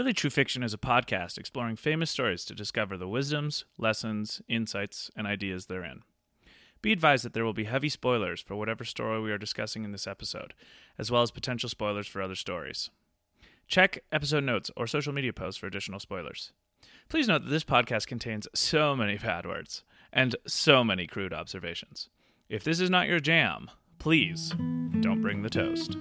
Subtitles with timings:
[0.00, 5.10] Really True Fiction is a podcast exploring famous stories to discover the wisdoms, lessons, insights,
[5.14, 6.04] and ideas therein.
[6.80, 9.92] Be advised that there will be heavy spoilers for whatever story we are discussing in
[9.92, 10.54] this episode,
[10.96, 12.88] as well as potential spoilers for other stories.
[13.68, 16.52] Check episode notes or social media posts for additional spoilers.
[17.10, 22.08] Please note that this podcast contains so many bad words and so many crude observations.
[22.48, 24.54] If this is not your jam, please
[25.02, 25.98] don't bring the toast.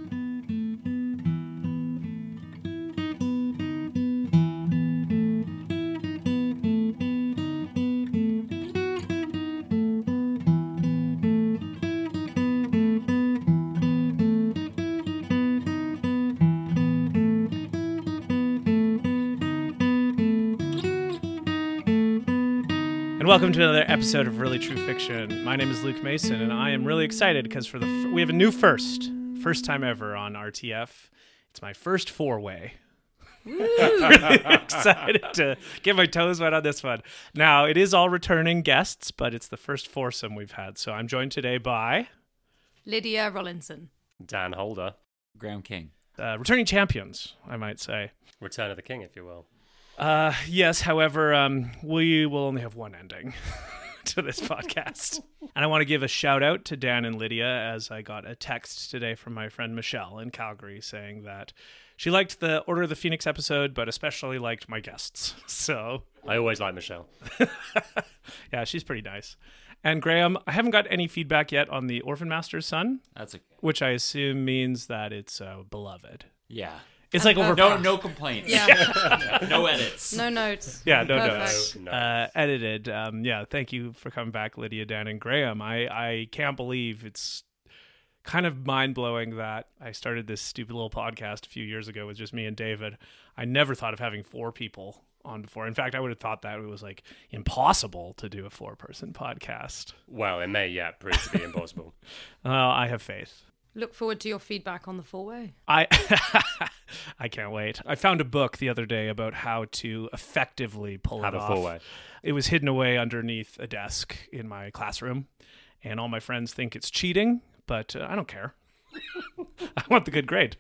[23.30, 25.44] Welcome to another episode of Really True Fiction.
[25.44, 28.22] My name is Luke Mason, and I am really excited because for the f- we
[28.22, 29.12] have a new first,
[29.44, 31.12] first time ever on RTF.
[31.52, 32.74] It's my first four way.
[33.46, 37.04] really excited to get my toes wet on this one.
[37.36, 40.80] Now it is all returning guests, but it's the first foursome we've had.
[40.80, 42.08] So I'm joined today by
[42.84, 43.90] Lydia Rollinson.
[44.26, 44.96] Dan Holder,
[45.38, 45.92] Graham King.
[46.18, 48.10] uh, returning champions, I might say.
[48.42, 49.46] Return of the King, if you will.
[50.00, 53.34] Uh, yes, however, um, we will only have one ending
[54.06, 55.20] to this podcast.
[55.56, 58.26] And I want to give a shout out to Dan and Lydia as I got
[58.26, 61.52] a text today from my friend Michelle in Calgary saying that
[61.98, 65.36] she liked the Order of the Phoenix episode, but especially liked my guests.
[65.48, 67.08] So, I always like Michelle.
[68.54, 69.36] yeah, she's pretty nice.
[69.84, 73.40] And Graham, I haven't got any feedback yet on the Orphan Master's son, That's a
[73.60, 76.26] which I assume means that it's uh, beloved.
[76.48, 76.80] yeah.
[77.12, 77.56] It's like over.
[77.56, 78.50] No, no complaints.
[78.52, 79.40] Yeah.
[79.50, 80.16] no edits.
[80.16, 80.82] No notes.
[80.86, 81.30] Yeah, no, no.
[81.30, 81.80] Perfect.
[81.82, 81.92] No.
[81.92, 82.88] uh, edited.
[82.88, 85.62] Um, yeah, thank you for coming back, Lydia, Dan, and Graham.
[85.62, 87.44] I, I can't believe it's
[88.24, 92.06] kind of mind blowing that I started this stupid little podcast a few years ago
[92.06, 92.98] with just me and David.
[93.36, 95.68] I never thought of having four people on before.
[95.68, 98.76] In fact, I would have thought that it was like impossible to do a four
[98.76, 99.94] person podcast.
[100.08, 101.94] Well, it may yet prove to be impossible.
[102.46, 103.44] Well, I have faith.
[103.76, 105.54] Look forward to your feedback on the four way.
[105.68, 105.88] I
[107.20, 107.82] I can't wait.
[107.86, 111.40] I found a book the other day about how to effectively pull Have it a
[111.42, 111.48] off.
[111.54, 111.80] four-way.
[112.24, 115.28] It was hidden away underneath a desk in my classroom,
[115.84, 118.56] and all my friends think it's cheating, but uh, I don't care.
[119.78, 120.58] I want the good grade.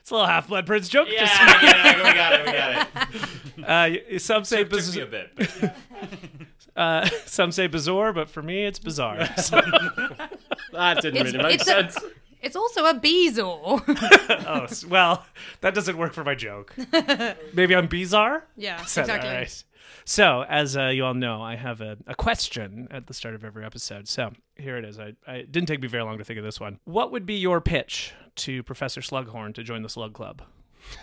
[0.00, 1.08] It's a little Half Blood Prince joke.
[1.10, 2.04] Yeah, I get it.
[2.04, 2.46] we got it.
[2.46, 3.98] We got it.
[4.10, 5.30] Just, uh, some say Took biz- me a bit.
[5.34, 5.74] but-
[6.76, 9.28] uh, some say bizarre, but for me, it's bizarre.
[10.72, 11.98] That didn't It's, really make it's, a, sense.
[12.42, 13.80] it's also a bezoar.
[14.46, 15.24] oh, well,
[15.60, 16.74] that doesn't work for my joke.
[17.52, 18.44] Maybe I'm bizarre.
[18.56, 19.28] yeah, So, exactly.
[19.30, 19.64] all right.
[20.04, 23.44] So, as uh, you all know, I have a, a question at the start of
[23.44, 24.08] every episode.
[24.08, 24.98] So, here it is.
[24.98, 26.80] I, I it didn't take me very long to think of this one.
[26.84, 30.42] What would be your pitch to Professor Slughorn to join the Slug Club?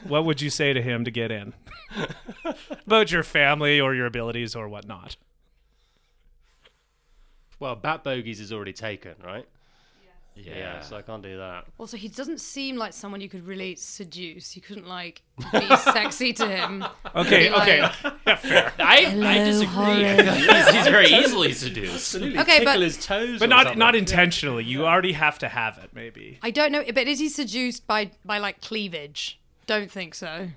[0.03, 1.53] What would you say to him to get in?
[2.85, 5.15] About your family or your abilities or whatnot.
[7.61, 9.47] Well, Bat Bogies is already taken, right?
[10.35, 10.57] Yeah.
[10.57, 11.65] Yeah, so I can't do that.
[11.77, 14.55] Also, he doesn't seem like someone you could really seduce.
[14.55, 16.83] You couldn't, like, be sexy to him.
[17.15, 17.91] Okay, Like- okay.
[18.25, 18.73] Yeah, fair.
[18.79, 19.83] I, I disagree.
[19.83, 21.93] I feel like he's, he's very easily seduced.
[22.15, 22.39] Absolutely.
[22.39, 23.79] Okay, tickle but- his toes, But or not something.
[23.79, 24.63] not intentionally.
[24.63, 26.39] You already have to have it, maybe.
[26.41, 29.37] I don't know, but is he seduced by, by like, cleavage?
[29.67, 30.47] Don't think so.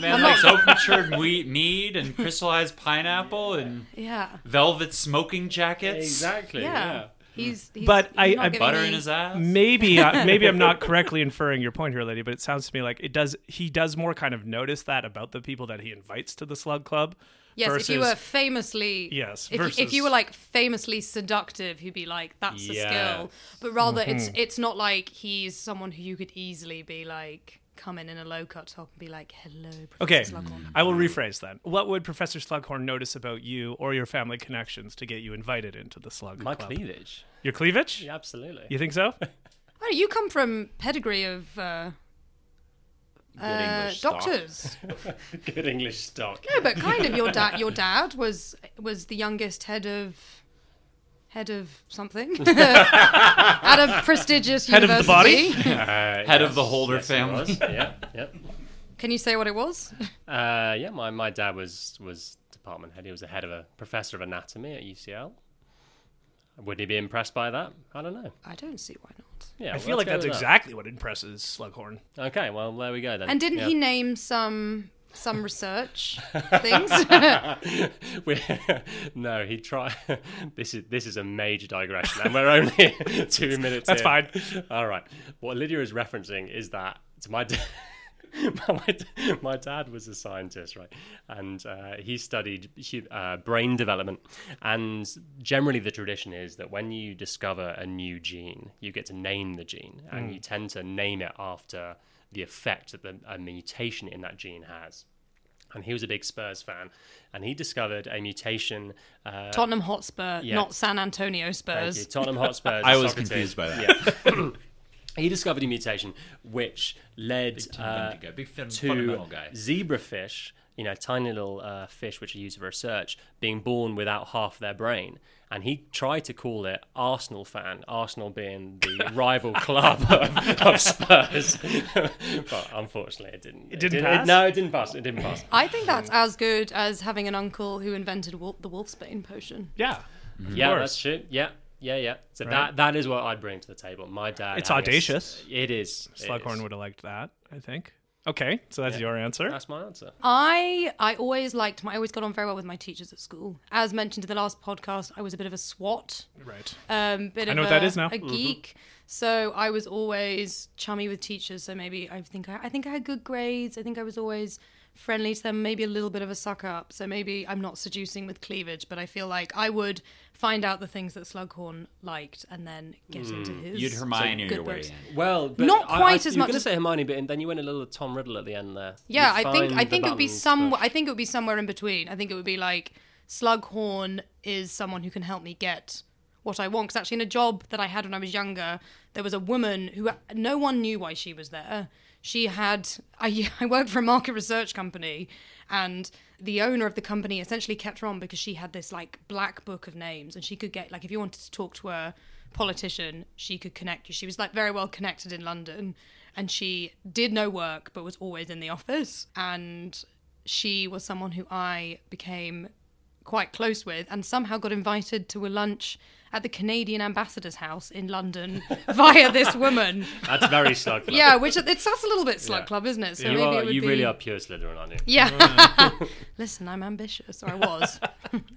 [0.00, 4.28] Man likes oak matured wheat mead and crystallized pineapple and Yeah.
[4.44, 6.06] velvet smoking jackets.
[6.06, 6.62] Exactly.
[6.62, 6.72] Yeah.
[6.92, 7.04] Yeah.
[7.34, 9.36] He's, he's But he's I- not I- Butter me- in his ass.
[9.38, 12.74] maybe uh, maybe I'm not correctly inferring your point here, Lydia, but it sounds to
[12.74, 13.36] me like it does.
[13.46, 16.56] He does more kind of notice that about the people that he invites to the
[16.56, 17.14] Slug Club.
[17.54, 21.78] Yes, versus, if you were famously Yes, if, versus- if you were like famously seductive,
[21.80, 22.88] he'd be like, "That's a Yeah.
[23.14, 24.36] skill." But rather, it's Mm-hmm.
[24.36, 28.24] it's not like he's someone who you could easily be like come in in a
[28.24, 31.60] low cut top and be like, "Hello, Professor okay, Slughorn." I will rephrase then.
[31.62, 35.76] What would Professor Slughorn notice about you or your family connections to get you invited
[35.76, 36.70] into the Slug My Club?
[36.70, 37.24] cleavage.
[37.42, 38.02] Your cleavage?
[38.02, 38.64] Yeah, absolutely.
[38.70, 39.14] You think so?
[39.82, 41.90] Oh, you come from pedigree of uh,
[43.38, 44.12] Good uh, English stock.
[44.24, 44.76] doctors.
[45.54, 46.42] Good English stock.
[46.54, 47.60] no, but kind of your dad.
[47.60, 50.16] Your dad was was the youngest head of.
[51.36, 54.72] Head of something at a prestigious university.
[54.72, 55.52] Head of the body?
[55.86, 57.40] Uh, Head of the Holder yes, family.
[57.40, 57.60] was.
[57.60, 58.26] yeah, yeah.
[58.96, 59.92] Can you say what it was?
[60.26, 63.04] Uh, yeah, my, my dad was was department head.
[63.04, 65.32] He was the head of a professor of anatomy at UCL.
[66.64, 67.74] Would he be impressed by that?
[67.92, 68.32] I don't know.
[68.42, 69.46] I don't see why not.
[69.58, 70.38] Yeah, I well, feel like that's with that.
[70.38, 71.98] exactly what impresses Slughorn.
[72.18, 73.28] Okay, well there we go then.
[73.28, 73.66] And didn't Yeah.
[73.66, 76.18] he name some some research
[76.60, 76.90] things?
[79.14, 79.94] No, he tried.
[80.54, 82.94] this is this is a major digression, and we're only
[83.30, 83.86] two minutes.
[83.86, 84.04] That's in.
[84.04, 84.28] fine.
[84.70, 85.04] All right.
[85.40, 87.60] What Lydia is referencing is that So my dad.
[88.68, 88.96] my,
[89.40, 90.92] my dad was a scientist, right?
[91.28, 92.68] And uh, he studied
[93.10, 94.20] uh, brain development.
[94.60, 95.08] And
[95.42, 99.54] generally, the tradition is that when you discover a new gene, you get to name
[99.54, 101.96] the gene, and you tend to name it after
[102.32, 105.04] the effect that the, a mutation in that gene has.
[105.74, 106.90] And he was a big Spurs fan,
[107.34, 108.94] and he discovered a mutation.
[109.24, 110.54] Uh, Tottenham Hotspur, Yeah.
[110.54, 111.98] not San Antonio Thank Spurs.
[111.98, 112.04] you.
[112.04, 112.82] Tottenham Hotspur.
[112.84, 113.28] I was Socrates.
[113.30, 114.14] confused by that.
[114.24, 114.50] Yeah.
[115.16, 116.14] he discovered a mutation
[116.44, 119.48] which led Tim uh, Bundy big fin- to fundamental guy.
[119.54, 124.28] zebrafish, you know, tiny little uh, fish which are used for research, being born without
[124.28, 125.18] half their brain.
[125.48, 130.80] And he tried to call it Arsenal fan, Arsenal being the rival club of, of
[130.80, 131.56] Spurs.
[131.94, 133.68] but unfortunately, it didn't.
[133.72, 134.26] It didn't pass?
[134.26, 134.94] no, it didn't pass.
[134.96, 135.44] It didn't pass.
[135.52, 139.70] I think that's as good as having an uncle who invented wol- the Wolfsbane potion.
[139.76, 139.98] Yeah.
[140.50, 141.22] yeah, that's true.
[141.30, 142.14] Yeah, yeah, yeah.
[142.32, 142.50] So Right.
[142.50, 144.08] that that is what I'd bring to the table.
[144.08, 144.58] My dad.
[144.58, 145.44] It's having a s- audacious.
[145.48, 146.08] it is.
[146.16, 147.92] it Slughorn would have liked that, I think.
[148.26, 149.48] Okay, so that's your answer.
[149.48, 150.10] That's my answer.
[150.22, 153.20] I I always liked my I always got on very well with my teachers at
[153.20, 153.60] school.
[153.70, 156.74] As mentioned in the last podcast, I was a bit of a SWAT, Right.
[156.88, 158.08] um, bit I of know what a, that is now.
[158.10, 158.74] a geek.
[159.06, 161.62] So I was always chummy with teachers.
[161.62, 163.78] So maybe I think I, I think I had good grades.
[163.78, 164.58] I think I was always
[164.96, 165.62] friendly to them.
[165.62, 166.92] Maybe a little bit of a suck up.
[166.92, 170.02] So maybe I'm not seducing with cleavage, but I feel like I would
[170.32, 173.36] find out the things that Slughorn liked and then get hmm.
[173.36, 173.80] into his.
[173.80, 174.88] You'd Hermione good your way books.
[174.88, 175.16] in.
[175.16, 177.40] Well, but Not quite I, as you were much going to say Hermione, but then
[177.40, 178.96] you went a little Tom Riddle at the end there.
[179.06, 180.70] Yeah, You I think I think it would be some.
[180.70, 182.08] but- I think it would be somewhere in between.
[182.08, 182.92] I think it would be like
[183.28, 186.02] Slughorn is someone who can help me get
[186.42, 186.88] what I want.
[186.88, 188.80] Because actually, in a job that I had when I was younger,
[189.14, 191.88] there was a woman who no one knew why she was there.
[192.26, 192.88] She had
[193.20, 195.28] I I worked for a market research company,
[195.70, 199.20] and the owner of the company essentially kept her on because she had this like
[199.28, 201.90] black book of names, and she could get like if you wanted to talk to
[201.90, 202.14] a
[202.52, 204.12] politician, she could connect you.
[204.12, 205.94] She was like very well connected in London,
[206.36, 209.28] and she did no work but was always in the office.
[209.36, 210.04] And
[210.44, 212.70] she was someone who I became
[213.22, 215.96] quite close with, and somehow got invited to a lunch
[216.36, 218.62] at the Canadian ambassador's house in London
[218.92, 220.04] via this woman.
[220.26, 221.04] That's very slug.
[221.04, 221.16] Club.
[221.16, 222.66] Yeah, which it's that's a little bit slug Yeah.
[222.66, 223.16] club, isn't it?
[223.16, 223.86] So you, maybe are, it would you be...
[223.86, 224.98] really are pure Slytherin, aren't you?
[225.06, 225.90] Yeah.
[226.38, 228.00] Listen, I'm ambitious, or I was.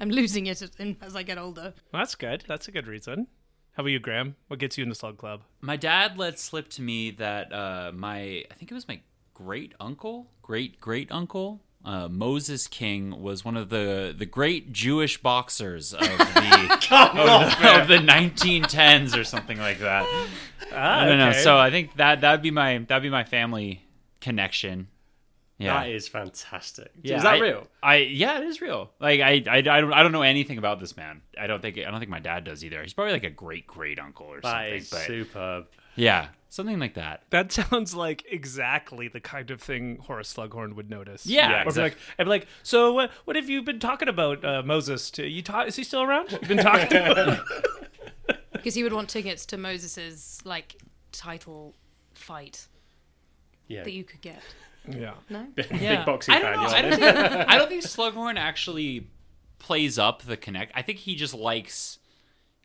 [0.01, 0.61] I'm losing it
[1.01, 1.73] as I get older.
[1.91, 2.43] Well, that's good.
[2.47, 3.27] That's a good reason.
[3.73, 4.35] How about you, Graham?
[4.47, 5.43] What gets you in the slug club?
[5.61, 8.99] My dad let slip to me that uh, my, I think it was my
[9.33, 15.17] great uncle, great great uncle, uh, Moses King was one of the the great Jewish
[15.21, 16.07] boxers of the,
[16.91, 20.05] of, the of the 1910s or something like that.
[20.71, 21.31] Ah, I don't know.
[21.31, 23.81] So I think that that'd be my that'd be my family
[24.21, 24.87] connection.
[25.57, 25.81] Yeah.
[25.81, 26.89] That is fantastic.
[27.01, 27.67] Yeah, is that I- real?
[27.83, 28.91] I yeah, it is real.
[28.99, 31.21] Like I, I, I don't I don't know anything about this man.
[31.39, 32.81] I don't think I don't think my dad does either.
[32.83, 34.73] He's probably like a great great uncle or That something.
[34.75, 35.65] is but superb.
[35.95, 37.23] yeah, something like that.
[37.29, 41.25] That sounds like exactly the kind of thing Horace Slughorn would notice.
[41.25, 41.83] Yeah, Or be exactly.
[41.83, 45.09] like, I'd be like, so what, what have you been talking about, uh, Moses?
[45.11, 46.31] To, you ta- is he still around?
[46.31, 47.39] You've been talking about
[48.51, 50.75] Because he would want tickets to Moses's like
[51.13, 51.75] title
[52.13, 52.67] fight
[53.67, 53.83] Yeah.
[53.83, 54.41] that you could get.
[54.89, 55.13] Yeah.
[55.29, 55.47] No?
[55.71, 56.03] Yeah.
[56.03, 56.69] boxing I don't fan, know.
[56.69, 59.07] I don't, think, I don't think Slughorn actually
[59.59, 60.71] plays up the connect.
[60.75, 61.99] I think he just likes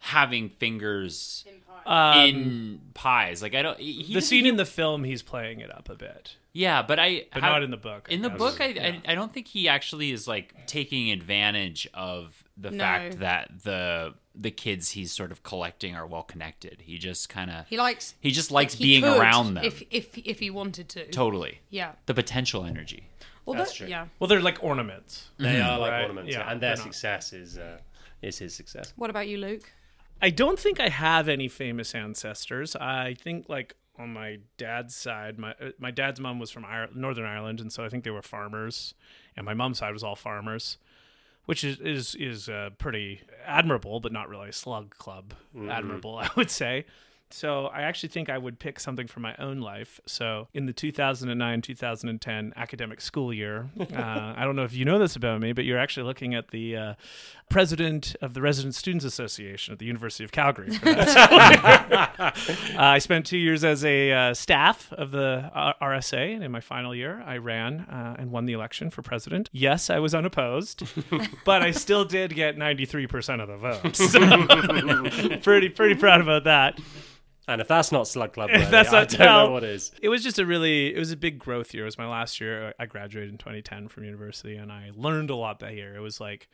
[0.05, 1.45] having fingers
[1.87, 3.43] in pies.
[3.43, 3.79] Like I don't.
[3.79, 6.37] He, he Um, The doesn't- scene in the film, he's playing it up a bit,
[6.53, 7.25] Yeah, but I.
[7.33, 8.09] but how- not in the book.
[8.11, 8.39] In the guess.
[8.39, 8.67] book, I,
[9.07, 12.79] I I don't think he actually is like taking advantage of the No.
[12.79, 16.83] fact that the the kids he's sort of collecting are well connected.
[16.83, 18.15] He just kind of He likes.
[18.21, 19.65] he just likes he being could around them.
[19.65, 21.07] If if if he wanted to.
[21.11, 21.93] totally, Yeah.
[22.07, 23.09] the potential energy.
[23.47, 23.87] Well, That's true.
[23.89, 24.09] Yeah.
[24.19, 25.29] Well, they're like ornaments.
[25.39, 27.79] They are like Right, ornaments, yeah, and their success is uh,
[28.23, 28.93] is his success.
[28.97, 29.71] What about you, Luke?
[30.23, 32.75] I don't think I have any famous ancestors.
[32.77, 36.89] I think like on my dad's side, my uh, my dad's mom was from Ire-
[36.95, 38.95] Northern Ireland, and so I think they were farmers,
[39.37, 40.79] and my mom's side was all farmers,
[41.45, 45.35] which is is is uh, pretty admirable, but not really a slug club
[45.69, 46.87] admirable, I would say.
[47.35, 50.01] So I actually think I would pick something from my own life.
[50.07, 55.17] So in the 2009-2010 academic school year, uh, I don't know if you know this
[55.17, 56.95] about me, but you're actually looking at the uh,
[57.51, 60.71] president of the Resident Students Association at the University of Calgary.
[62.75, 66.51] Uh, I spent two years as a uh, staff of the uh, RSA, and in
[66.51, 69.51] my final year, I ran uh, and won the election for president.
[69.53, 70.83] Yes, I was unopposed,
[71.45, 74.11] but I still did get 93% of the votes.
[74.11, 76.79] So pretty, pretty proud about that.
[77.47, 79.47] And if that's not Slug Club, worthy, that's I not- don't no.
[79.47, 79.93] know what is.
[80.01, 81.85] It was just a really, it was a big growth year.
[81.85, 82.73] It was my last year.
[82.79, 85.95] I graduated in 2010 from university, and I learned a lot that year.
[85.95, 86.49] It was like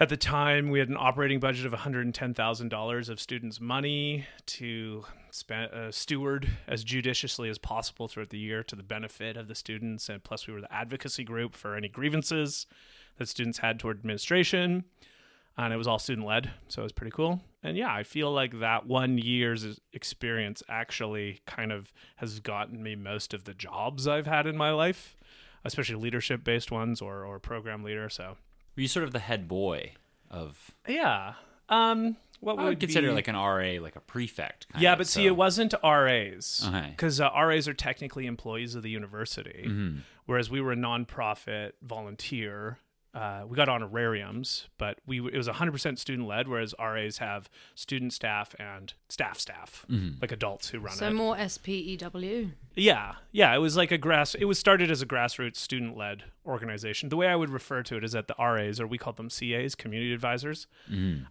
[0.00, 5.70] At the time, we had an operating budget of $110,000 of students' money to spend,
[5.72, 10.08] uh, steward as judiciously as possible throughout the year to the benefit of the students.
[10.08, 12.66] And plus, we were the advocacy group for any grievances
[13.18, 14.84] that students had toward administration.
[15.56, 17.42] And it was all student led, so it was pretty cool.
[17.62, 22.96] And yeah, I feel like that one year's experience actually kind of has gotten me
[22.96, 25.14] most of the jobs I've had in my life,
[25.64, 28.08] especially leadership based ones or, or program leader.
[28.08, 28.36] So
[28.76, 29.92] Were you sort of the head boy
[30.30, 30.70] of?
[30.88, 31.34] yeah.
[31.68, 34.68] Um, what I would would consider be- like an RA, like a prefect.
[34.70, 36.88] Kind yeah, of, but see, it wasn't RAs Okay.
[36.90, 39.98] because uh, RAs are technically employees of the university, Mm-hmm.
[40.26, 42.78] whereas we were a nonprofit volunteer.
[43.14, 48.12] Uh, we got honorariums, but we it was 100% student led, whereas RAs have student
[48.12, 50.18] staff and staff staff, Mm-hmm.
[50.22, 51.10] like adults who run So it.
[51.10, 52.52] So more SPEW.
[52.74, 54.34] Yeah, yeah, it was like a grass.
[54.34, 57.10] It was started as a grassroots student led organization.
[57.10, 59.28] The way I would refer to it is that the RAs, or we called them
[59.28, 60.66] CAs, community advisors,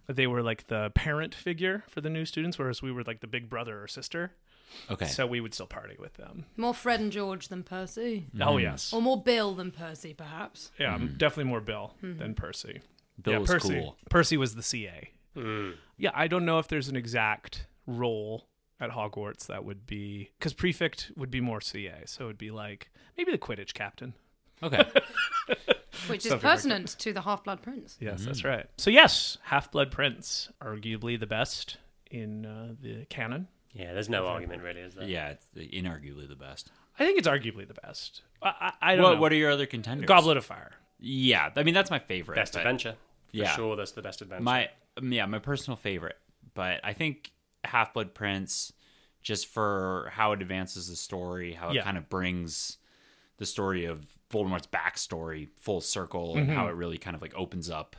[0.07, 3.27] they were like the parent figure for the new students, whereas we were like the
[3.27, 4.33] big brother or sister.
[4.89, 5.05] Okay.
[5.05, 6.45] So we would still party with them.
[6.57, 8.27] More Fred and George than Percy.
[8.35, 8.59] Oh mm-hmm.
[8.59, 10.71] yes, Or more Bill than Percy, perhaps.
[10.79, 11.17] yeah, mm-hmm.
[11.17, 12.19] definitely more Bill mm-hmm.
[12.19, 12.81] than Percy.
[13.21, 13.79] Bill yeah, was Percy.
[13.79, 13.97] cool.
[14.09, 15.11] Percy was the CA.
[15.35, 15.75] Mm.
[15.97, 18.47] Yeah, I don't know if there's an exact role
[18.79, 22.51] at Hogwarts that would be because prefect would be more CA, so it would be
[22.51, 24.13] like maybe the Quidditch captain.
[24.63, 24.83] Okay.
[26.07, 27.97] Which is Something like pertinent to the Half Blood Prince.
[27.99, 28.65] Yes, that's right.
[28.77, 31.77] So yes, Half Blood Prince, arguably the best
[32.09, 33.47] in uh, the canon.
[33.73, 35.07] Yeah, there's no argument really, is there?
[35.07, 36.71] yeah, it's inarguably the best.
[36.99, 38.21] I think it's arguably the best.
[38.41, 38.49] I,
[38.81, 39.21] I, I don't What, know.
[39.21, 40.07] what are your other contenders?
[40.07, 40.71] Goblet of Fire?
[40.99, 42.35] Yeah, I mean that's my favorite.
[42.35, 42.95] Best but adventure.
[43.31, 43.55] For Yeah.
[43.55, 44.43] sure, that's the best adventure.
[44.43, 46.17] My um, yeah, my personal favorite.
[46.53, 47.31] But I think
[47.63, 48.73] Half Blood Prince,
[49.21, 51.83] just for how it advances the story, how it Yeah.
[51.83, 52.77] kind of brings
[53.37, 56.55] the story of Voldemort's backstory full circle, and Mm-hmm.
[56.57, 57.95] how it really kind of like opens up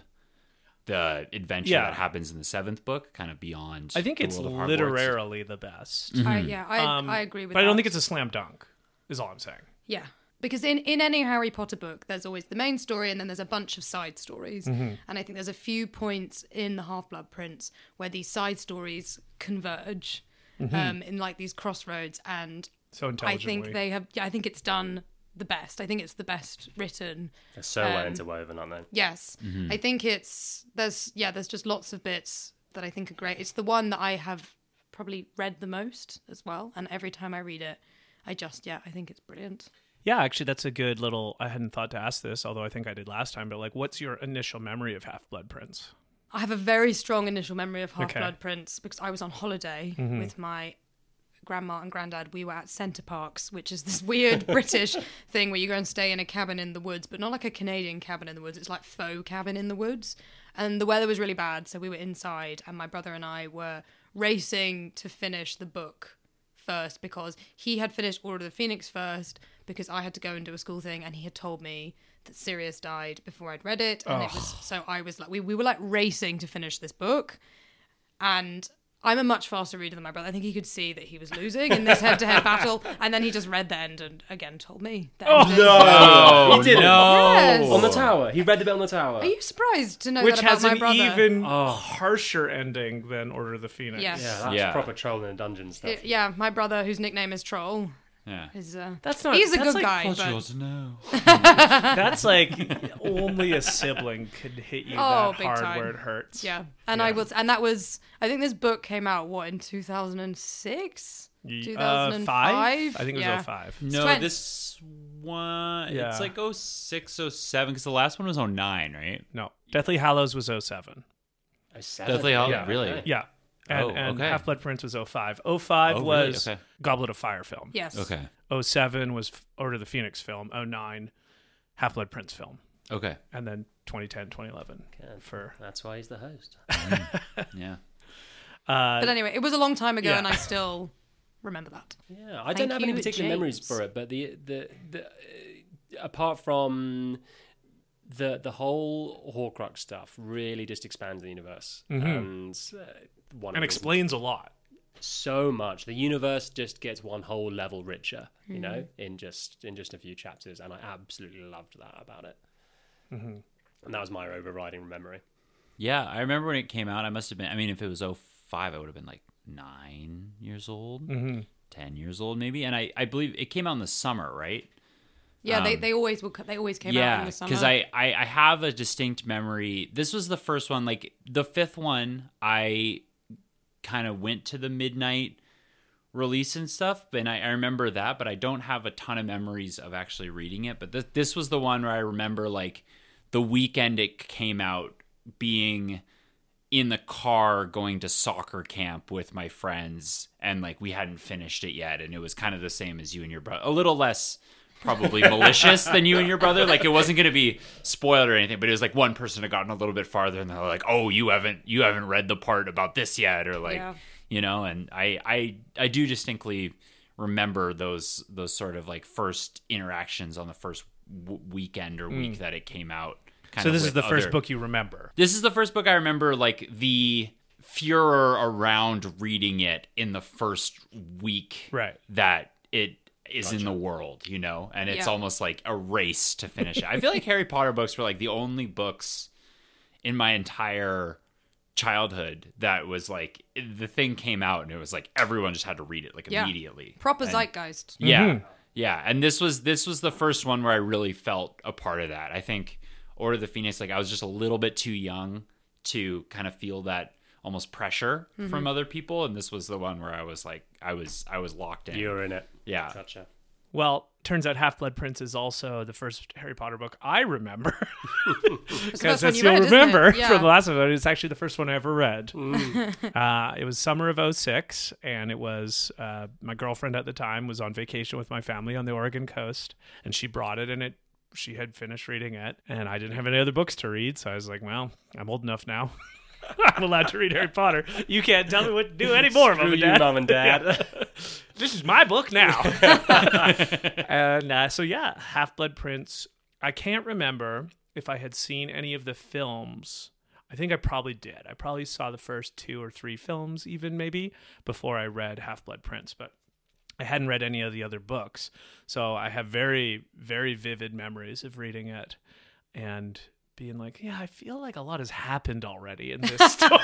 [0.93, 1.83] the adventure Yeah.
[1.87, 3.93] that happens in the seventh book, kind of beyond.
[3.97, 4.69] I think the it's world of Hogwarts.
[4.69, 6.17] literally the best.
[6.25, 7.65] I, yeah, I, Um, I agree with but that.
[7.65, 8.67] I don't think it's a slam dunk.
[9.09, 9.59] Is all I'm saying.
[9.87, 10.05] Yeah.
[10.41, 13.39] Because in, in any Harry Potter book, there's always the main story and then there's
[13.39, 14.67] a bunch of side stories.
[14.67, 14.95] Mm-hmm.
[15.07, 18.59] And I think there's a few points in the Half Blood Prince where these side
[18.59, 20.25] stories converge
[20.61, 20.75] Mm-hmm.
[20.77, 22.21] um, in like these crossroads.
[22.25, 23.63] And So I intelligently.
[23.63, 25.03] think they have, yeah, I think it's done
[25.37, 25.81] the best.
[25.81, 27.31] I think it's the best written.
[27.55, 28.83] They're so well um, interwoven, aren't they?
[28.91, 29.37] Yes.
[29.71, 33.39] I think it's, there's, yeah, there's just lots of bits that I think are great.
[33.39, 34.55] It's the one that I have
[34.93, 36.73] probably read the most as well.
[36.77, 37.79] And every time I read it,
[38.27, 39.69] I just, yeah, I think it's brilliant.
[40.05, 41.37] Yeah, actually, that's a good little.
[41.39, 43.49] I hadn't thought to ask this, although I think I did last time.
[43.49, 45.93] But like, what's your initial memory of Half Blood Prince?
[46.33, 48.21] I have a very strong initial memory of Half Okay.
[48.21, 50.75] Blood Prince because I was on holiday with my
[51.45, 52.33] grandma and granddad.
[52.33, 54.97] We were at Center Parcs, which is this weird British
[55.29, 57.45] thing where you go and stay in a cabin in the woods, but not like
[57.45, 58.59] a Canadian cabin in the woods.
[58.59, 60.17] It's like faux cabin in the woods.
[60.57, 63.49] And the weather was really bad, so we were inside, and my brother and I
[63.49, 63.83] were
[64.15, 66.19] racing to finish the book
[66.63, 70.35] first because he had finished Order of the Phoenix first because I had to go
[70.35, 71.95] and do a school thing and he had told me
[72.25, 75.41] that Sirius died before I'd read it and it was so I was like we,
[75.41, 77.39] we were like racing to finish this book
[78.21, 78.69] and
[79.05, 80.29] I'm a much faster reader than my brother.
[80.29, 83.25] I think he could see that he was losing in this head-to-head battle, and then
[83.25, 85.11] he just read the end and again told me.
[85.19, 85.57] The Oh, ending.
[85.61, 86.83] Oh, he didn't.
[86.83, 87.69] Yes.
[87.71, 88.31] On the tower.
[88.31, 89.19] He read the bit on the tower.
[89.19, 90.95] Are you surprised to know Which that about has my an brother?
[91.05, 91.67] even Oh.
[91.73, 94.03] harsher ending than Order of the Phoenix.
[94.03, 94.23] Yes.
[94.23, 94.71] yeah, that's Yeah.
[94.73, 95.91] proper troll in a dungeon stuff.
[95.91, 97.91] It- yeah, my brother, whose nickname is Troll,
[98.27, 98.49] Yeah.
[98.55, 99.35] is uh, That's not.
[99.35, 100.15] he's a that's good like- guy.
[100.33, 100.93] But, to know.
[101.25, 102.53] That's like
[103.01, 105.79] only a sibling could hit you Oh, that hard time.
[105.79, 106.45] where it hurts.
[106.45, 109.59] yeah, and I was, and that was, I think this book came out what in
[109.59, 111.29] two thousand and six.
[111.45, 112.99] 2005 Uh.
[113.01, 113.43] I think it was yeah.
[113.43, 113.83] 05.
[113.83, 114.79] No, Twen- this
[115.21, 116.11] one Yeah.
[116.11, 119.25] it's like 06, 07, because the last one was 09, right?
[119.33, 121.03] No, Deathly Hallows was 07.
[121.75, 122.15] Oh, seven.
[122.15, 122.67] Deathly Hallows, Yeah.
[122.67, 123.03] really?
[123.05, 123.25] Yeah.
[123.69, 124.29] And, Oh, and okay.
[124.29, 125.41] Half Blood Prince was 05.
[125.45, 126.29] 05 Oh, really?
[126.29, 126.61] was Okay.
[126.81, 127.71] Goblet of Fire film.
[127.73, 127.97] Yes.
[127.97, 128.29] Okay.
[128.61, 130.51] 07 was Order of the Phoenix film.
[130.53, 131.11] 09,
[131.77, 132.59] Half Blood Prince film.
[132.91, 133.17] Okay.
[133.33, 135.23] And then 2010, 2011 Good.
[135.23, 135.55] for.
[135.61, 136.57] That's why he's the host.
[137.55, 137.77] Yeah.
[138.69, 140.19] Uh, But anyway, it was a long time ago, Yeah.
[140.19, 140.91] and I still
[141.43, 141.97] remember that.
[142.09, 145.05] Yeah, I Thank don't have any you, particular memories for it, but the the, the
[145.07, 145.09] uh,
[146.01, 147.19] apart from
[148.17, 152.85] the the whole Horcrux stuff really just expands the universe and uh,
[153.41, 154.53] one and explains a lot.
[155.01, 155.85] so much.
[155.85, 158.63] The universe just gets one whole level richer, you Mm-hmm.
[158.63, 162.37] know, in just in just a few chapters, and I absolutely loved that about it.
[163.11, 165.21] And that was my overriding memory.
[165.77, 167.05] Yeah, I remember when it came out.
[167.05, 167.49] I must have been.
[167.49, 171.41] I mean, if it was 05, I would have been like nine years old, Mm-hmm.
[171.71, 172.65] 10 years old, maybe.
[172.65, 174.69] And I, I believe it came out in the summer, right?
[175.43, 176.33] Yeah, they, Um, they always would.
[176.47, 177.49] They always came out in the summer.
[177.49, 181.43] because I, I i have a distinct memory this was the first one like the
[181.45, 183.01] fifth one i
[183.83, 185.37] kind of went to the midnight
[186.13, 189.25] release and stuff and I, I remember that but i don't have a ton of
[189.25, 192.85] memories of actually reading it but th- this was the one where i remember like
[193.31, 194.95] the weekend it came out
[195.39, 196.03] being
[196.71, 201.65] in the car going to soccer camp with my friends and like we hadn't finished
[201.65, 203.71] it yet and it was kind of the same as you and your brother a
[203.71, 204.39] little less
[204.83, 208.37] probably malicious than you and your brother like it wasn't going to be spoiled or
[208.37, 210.59] anything but it was like one person had gotten a little bit farther and they're
[210.61, 213.95] like oh you haven't you haven't read the part about this yet or like Yeah.
[214.29, 216.73] you know and i i i do distinctly
[217.17, 220.85] remember those those sort of like first interactions on the first
[221.25, 222.39] w- weekend or week mm.
[222.39, 223.19] that it came out
[223.51, 225.13] kind So of this is with the first book you remember.
[225.17, 227.29] this is the first book I remember like the
[227.61, 230.81] furor around reading it in the first
[231.21, 231.97] week Right.
[232.11, 232.97] that it
[233.33, 235.13] is in the world, you know, and it's Yeah.
[235.13, 236.85] almost like a race to finish it.
[236.85, 239.29] I feel like Harry Potter books were like the only books
[240.05, 241.19] in my entire
[241.75, 245.79] childhood that was like the thing came out and it was like everyone just had
[245.79, 246.45] to read it like Yeah.
[246.45, 246.97] immediately.
[246.99, 247.95] proper And- zeitgeist.
[247.99, 248.07] Mm-hmm.
[248.07, 248.39] yeah.
[248.75, 249.03] Yeah.
[249.05, 252.11] And this was this was the first one where I really felt a part of
[252.11, 252.33] that.
[252.33, 252.79] I think
[253.17, 255.45] Order of the Phoenix, like I was just a little bit too young
[255.85, 258.49] to kind of feel that almost pressure mm-hmm.
[258.51, 259.25] from other people.
[259.25, 261.99] And this was the one where I was like I was I was locked in.
[261.99, 262.49] You're in it.
[262.65, 262.91] Yeah.
[262.93, 263.27] Gotcha.
[263.75, 267.75] Well, turns out Half Blood Prince is also the first Harry Potter book I remember.
[268.27, 270.29] Because first one as you you'll read, remember Yeah.
[270.29, 272.33] from the last episode, it's actually the first one I ever read.
[273.15, 277.47] uh, it was summer of 06, and it was uh, my girlfriend at the time
[277.47, 280.83] was on vacation with my family on the Oregon coast, and she brought it, and
[280.83, 280.95] it
[281.35, 284.31] she had finished reading it, and I didn't have any other books to read, so
[284.31, 285.91] I was like, well, I'm old enough now.
[286.65, 287.85] I'm allowed to read Harry Potter.
[288.07, 290.87] You can't tell me what to do anymore, mom Screw and you, mom and dad.
[291.57, 292.61] this is my book now.
[294.09, 296.27] and uh, so yeah, Half Blood Prince.
[296.61, 300.11] I can't remember if I had seen any of the films.
[300.51, 301.43] I think I probably did.
[301.49, 304.33] I probably saw the first two or three films, even maybe
[304.65, 306.33] before I read Half Blood Prince, but
[306.99, 308.51] I hadn't read any of the other books.
[308.87, 312.17] So I have very, very vivid memories of reading it
[312.75, 313.21] and
[313.63, 316.81] being like, yeah, I feel like a lot has happened already in this story.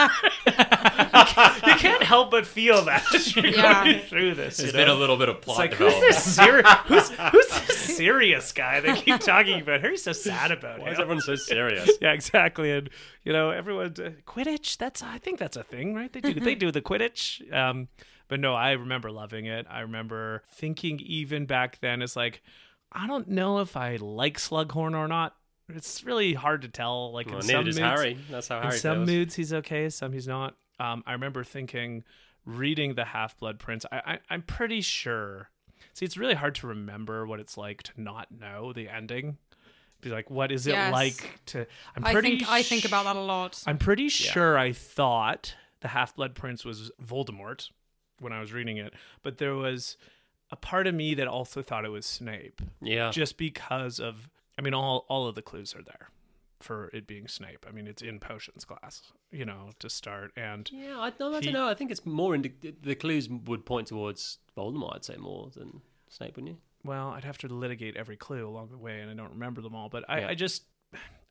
[0.46, 3.82] you, can't, you can't help but feel that as you're Yeah.
[3.84, 4.58] going through this.
[4.58, 4.96] There's you been know?
[4.96, 6.14] a little bit of It's plot like who's development.
[6.14, 6.72] this serious?
[6.86, 9.80] Who's, who's this serious guy they keep talking about?
[9.80, 11.02] Who's so sad about Why is him?
[11.02, 11.90] everyone so serious?
[12.00, 12.70] Yeah, exactly.
[12.70, 12.88] And
[13.24, 14.76] you know, everyone uh, Quidditch.
[14.76, 16.12] That's I think that's a thing, right?
[16.12, 17.52] They do they do the Quidditch.
[17.52, 17.88] Um,
[18.28, 19.66] but no, I remember loving it.
[19.68, 22.40] I remember thinking even back then, it's like
[22.92, 25.34] I don't know if I like Slughorn or not.
[25.68, 27.12] It's really hard to tell.
[27.12, 28.18] Like Well, in some moods, Harry.
[28.30, 29.06] That's how in some feels.
[29.08, 30.56] moods he's okay, some he's not.
[30.80, 32.04] Um, I remember thinking,
[32.46, 33.84] reading the Half Blood Prince.
[33.92, 35.50] I, I I'm pretty sure.
[35.94, 39.36] See, it's really hard to remember what it's like to not know the ending.
[40.00, 40.92] Be like, what is it Yes.
[40.92, 41.66] like to?
[41.96, 42.38] I'm I pretty.
[42.38, 43.62] think I think about that a lot.
[43.66, 47.68] I'm pretty sure I thought the Half Blood Prince was Voldemort
[48.20, 49.96] when I was reading it, but there was
[50.50, 53.10] a part of me that also thought it was Snape Yeah.
[53.10, 54.28] just because of
[54.58, 56.08] I mean all all of the clues are there
[56.60, 57.64] for it being Snape.
[57.68, 61.40] I mean it's in potions class, you know, to start and Yeah, I, no, I
[61.40, 61.68] don't know.
[61.68, 62.42] I think it's more in
[62.82, 64.96] the clues would point towards Voldemort.
[64.96, 66.58] I'd say more than Snape, wouldn't you?
[66.84, 69.74] well, I'd have to litigate every clue along the way and I don't remember them
[69.74, 70.28] all, but I, Yeah.
[70.28, 70.64] I just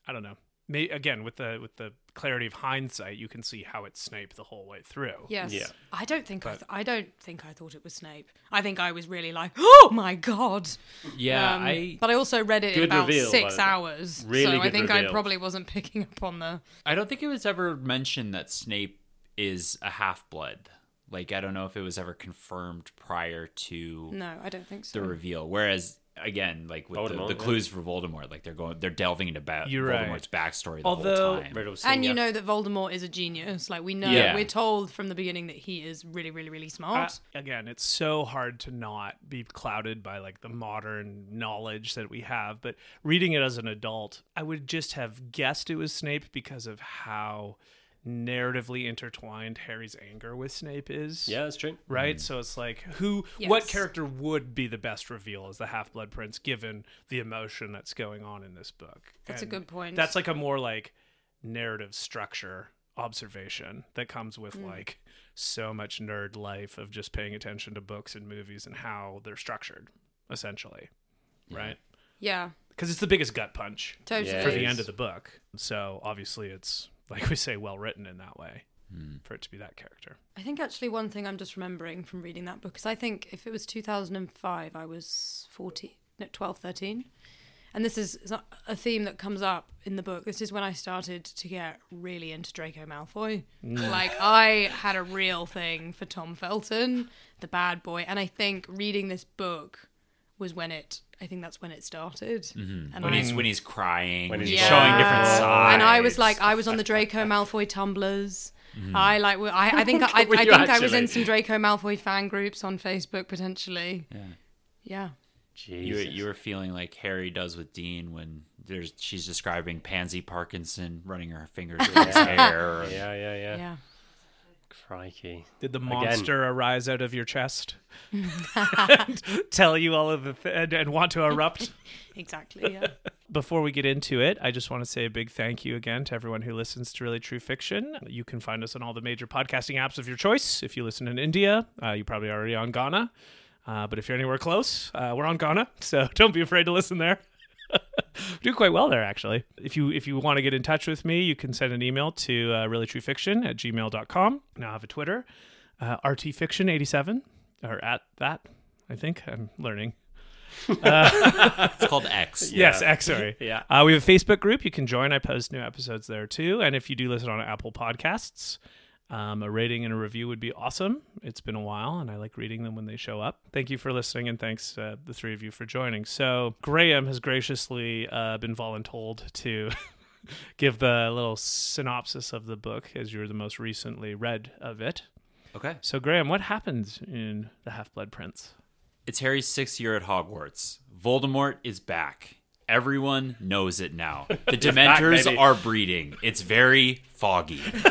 [0.08, 0.38] I don't know.
[0.70, 4.34] May, again with the with the clarity of hindsight, you can see how it's Snape
[4.34, 5.28] the whole way through.
[5.30, 5.54] Yes.
[5.54, 5.68] Yeah.
[5.94, 8.28] I don't think I, th- I don't think I thought it was Snape.
[8.52, 10.68] I think I was really like, oh my god.
[11.16, 13.62] Yeah, Um, I but I also read it in Good about reveal, by six the
[13.62, 13.68] way.
[13.68, 14.26] hours.
[14.28, 15.12] Really so I good think I reveal.
[15.12, 16.62] probably wasn't picking up on the.
[16.86, 19.00] I don't think it was ever mentioned that Snape
[19.38, 20.70] is a half blood.
[21.10, 24.84] Like I don't know if it was ever confirmed prior to No, I don't think
[24.84, 25.00] so.
[25.00, 25.48] the reveal.
[25.48, 27.46] Whereas again, like with Voldemort, the, the yeah.
[27.46, 30.08] clues for Voldemort, like they're going, they're delving into ba- You're right.
[30.10, 31.54] Voldemort's backstory the Although- whole time.
[31.54, 33.70] Riddle and you know that Voldemort is a genius.
[33.70, 34.34] Like we know, Yeah.
[34.36, 37.20] we're told from the beginning that he is really, really, really smart.
[37.36, 42.10] Uh, again, it's so hard to not be clouded by like the modern knowledge that
[42.10, 42.62] we have.
[42.62, 46.68] But reading it as an adult, I would just have guessed it was Snape because
[46.68, 47.58] of how
[48.06, 51.28] narratively intertwined Harry's anger with Snape is.
[51.28, 51.78] Yeah, that's true.
[51.88, 52.18] Right?
[52.18, 52.22] Mm.
[52.22, 56.12] So it's like who what character would be the best reveal as the Half Blood
[56.12, 59.14] Prince given the emotion that's going on in this book?
[59.26, 59.96] That's a good point.
[59.96, 60.94] That's like a more like
[61.44, 64.66] narrative structure observation that comes with mm.
[64.66, 65.00] like
[65.36, 69.36] so much nerd life of just paying attention to books and movies and how they're
[69.36, 69.88] structured
[70.32, 70.90] essentially
[71.52, 71.78] right
[72.20, 74.44] yeah, because it's the biggest gut punch totally.
[74.44, 78.18] For the end of the book so obviously it's like we say well written in
[78.18, 79.18] that way hmm.
[79.24, 82.22] for it to be that character I think actually one thing I'm just remembering from
[82.22, 85.90] reading that book is I think if it was 2005, I was 14,
[86.20, 87.06] no, 12, 13.
[87.74, 88.18] And this is
[88.68, 90.26] a theme that comes up in the book.
[90.26, 93.44] This is when I started to get really into Draco Malfoy.
[93.64, 93.92] Mm.
[93.92, 98.04] Like, I had a real thing for Tom Felton, the bad boy.
[98.08, 99.87] And I think reading this book
[100.40, 102.44] was when it, I think that's when it started.
[102.44, 102.96] Mm-hmm.
[102.96, 105.38] And when I, he's when he's crying, When when he's he's showing different Yeah.
[105.40, 105.74] sides.
[105.74, 108.52] and I was like, I was on the Draco Malfoy tumblers.
[108.78, 108.96] Mm-hmm.
[108.96, 111.58] I like, I, I think, I, I Were think you I was in some Draco
[111.58, 114.06] Malfoy fan groups on Facebook potentially.
[114.14, 114.20] Yeah.
[114.84, 115.10] Yeah.
[115.66, 116.14] You, Jesus.
[116.14, 121.32] you were feeling like Harry does with Dean when there's she's describing Pansy Parkinson running
[121.32, 122.86] her fingers through his hair.
[122.92, 123.76] yeah, yeah, yeah, Yeah.
[124.88, 125.46] Crikey.
[125.60, 125.90] Did the Again.
[125.90, 127.76] monster arise out of your chest?
[128.12, 131.72] and tell you all of the th- and, and want to erupt?
[132.16, 132.74] Exactly.
[132.74, 132.88] Yeah.
[133.32, 136.04] Before we get into it, I just want to say a big thank you again
[136.06, 137.96] to everyone who listens to Really True Fiction.
[138.08, 140.64] You can find us on all the major podcasting apps of your choice.
[140.64, 143.12] If you listen in India, uh, you're probably already on Gaana.
[143.68, 146.72] Uh, but if you're anywhere close, uh, we're on Gaana, so don't be afraid to
[146.72, 147.20] listen there.
[148.42, 149.44] do quite well there, actually.
[149.58, 151.82] If you if you want to get in touch with me, you can send an
[151.82, 154.42] email to uh, reallytruefiction at gmail.com.
[154.58, 155.26] Now I have a Twitter,
[155.82, 157.22] uh, rtfiction87,
[157.64, 158.42] or at that,
[158.90, 159.24] I think.
[159.28, 159.94] I'm learning.
[160.70, 162.52] It's called X.
[162.54, 163.36] Yes, X, sorry.
[163.40, 163.64] Yeah.
[163.70, 165.12] Uh, we have a Facebook group you can join.
[165.12, 166.62] I post new episodes there too.
[166.62, 168.58] And if you do listen on Apple Podcasts,
[169.10, 171.02] um, a rating and a review would be awesome.
[171.24, 173.40] It's been a while, and I like reading them when they show up.
[173.54, 176.04] Thank you for listening, and thanks, uh, the three of you, for joining.
[176.06, 179.70] So, Graham has graciously uh, been voluntold to
[180.58, 185.04] give the little synopsis of the book, as you're the most recently read of it.
[185.56, 185.78] Okay.
[185.82, 188.54] So, Graham, what happens in The Half Blood Prince?
[189.06, 190.80] It's Harry's sixth year at Hogwarts.
[191.02, 192.36] Voldemort is back.
[192.70, 194.26] Everyone knows it now.
[194.28, 195.38] The Dementors baby.
[195.38, 196.16] are breeding.
[196.22, 197.62] It's very foggy.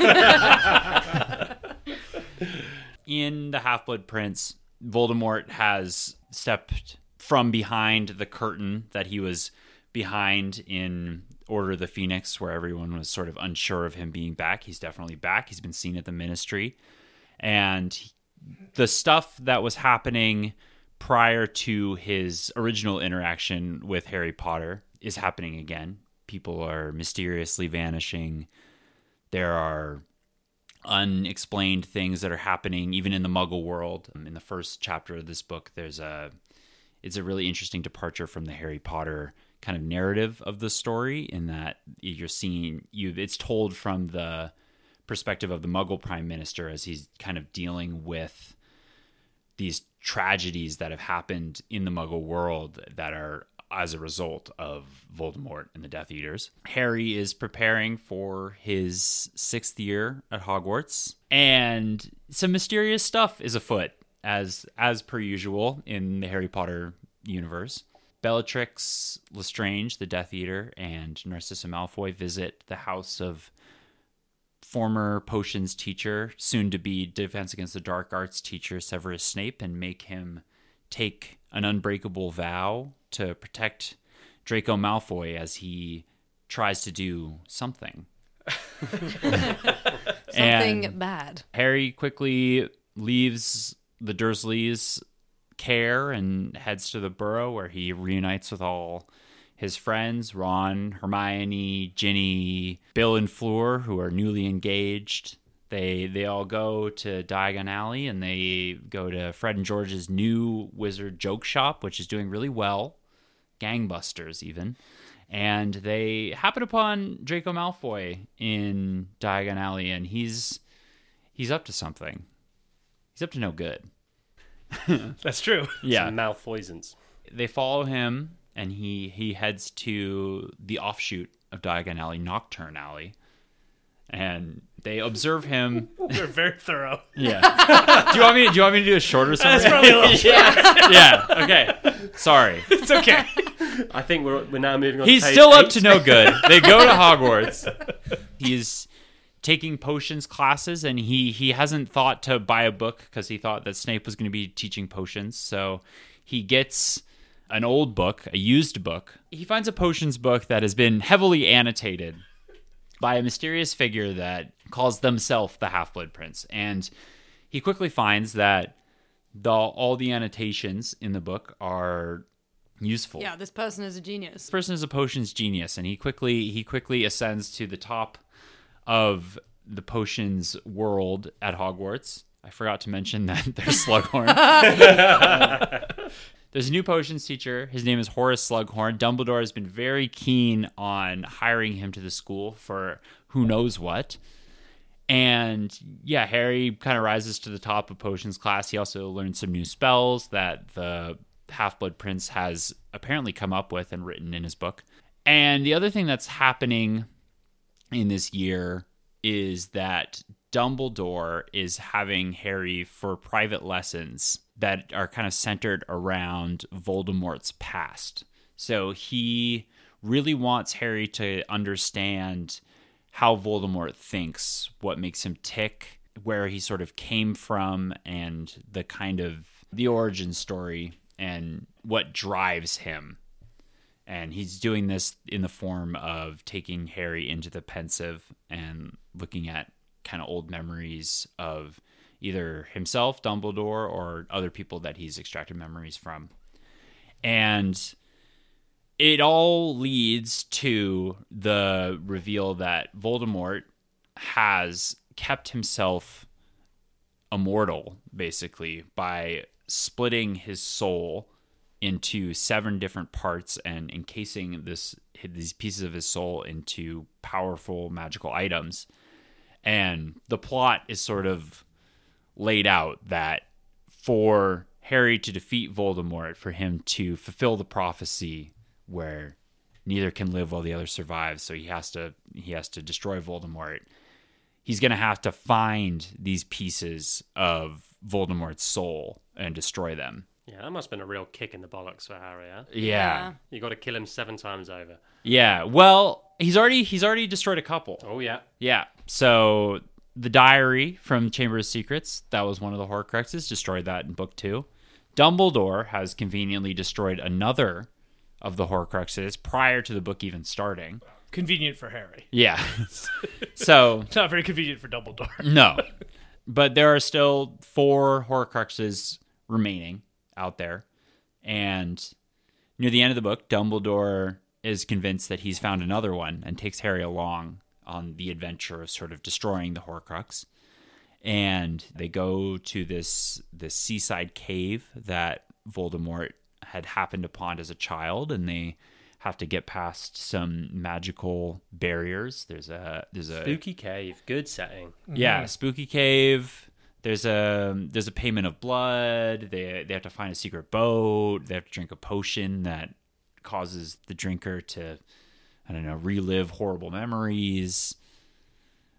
[3.07, 9.53] In The Half Blood Prince, Voldemort has stepped from behind the curtain that he was
[9.93, 14.35] behind in Order of the Phoenix, where everyone was sort of unsure of him being
[14.35, 14.65] back.
[14.65, 15.49] He's definitely back.
[15.49, 16.77] He's been seen at the ministry.
[17.39, 17.97] And
[18.75, 20.55] the stuff that was happening
[20.99, 25.99] prior to his original interaction with Harry Potter is happening again.
[26.27, 28.49] People are mysteriously vanishing.
[29.31, 30.03] There are
[30.87, 34.09] unexplained things that are happening even in the muggle world.
[34.15, 36.31] Um, in the first chapter of this book there's a
[37.03, 41.23] it's a really interesting departure from the Harry Potter kind of narrative of the story
[41.23, 44.53] in that you're seeing you it's told from the
[45.07, 48.55] perspective of the muggle prime minister as he's kind of dealing with
[49.57, 55.07] these tragedies that have happened in the muggle world that are as a result of
[55.15, 56.51] Voldemort and the Death Eaters.
[56.67, 63.93] Harry is preparing for his sixth year at Hogwarts, and some mysterious stuff is afoot,
[64.23, 67.85] as as per usual in the Harry Potter universe.
[68.23, 73.51] Bellatrix Lestrange, the Death Eater, and Narcissa Malfoy visit the house of
[74.63, 79.79] former potions teacher, soon to be Defense Against the Dark Arts teacher Severus Snape, and
[79.79, 80.43] make him
[80.91, 83.97] take an unbreakable vow to protect
[84.45, 86.05] Draco Malfoy as he
[86.49, 88.07] tries to do something.
[90.31, 91.43] Something bad.
[91.55, 95.03] Harry quickly leaves the Dursleys'
[95.57, 99.09] care and heads to the Burrow, where he reunites with all
[99.57, 105.39] his friends Ron, Hermione, Ginny, Bill, and Fleur, who are newly engaged.
[105.69, 110.71] They they all go to Diagon Alley and they go to Fred and George's new
[110.73, 112.97] wizard joke shop, which is doing really well,
[113.61, 114.77] gangbusters even.
[115.29, 120.61] And they happen upon Draco Malfoy in Diagon Alley, and he's
[121.33, 122.25] he's up to something.
[123.13, 123.83] He's up to no good.
[125.23, 125.67] That's true.
[125.83, 126.11] Yeah.
[126.11, 126.95] Malfoisance.
[127.33, 133.15] They follow him and he he heads to the offshoot of Diagon Alley, Knockturn Alley.
[134.11, 135.89] And they observe him.
[136.11, 137.01] They're very thorough.
[137.17, 137.41] Yeah.
[138.13, 139.59] do you want me to, do you want me to do a shorter summary?
[139.59, 140.33] That's probably a little
[140.93, 141.27] yeah.
[141.31, 142.11] Okay.
[142.15, 142.63] Sorry.
[142.71, 143.27] It's okay.
[143.91, 145.71] I think we're, we're now moving on He's to page still up eight.
[145.73, 146.33] to no good.
[146.47, 147.69] They go to Hogwarts.
[148.39, 148.87] He's
[149.43, 153.65] taking potions classes and he he hasn't thought to buy a book because he thought
[153.65, 155.37] that Snape was going to be teaching potions.
[155.37, 155.81] So
[156.25, 157.03] he gets
[157.51, 159.15] an old book, a used book.
[159.33, 162.15] He finds a potions book that has been heavily annotated
[163.01, 166.47] by a mysterious figure that calls themselves the Half-Blood Prince.
[166.51, 166.89] And
[167.49, 168.77] he quickly finds that
[169.35, 172.25] the all the annotations in the book are
[172.81, 174.33] useful Yeah, this person is a genius.
[174.45, 178.17] this person is a potions genius and he quickly he quickly ascends to the top
[178.87, 182.25] of the potions world at Hogwarts.
[182.45, 184.29] I forgot to mention that there's Slughorn.
[186.57, 187.67] there's a new potions teacher.
[187.67, 188.97] His name is Horace Slughorn.
[188.97, 194.17] Dumbledore has been very keen on hiring him to the school for who knows what.
[195.07, 198.71] And yeah, Harry kind of rises to the top of potions class.
[198.71, 201.19] He also learns some new spells that the
[201.51, 204.83] Half Blood Prince has apparently come up with and written in his book.
[205.27, 207.05] And the other thing that's happening
[207.93, 208.87] in this year
[209.23, 210.23] is that
[210.57, 218.25] Dumbledore is having Harry for private lessons that are kind of centered around Voldemort's past.
[218.57, 219.67] So he
[220.03, 222.63] really wants Harry to understand
[223.11, 228.83] how Voldemort thinks, what makes him tick, where he sort of came from, and the
[228.83, 233.19] kind of the origin story and what drives him.
[234.07, 239.51] And he's doing this in the form of taking Harry into the Pensieve and looking
[239.51, 239.71] at
[240.07, 241.81] kind of old memories of
[242.21, 246.31] either himself, Dumbledore, or other people that he's extracted memories from.
[247.23, 247.79] And
[248.99, 253.63] it all leads to the reveal that Voldemort
[254.17, 256.27] has kept himself
[257.31, 261.29] immortal, basically, by splitting his soul
[261.81, 268.33] into seven different parts and encasing this these pieces of his soul into powerful magical
[268.33, 268.87] items.
[269.67, 271.65] And the plot is sort of
[272.37, 273.43] laid out that
[273.89, 278.53] for Harry to defeat Voldemort, for him to fulfill the prophecy
[278.87, 279.37] where
[279.85, 283.21] neither can live while the other survives, so he has to he has to destroy
[283.21, 283.81] Voldemort.
[284.63, 290.27] He's going to have to find these pieces of Voldemort's soul and destroy them.
[290.47, 292.47] Yeah, that must have been a real kick in the bollocks for Harry.
[292.53, 292.65] Huh?
[292.73, 293.33] Yeah.
[293.51, 294.99] You got to kill him seven times over.
[295.25, 295.65] Yeah.
[295.65, 297.99] Well, he's already he's already destroyed a couple.
[298.05, 298.41] Oh yeah.
[298.59, 298.85] Yeah.
[299.07, 299.81] So
[300.15, 304.13] the diary from Chamber of Secrets, that was one of the Horcruxes, destroyed that in
[304.13, 304.65] book two.
[305.15, 307.87] Dumbledore has conveniently destroyed another
[308.43, 311.01] of the Horcruxes prior to the book even starting.
[311.33, 312.27] Convenient for Harry.
[312.31, 312.63] Yeah.
[313.55, 315.45] so It's not very convenient for Dumbledore.
[315.45, 315.79] no.
[316.47, 319.19] But there are still four Horcruxes
[319.49, 320.03] remaining
[320.37, 320.85] out there.
[321.43, 322.03] And
[322.79, 326.59] near the end of the book, Dumbledore is convinced that he's found another one and
[326.59, 330.45] takes Harry along on the adventure of sort of destroying the Horcrux.
[331.23, 336.31] And they go to this this seaside cave that Voldemort
[336.65, 338.77] had happened upon as a child, and they
[339.19, 342.45] have to get past some magical barriers.
[342.49, 344.89] There's a there's a Spooky cave, good setting.
[344.89, 345.17] Mm-hmm.
[345.17, 346.71] yeah, spooky cave.
[347.03, 349.49] There's a there's a payment of blood.
[349.53, 351.47] They they have to find a secret boat.
[351.47, 352.95] They have to drink a potion that
[353.47, 354.99] causes the drinker to
[355.69, 357.95] I don't know relive horrible memories.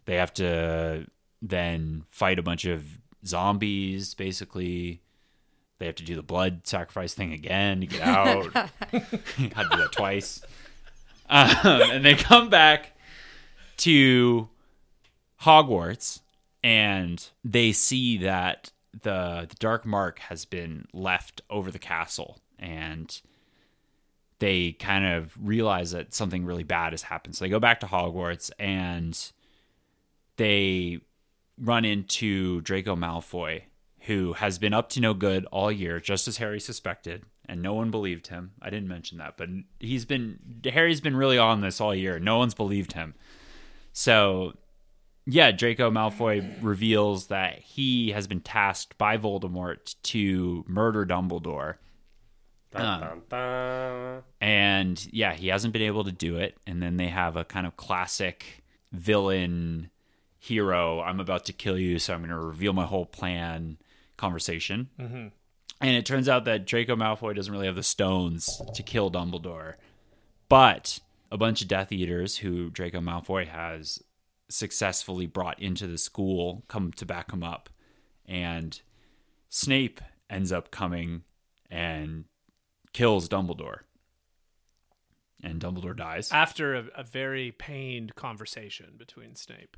[0.05, 1.05] They have to
[1.41, 2.85] then fight a bunch of
[3.25, 4.13] zombies.
[4.13, 5.01] Basically,
[5.79, 8.53] they have to do the blood sacrifice thing again to get out.
[8.53, 10.41] Had to do that twice.
[11.29, 12.97] Um, and they come back
[13.77, 14.47] to
[15.41, 16.21] Hogwarts
[16.63, 18.71] and they see that
[19.03, 23.21] the, the dark mark has been left over the castle and
[24.39, 27.35] they kind of realize that something really bad has happened.
[27.35, 29.19] So they go back to Hogwarts and
[30.37, 30.99] they
[31.59, 33.63] run into Draco Malfoy,
[34.01, 37.73] who has been up to no good all year, just as Harry suspected, and no
[37.73, 38.51] one believed him.
[38.61, 42.19] I didn't mention that, but he's been Harry's been really on this all year.
[42.19, 43.15] No one's believed him.
[43.91, 44.53] So,
[45.25, 51.75] yeah, Draco Malfoy reveals that he has been tasked by Voldemort to murder Dumbledore.
[52.71, 52.99] Dun, Um.
[53.01, 54.23] dun, dun.
[54.41, 56.57] And yeah, he hasn't been able to do it.
[56.67, 59.89] And then they have a kind of classic villain
[60.39, 63.77] hero, I'm about to kill you, so I'm going to reveal my whole plan
[64.15, 64.89] conversation.
[64.99, 65.27] Mm-hmm.
[65.81, 69.75] And it turns out that Draco Malfoy doesn't really have the stones to kill Dumbledore.
[70.49, 70.99] But
[71.31, 74.01] a bunch of Death Eaters who Draco Malfoy has
[74.49, 77.69] successfully brought into the school come to back him up.
[78.25, 78.79] And
[79.49, 81.23] Snape ends up coming
[81.69, 82.25] and
[82.97, 83.79] kills Dumbledore.
[85.43, 86.31] And Dumbledore dies.
[86.31, 89.77] After a, a very pained conversation between Snape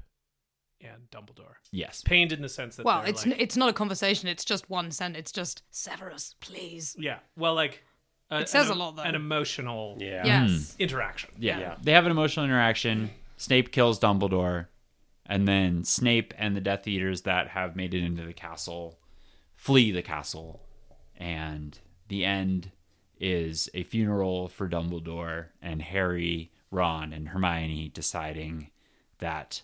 [0.82, 1.56] and Dumbledore.
[1.72, 2.02] Yes.
[2.02, 4.30] Pained in the sense that Well, it's like, n- it's not a conversation.
[4.30, 5.20] It's just one sentence.
[5.20, 6.96] It's just Severus, please.
[6.98, 7.20] yeah.
[7.36, 7.84] Well, like
[8.32, 9.02] a, It says an, a lot, though.
[9.04, 10.26] An emotional Yeah.
[10.26, 10.50] Yes.
[10.76, 10.82] Hmm.
[10.82, 11.32] interaction.
[11.38, 11.60] Yeah.
[11.60, 11.76] Yeah.
[11.82, 13.10] They have an emotional interaction.
[13.36, 14.68] Snape kills Dumbledore.
[15.26, 18.98] And then Snape and the Death Eaters that have made it into the castle
[19.56, 20.62] flee the castle.
[21.18, 21.78] And
[22.08, 22.72] the end
[23.20, 28.70] is a funeral for Dumbledore and Harry, Ron, and Hermione deciding
[29.20, 29.62] that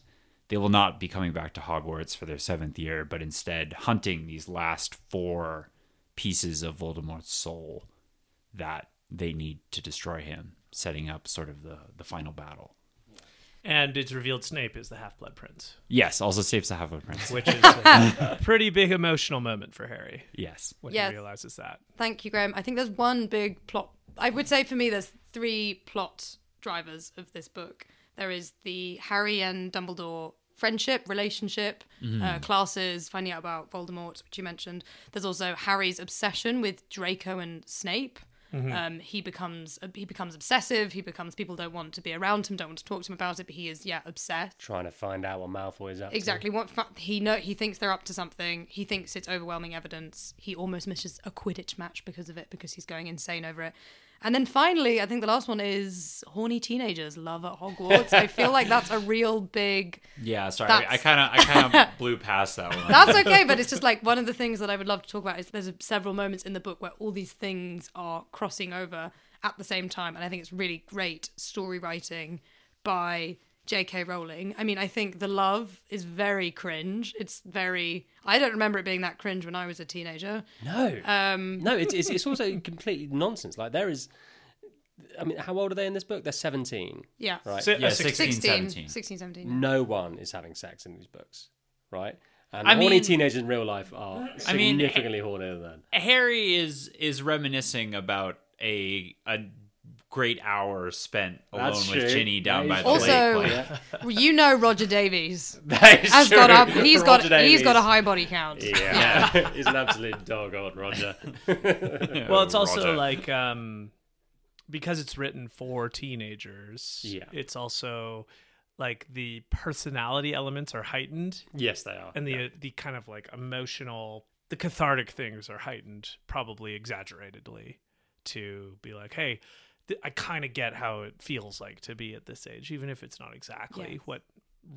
[0.48, 4.28] they will not be coming back to Hogwarts for their seventh year, but instead hunting
[4.28, 5.70] these last four
[6.16, 7.86] pieces of Voldemort's soul
[8.54, 12.76] that they need to destroy him, setting up sort of the the final battle.
[13.68, 17.04] And it's revealed Snape is the Half Blood Prince, Yes, also saves the Half Blood
[17.04, 17.32] Prince.
[17.32, 20.74] which is a pretty big emotional moment for Harry yes.
[20.82, 21.08] when Yeah.
[21.10, 21.80] he realizes that.
[21.98, 22.54] Thank you, Graham.
[22.56, 23.90] I think there's one big plot.
[24.18, 27.88] I would say for me, there's three plot drivers of this book.
[28.18, 31.84] There is the Harry and Dumbledore friendship, relationship,
[32.22, 34.84] uh, classes, finding out about Voldemort, which you mentioned.
[35.12, 38.20] There's also Harry's obsession with Draco and Snape.
[38.56, 40.94] Um, he becomes he becomes obsessive.
[40.94, 43.14] He becomes people don't want to be around him, don't want to talk to him
[43.14, 44.60] about it, but he is yeah obsessed.
[44.60, 46.18] Trying to find out what Malfoy is up to.
[46.18, 46.50] Exactly.
[46.50, 48.68] What fa- he know he thinks they're up to something.
[48.70, 50.34] He thinks it's overwhelming evidence.
[50.38, 53.74] He almost misses a Quidditch match because of it because he's going insane over it.
[54.22, 58.12] And then finally, I think the last one is horny teenagers love at Hogwarts.
[58.14, 60.02] I feel like that's a real big.
[60.22, 60.70] Yeah, sorry.
[60.70, 62.88] That's- I kind of I kind of blew past that one.
[62.88, 65.08] That's okay, but it's just like one of the things that I would love to
[65.10, 68.74] talk about is there's several moments in the book where all these things are crossing
[68.74, 69.12] over
[69.44, 72.40] at the same time, and I think it's really great story writing
[72.84, 74.04] by J.K.
[74.04, 74.54] Rowling.
[74.58, 77.14] I mean, I think the love is very cringe.
[77.20, 78.06] It's very.
[78.26, 80.44] I don't remember it being that cringe when I was a teenager.
[80.64, 81.00] No.
[81.06, 83.58] Um, No, it's, it's it's also completely nonsense.
[83.58, 84.10] Like there is,
[85.20, 86.24] I mean, how old are they in this book?
[86.24, 87.38] They're seventeen, yeah.
[87.46, 87.64] right?
[87.64, 88.88] Si- yeah, uh, 16, 16, 17.
[88.90, 89.60] 16, 17.
[89.60, 91.50] No one is having sex in these books,
[91.92, 92.18] right?
[92.54, 95.82] And I horny mean- teenagers in real life are I mean, significantly hornier than.
[95.92, 99.50] Harry is is reminiscing about a a
[100.16, 102.10] great hour spent alone That's with true.
[102.10, 102.92] Ginny down by the true.
[102.94, 103.10] lake.
[103.12, 106.38] Also- Like, you know Roger Davies That is has true.
[106.38, 106.70] got up.
[106.70, 108.64] He's got Roger he's got a high body count.
[108.64, 111.18] Yeah, he's an absolute dog, old Roger.
[111.48, 112.96] Well, it's also Roger.
[112.96, 113.92] like um,
[114.70, 117.02] because it's written for teenagers.
[117.04, 117.26] Yeah.
[117.34, 118.26] it's also
[118.78, 122.12] like the personality elements are heightened, yes, they are.
[122.16, 127.80] and the the kind of like emotional, the cathartic things are heightened, probably exaggeratedly,
[128.26, 129.42] to be like, hey.
[129.88, 132.90] Th- I kind of get how it feels like to be at this age, even
[132.90, 134.02] if it's not exactly Yes.
[134.06, 134.22] what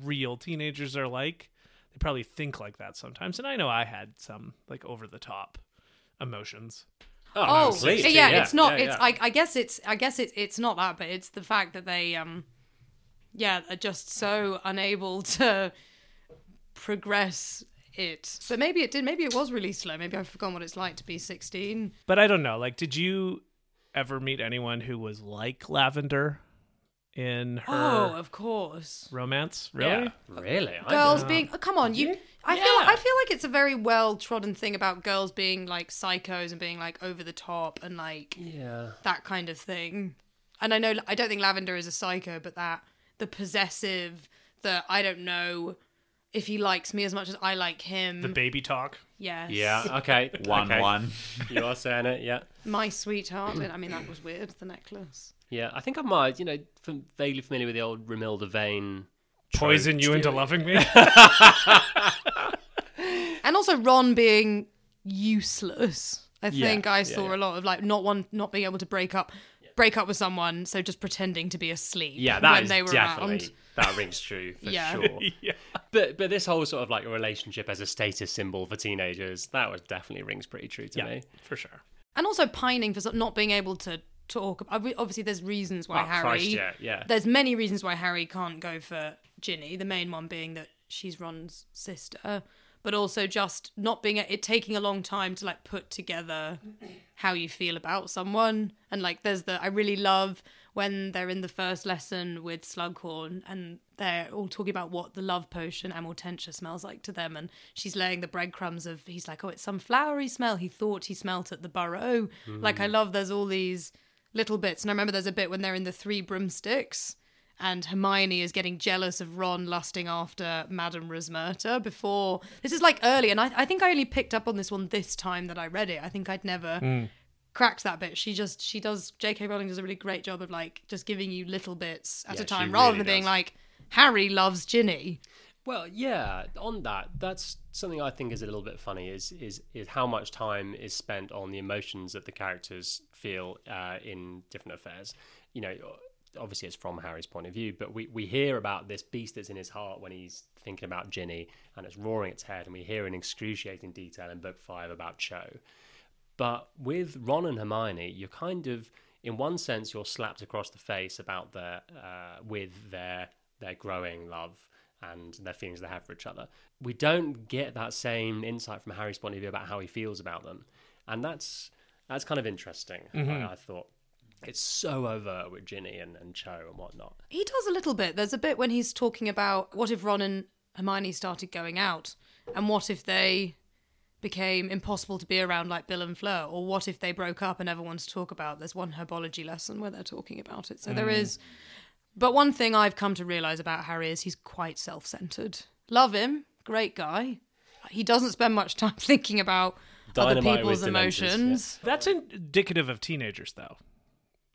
[0.03, 1.49] real teenagers are like.
[1.91, 5.17] They probably think like that sometimes, and I know I had some like over the
[5.19, 5.57] top
[6.21, 6.85] emotions.
[7.35, 8.73] Oh, completely, yeah, yeah, it's not.
[8.79, 9.03] yeah, it's yeah.
[9.03, 11.85] I, I guess it's I guess it's it's not that, but it's the fact that
[11.85, 12.43] they um,
[13.33, 15.71] yeah, are just so unable to
[16.73, 18.39] progress it.
[18.49, 19.03] But maybe it did.
[19.05, 19.97] Maybe it was really slow.
[19.97, 21.93] Maybe I've forgotten what it's like to be sixteen.
[22.07, 22.57] But I don't know.
[22.57, 23.41] Like, did you
[23.99, 26.39] ever meet anyone who was like Lavender
[27.15, 29.09] in her Oh, of course.
[29.11, 29.69] romance?
[29.73, 30.11] Really?
[30.27, 30.73] Really?
[30.85, 32.15] I Girls being oh, come on you.
[32.45, 35.89] I feel I feel like it's a very well trodden thing about girls being like
[35.89, 38.91] psychos and being like over the top and like Yeah.
[39.03, 40.15] that kind of thing.
[40.61, 42.83] And I know I don't think Lavender is a psycho, but that
[43.17, 44.29] the possessive,
[44.61, 45.75] the I don't know
[46.31, 48.21] if he likes me as much as I like him.
[48.21, 48.97] The baby talk.
[49.19, 49.51] Yes.
[49.51, 49.83] Yeah.
[49.99, 50.31] Okay.
[50.45, 50.81] one okay.
[50.81, 51.11] one.
[51.51, 52.21] You are saying it.
[52.23, 52.39] Yeah.
[52.65, 53.59] My sweetheart.
[53.59, 54.49] I mean, that was weird.
[54.59, 55.33] The necklace.
[55.49, 55.69] Yeah.
[55.73, 56.39] I think I might.
[56.39, 59.05] You know, fam- vaguely familiar with the old Romilda Vane.
[59.55, 60.77] Poison you into loving me.
[63.43, 64.67] And also Ron being
[65.03, 66.27] useless.
[66.43, 67.35] I Yeah, think I yeah, saw yeah.
[67.35, 69.31] a lot of like not one not being able to break up
[69.79, 72.81] break up with someone, so just pretending to be asleep Yeah, that when is they
[72.83, 73.51] were definitely around.
[73.75, 74.91] that rings true for Yeah.
[74.91, 75.19] sure.
[75.41, 75.53] yeah.
[75.91, 79.71] But but this whole sort of like relationship as a status symbol for teenagers that
[79.71, 81.23] was definitely rings pretty true to Yeah, me.
[81.41, 81.81] for sure.
[82.15, 84.65] And also pining for not being able to talk.
[84.69, 86.21] Obviously, there's reasons why Oh, Harry.
[86.21, 87.03] Christ, yeah, yeah.
[87.07, 89.75] There's many reasons why Harry can't go for Ginny.
[89.77, 92.43] The main one being that she's Ron's sister,
[92.89, 96.57] but also just not being at it taking a long time to like put together
[97.13, 98.71] how you feel about someone.
[98.89, 100.41] And like, there's the I really love
[100.73, 105.21] when they're in the first lesson with Slughorn and they're all talking about what the
[105.21, 109.43] love potion Amortentia smells like to them, and she's laying the breadcrumbs of he's like,
[109.43, 112.27] oh, it's some flowery smell he thought he smelt at the burrow.
[112.47, 112.93] Like, I mm.
[112.93, 113.91] love there's all these
[114.33, 117.17] little bits, and I remember there's a bit when they're in the Three Broomsticks.
[117.61, 122.39] And Hermione is getting jealous of Ron lusting after Madame Rosmerta before.
[122.61, 124.87] This is like early, and I, I think I only picked up on this one
[124.87, 125.99] this time that I read it.
[126.01, 127.09] I think I'd never
[127.53, 128.17] cracked that bit.
[128.17, 129.47] She just she does J.K.
[129.47, 132.41] Rowling does a really great job of like just giving you little bits at Yeah,
[132.43, 133.27] a time rather really than being does.
[133.29, 133.53] like
[133.89, 135.19] Harry loves Ginny.
[135.65, 136.45] Well, yeah.
[136.57, 139.09] On that, that's something I think is a little bit funny.
[139.09, 143.57] Is is is how much time is spent on the emotions that the characters feel
[143.69, 145.13] uh, in different affairs.
[145.53, 145.75] You know,
[146.37, 149.49] obviously it's from Harry's point of view, but we we hear about this beast that's
[149.49, 152.83] in his heart when he's thinking about Ginny, and it's roaring its head, and we
[152.83, 155.57] hear in excruciating detail in book five about Cho.
[156.37, 158.89] But with Ron and Hermione, you're kind of,
[159.23, 164.29] in one sense, you're slapped across the face about their, uh, with their their growing
[164.29, 164.67] love
[165.01, 166.47] and their feelings they have for each other.
[166.81, 170.19] We don't get that same insight from Harry's point of view about how he feels
[170.19, 170.65] about them,
[171.07, 171.71] and that's
[172.07, 173.01] That's kind of interesting.
[173.13, 173.87] I, I thought
[174.43, 177.15] it's so overt with Ginny and, and Cho and whatnot.
[177.29, 178.15] He does a little bit.
[178.15, 182.15] There's a bit when he's talking about what if Ron and Hermione started going out,
[182.55, 183.55] and what if they
[184.21, 187.59] became impossible to be around like Bill and Fleur, or what if they broke up
[187.59, 188.59] and everyone's to talk about.
[188.59, 190.81] There's one herbology lesson where they're talking about it.
[190.81, 191.17] So there mm.
[191.17, 191.39] is.
[192.15, 195.59] But one thing I've come to realize about Harry is he's quite self-centered.
[195.89, 197.39] Love him, great guy.
[197.89, 199.77] He doesn't spend much time thinking about
[200.17, 201.33] other people's with Dementors, yeah.
[201.35, 201.79] emotions.
[201.83, 203.77] That's indicative of teenagers, though.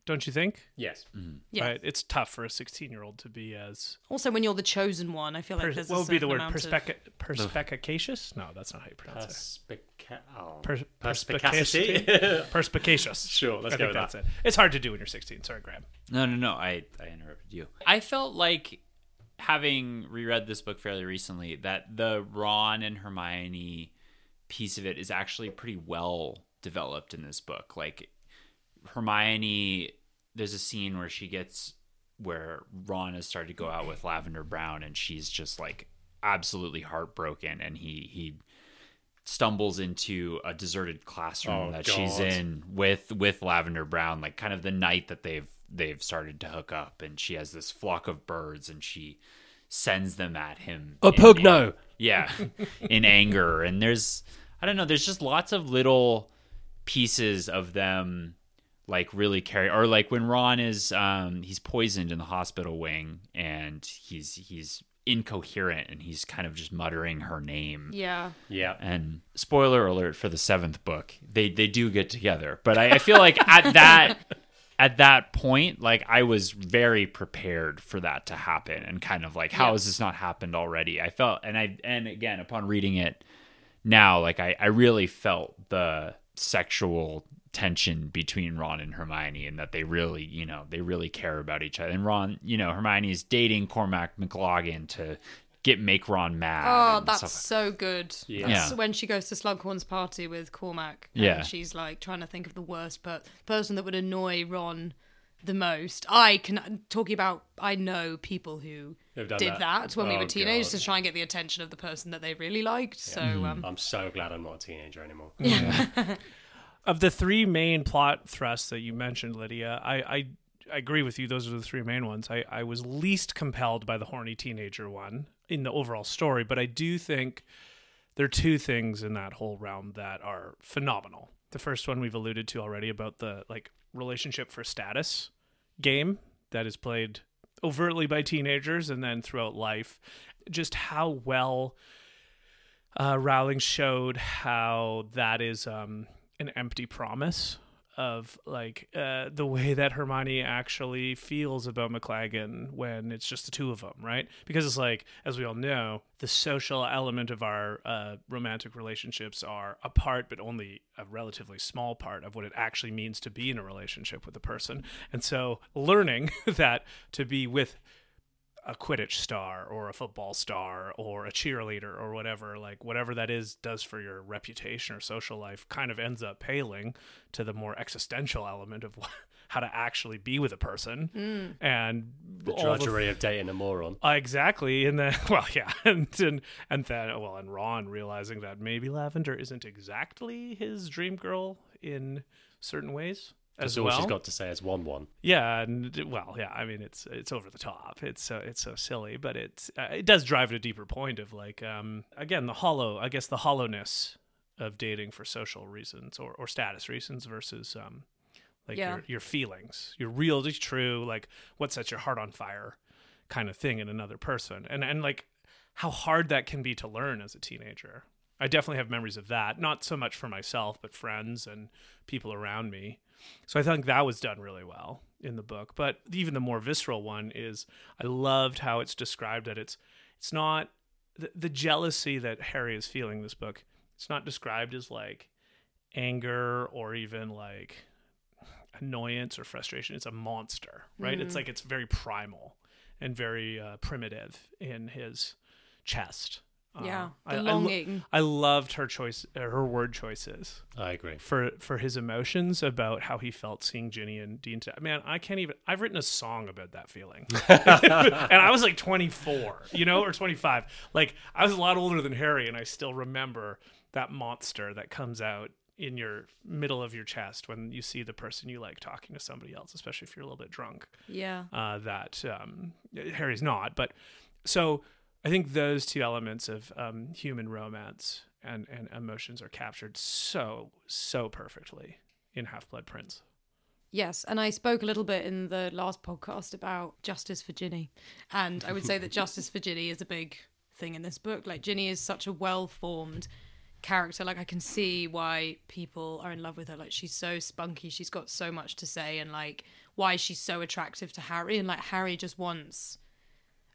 [0.05, 0.67] Don't you think?
[0.75, 1.05] Yes.
[1.51, 1.65] Yeah.
[1.65, 1.79] Right?
[1.81, 3.97] It's tough for a 16 year old to be as.
[4.09, 6.17] Also, when you're the chosen one, I feel like Per- there's what a would be
[6.19, 6.35] the word?
[6.41, 6.81] amount of-
[7.17, 8.35] perspicacious?
[8.35, 9.83] No, that's not how you pronounce it.
[10.37, 10.59] Oh.
[10.61, 12.03] Per- Perspicacity?
[12.05, 12.43] perspicacity?
[12.51, 13.25] perspicacious.
[13.27, 14.19] Sure, let's I go think with that's that.
[14.25, 14.31] it.
[14.43, 15.43] It's hard to do when you're 16.
[15.43, 15.85] Sorry, Graham.
[16.11, 16.51] No, no, no.
[16.51, 17.67] I, I interrupted you.
[17.85, 18.79] I felt like
[19.39, 23.91] having reread this book fairly recently that the Ron and Hermione
[24.47, 27.75] piece of it is actually pretty well developed in this book.
[27.75, 28.09] Like
[28.93, 29.91] Hermione,
[30.35, 31.73] there's a scene where she gets
[32.17, 35.87] where Ron has started to go out with Lavender Brown and she's just like
[36.23, 38.37] absolutely heartbroken and he he
[39.25, 44.53] stumbles into a deserted classroom Oh, that she's in with with Lavender Brown like kind
[44.53, 48.07] of the night that they've they've started to hook up and she has this flock
[48.07, 49.19] of birds and she
[49.67, 51.73] sends them at him A in- pugno.
[51.97, 52.31] yeah
[52.81, 54.23] in anger and there's
[54.61, 56.29] i don't know there's just lots of little
[56.85, 58.35] pieces of them
[58.87, 63.19] like really carry or like when ron is um he's poisoned in the hospital wing
[63.33, 68.31] and he's he's incoherent and he's kind of just muttering her name Yeah.
[68.49, 68.75] Yeah.
[68.79, 72.97] and spoiler alert for the seventh book they they do get together but i, I
[72.97, 74.17] feel like at that
[74.79, 79.35] at that point like i was very prepared for that to happen and kind of
[79.35, 79.71] like how Yeah.
[79.73, 83.23] has this not happened already i felt and i and again upon reading it
[83.83, 87.25] now like i i really felt the sexual
[87.55, 91.63] tension between ron and hermione and that they really you know they really care about
[91.63, 95.17] each other and ron you know hermione is dating cormac McLaggen to
[95.63, 98.15] get make ron mad Oh, that's stuff so good.
[98.27, 98.47] Yeah.
[98.47, 98.75] That's Yeah.
[98.77, 101.09] when she goes to Slughorn's party with Cormac.
[101.15, 101.41] And Yeah.
[101.41, 104.93] she's like trying to think of the worst per- person that would annoy Ron
[105.43, 106.05] the most.
[106.07, 107.45] I can talking about.
[107.59, 109.57] I know people who did that.
[109.59, 110.77] that, when we Oh, were teenagers God.
[110.77, 112.99] to try and get the attention of the person that they really liked.
[112.99, 115.31] So um, I'm so glad I'm not a teenager anymore.
[116.85, 120.27] Of the three main plot thrusts that you mentioned, Lydia, I, I,
[120.71, 121.27] I agree with you.
[121.27, 122.29] Those are the three main ones.
[122.29, 126.59] I, I was least compelled by the horny teenager one in the overall story, but
[126.59, 127.43] I do think
[128.15, 131.31] there are two things in that whole realm that are phenomenal.
[131.51, 135.31] The first one we've alluded to already about the like relationship for status
[135.81, 136.19] game
[136.51, 137.21] that is played
[137.63, 139.99] overtly by teenagers and then throughout life.
[140.49, 141.75] Just how well
[142.99, 146.07] uh, Rowling showed how that is um,
[146.39, 147.57] an empty promise
[147.97, 153.51] of like uh, the way that Hermione actually feels about McLaggen when it's just the
[153.51, 154.27] two of them, right?
[154.45, 159.43] Because it's like, as we all know, the social element of our uh, romantic relationships
[159.43, 163.29] are a part, but only a relatively small part of what it actually means to
[163.29, 164.83] be in a relationship with a person.
[165.13, 166.83] And so, learning that
[167.13, 167.77] to be with
[168.65, 173.29] a Quidditch star or a football star or a cheerleader or whatever, like whatever that
[173.29, 176.95] is does for your reputation or social life, kind of ends up paling
[177.31, 178.95] to the more existential element of
[179.49, 181.55] how to actually be with a person.
[181.61, 182.11] And
[182.43, 183.97] The all the drudgery of dating a moron.
[184.03, 188.59] uh, exactly, and then well, yeah, and and and then well, and Ron realizing that
[188.59, 192.23] maybe Lavender isn't exactly his dream girl in
[192.59, 193.97] certain ways as That's all well.
[193.97, 195.07] she's got to say is one one.
[195.21, 196.49] Yeah, and well, yeah.
[196.51, 197.99] I mean, it's it's over the top.
[198.01, 201.19] It's so it's so silly, but it's uh, it does drive at a deeper point
[201.19, 202.97] of like um again the hollow.
[202.97, 204.17] I guess the hollowness
[204.59, 208.03] of dating for social reasons or or status reasons versus um
[208.67, 208.95] like Yeah.
[208.95, 211.27] your your feelings, your real, just true, like
[211.57, 212.77] what sets your heart on fire,
[213.29, 215.25] kind of thing in another person, and and like
[215.79, 218.03] how hard that can be to learn as a teenager.
[218.39, 221.69] I definitely have memories of that, not so much for myself, but friends and
[222.05, 222.99] people around me.
[223.45, 225.73] So I think that was done really well in the book.
[225.75, 227.65] But even the more visceral one is
[228.01, 229.77] I loved how it's described that it's
[230.17, 230.69] it's not
[231.17, 233.63] the, the jealousy that Harry is feeling in this book.
[233.95, 235.29] It's not described as like
[235.95, 237.85] anger or even like
[238.79, 239.95] annoyance or frustration.
[239.95, 241.19] It's a monster, right?
[241.19, 242.55] It's like it's very primal
[242.99, 245.35] and very uh, primitive in his
[245.83, 246.41] chest.
[246.77, 248.03] Uh, yeah, I- the I lo- longing.
[248.11, 251.17] I loved her choice, uh, her word choices I agree.
[251.17, 254.59] for for his emotions about how he felt seeing Ginny and Dean.
[254.59, 255.55] Ta- Man, I can't even.
[255.67, 260.11] I've written a song about that feeling, and I was like 24, you know, or
[260.11, 260.65] 25.
[260.93, 263.59] Like I was a lot older than Harry, and I still remember
[263.93, 268.13] that monster that comes out in your middle of your chest when you see the
[268.13, 270.87] person you like talking to somebody else, especially if you're a little bit drunk.
[271.07, 271.45] Yeah.
[271.51, 272.71] Uh, that um,
[273.13, 273.91] Harry's not, but
[274.45, 274.83] so
[275.25, 280.71] I think those two elements of um, human romance and and emotions are captured so
[280.85, 281.97] so perfectly
[282.35, 283.23] in Half Blood Prince.
[283.91, 287.91] Yes, and I spoke a little bit in the last podcast about justice for Ginny,
[288.31, 290.37] and I would say that justice for Ginny is a big
[290.75, 291.47] thing in this book.
[291.47, 293.27] Like Ginny is such a well-formed
[293.81, 294.23] character.
[294.23, 296.75] Like I can see why people are in love with her.
[296.75, 299.63] Like she's so spunky, she's got so much to say, and like
[299.95, 301.57] why she's so attractive to Harry.
[301.57, 302.99] And like Harry just wants,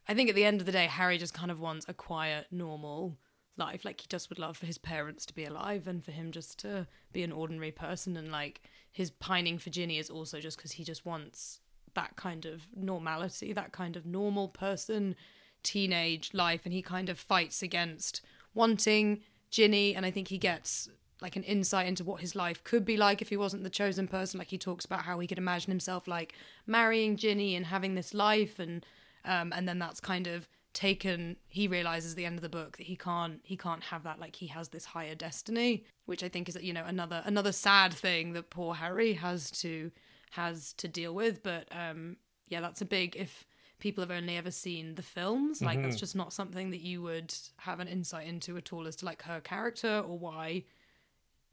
[0.07, 2.47] I think at the end of the day, Harry just kind of wants a quiet,
[2.51, 3.17] normal
[3.57, 3.85] life.
[3.85, 6.59] Like he just would love for his parents to be alive and for him just
[6.59, 8.17] to be an ordinary person.
[8.17, 11.59] And like his pining for Ginny is also just because he just wants
[11.93, 15.15] that kind of normality, that kind of normal person
[15.63, 16.61] teenage life.
[16.65, 18.21] And he kind of fights against
[18.53, 19.95] wanting Ginny.
[19.95, 20.89] And I think he gets
[21.21, 24.07] like an insight into what his life could be like if he wasn't the chosen
[24.07, 24.39] person.
[24.39, 26.33] Like he talks about how he could imagine himself like
[26.65, 28.83] marrying Ginny and having this life and
[29.25, 32.77] um, and then that's kind of taken he realizes at the end of the book
[32.77, 36.29] that he can't he can't have that like he has this higher destiny which i
[36.29, 39.91] think is you know another another sad thing that poor harry has to
[40.31, 42.15] has to deal with but um
[42.47, 43.45] yeah that's a big if
[43.79, 47.33] people have only ever seen the films like that's just not something that you would
[47.57, 50.63] have an insight into at all as to like her character or why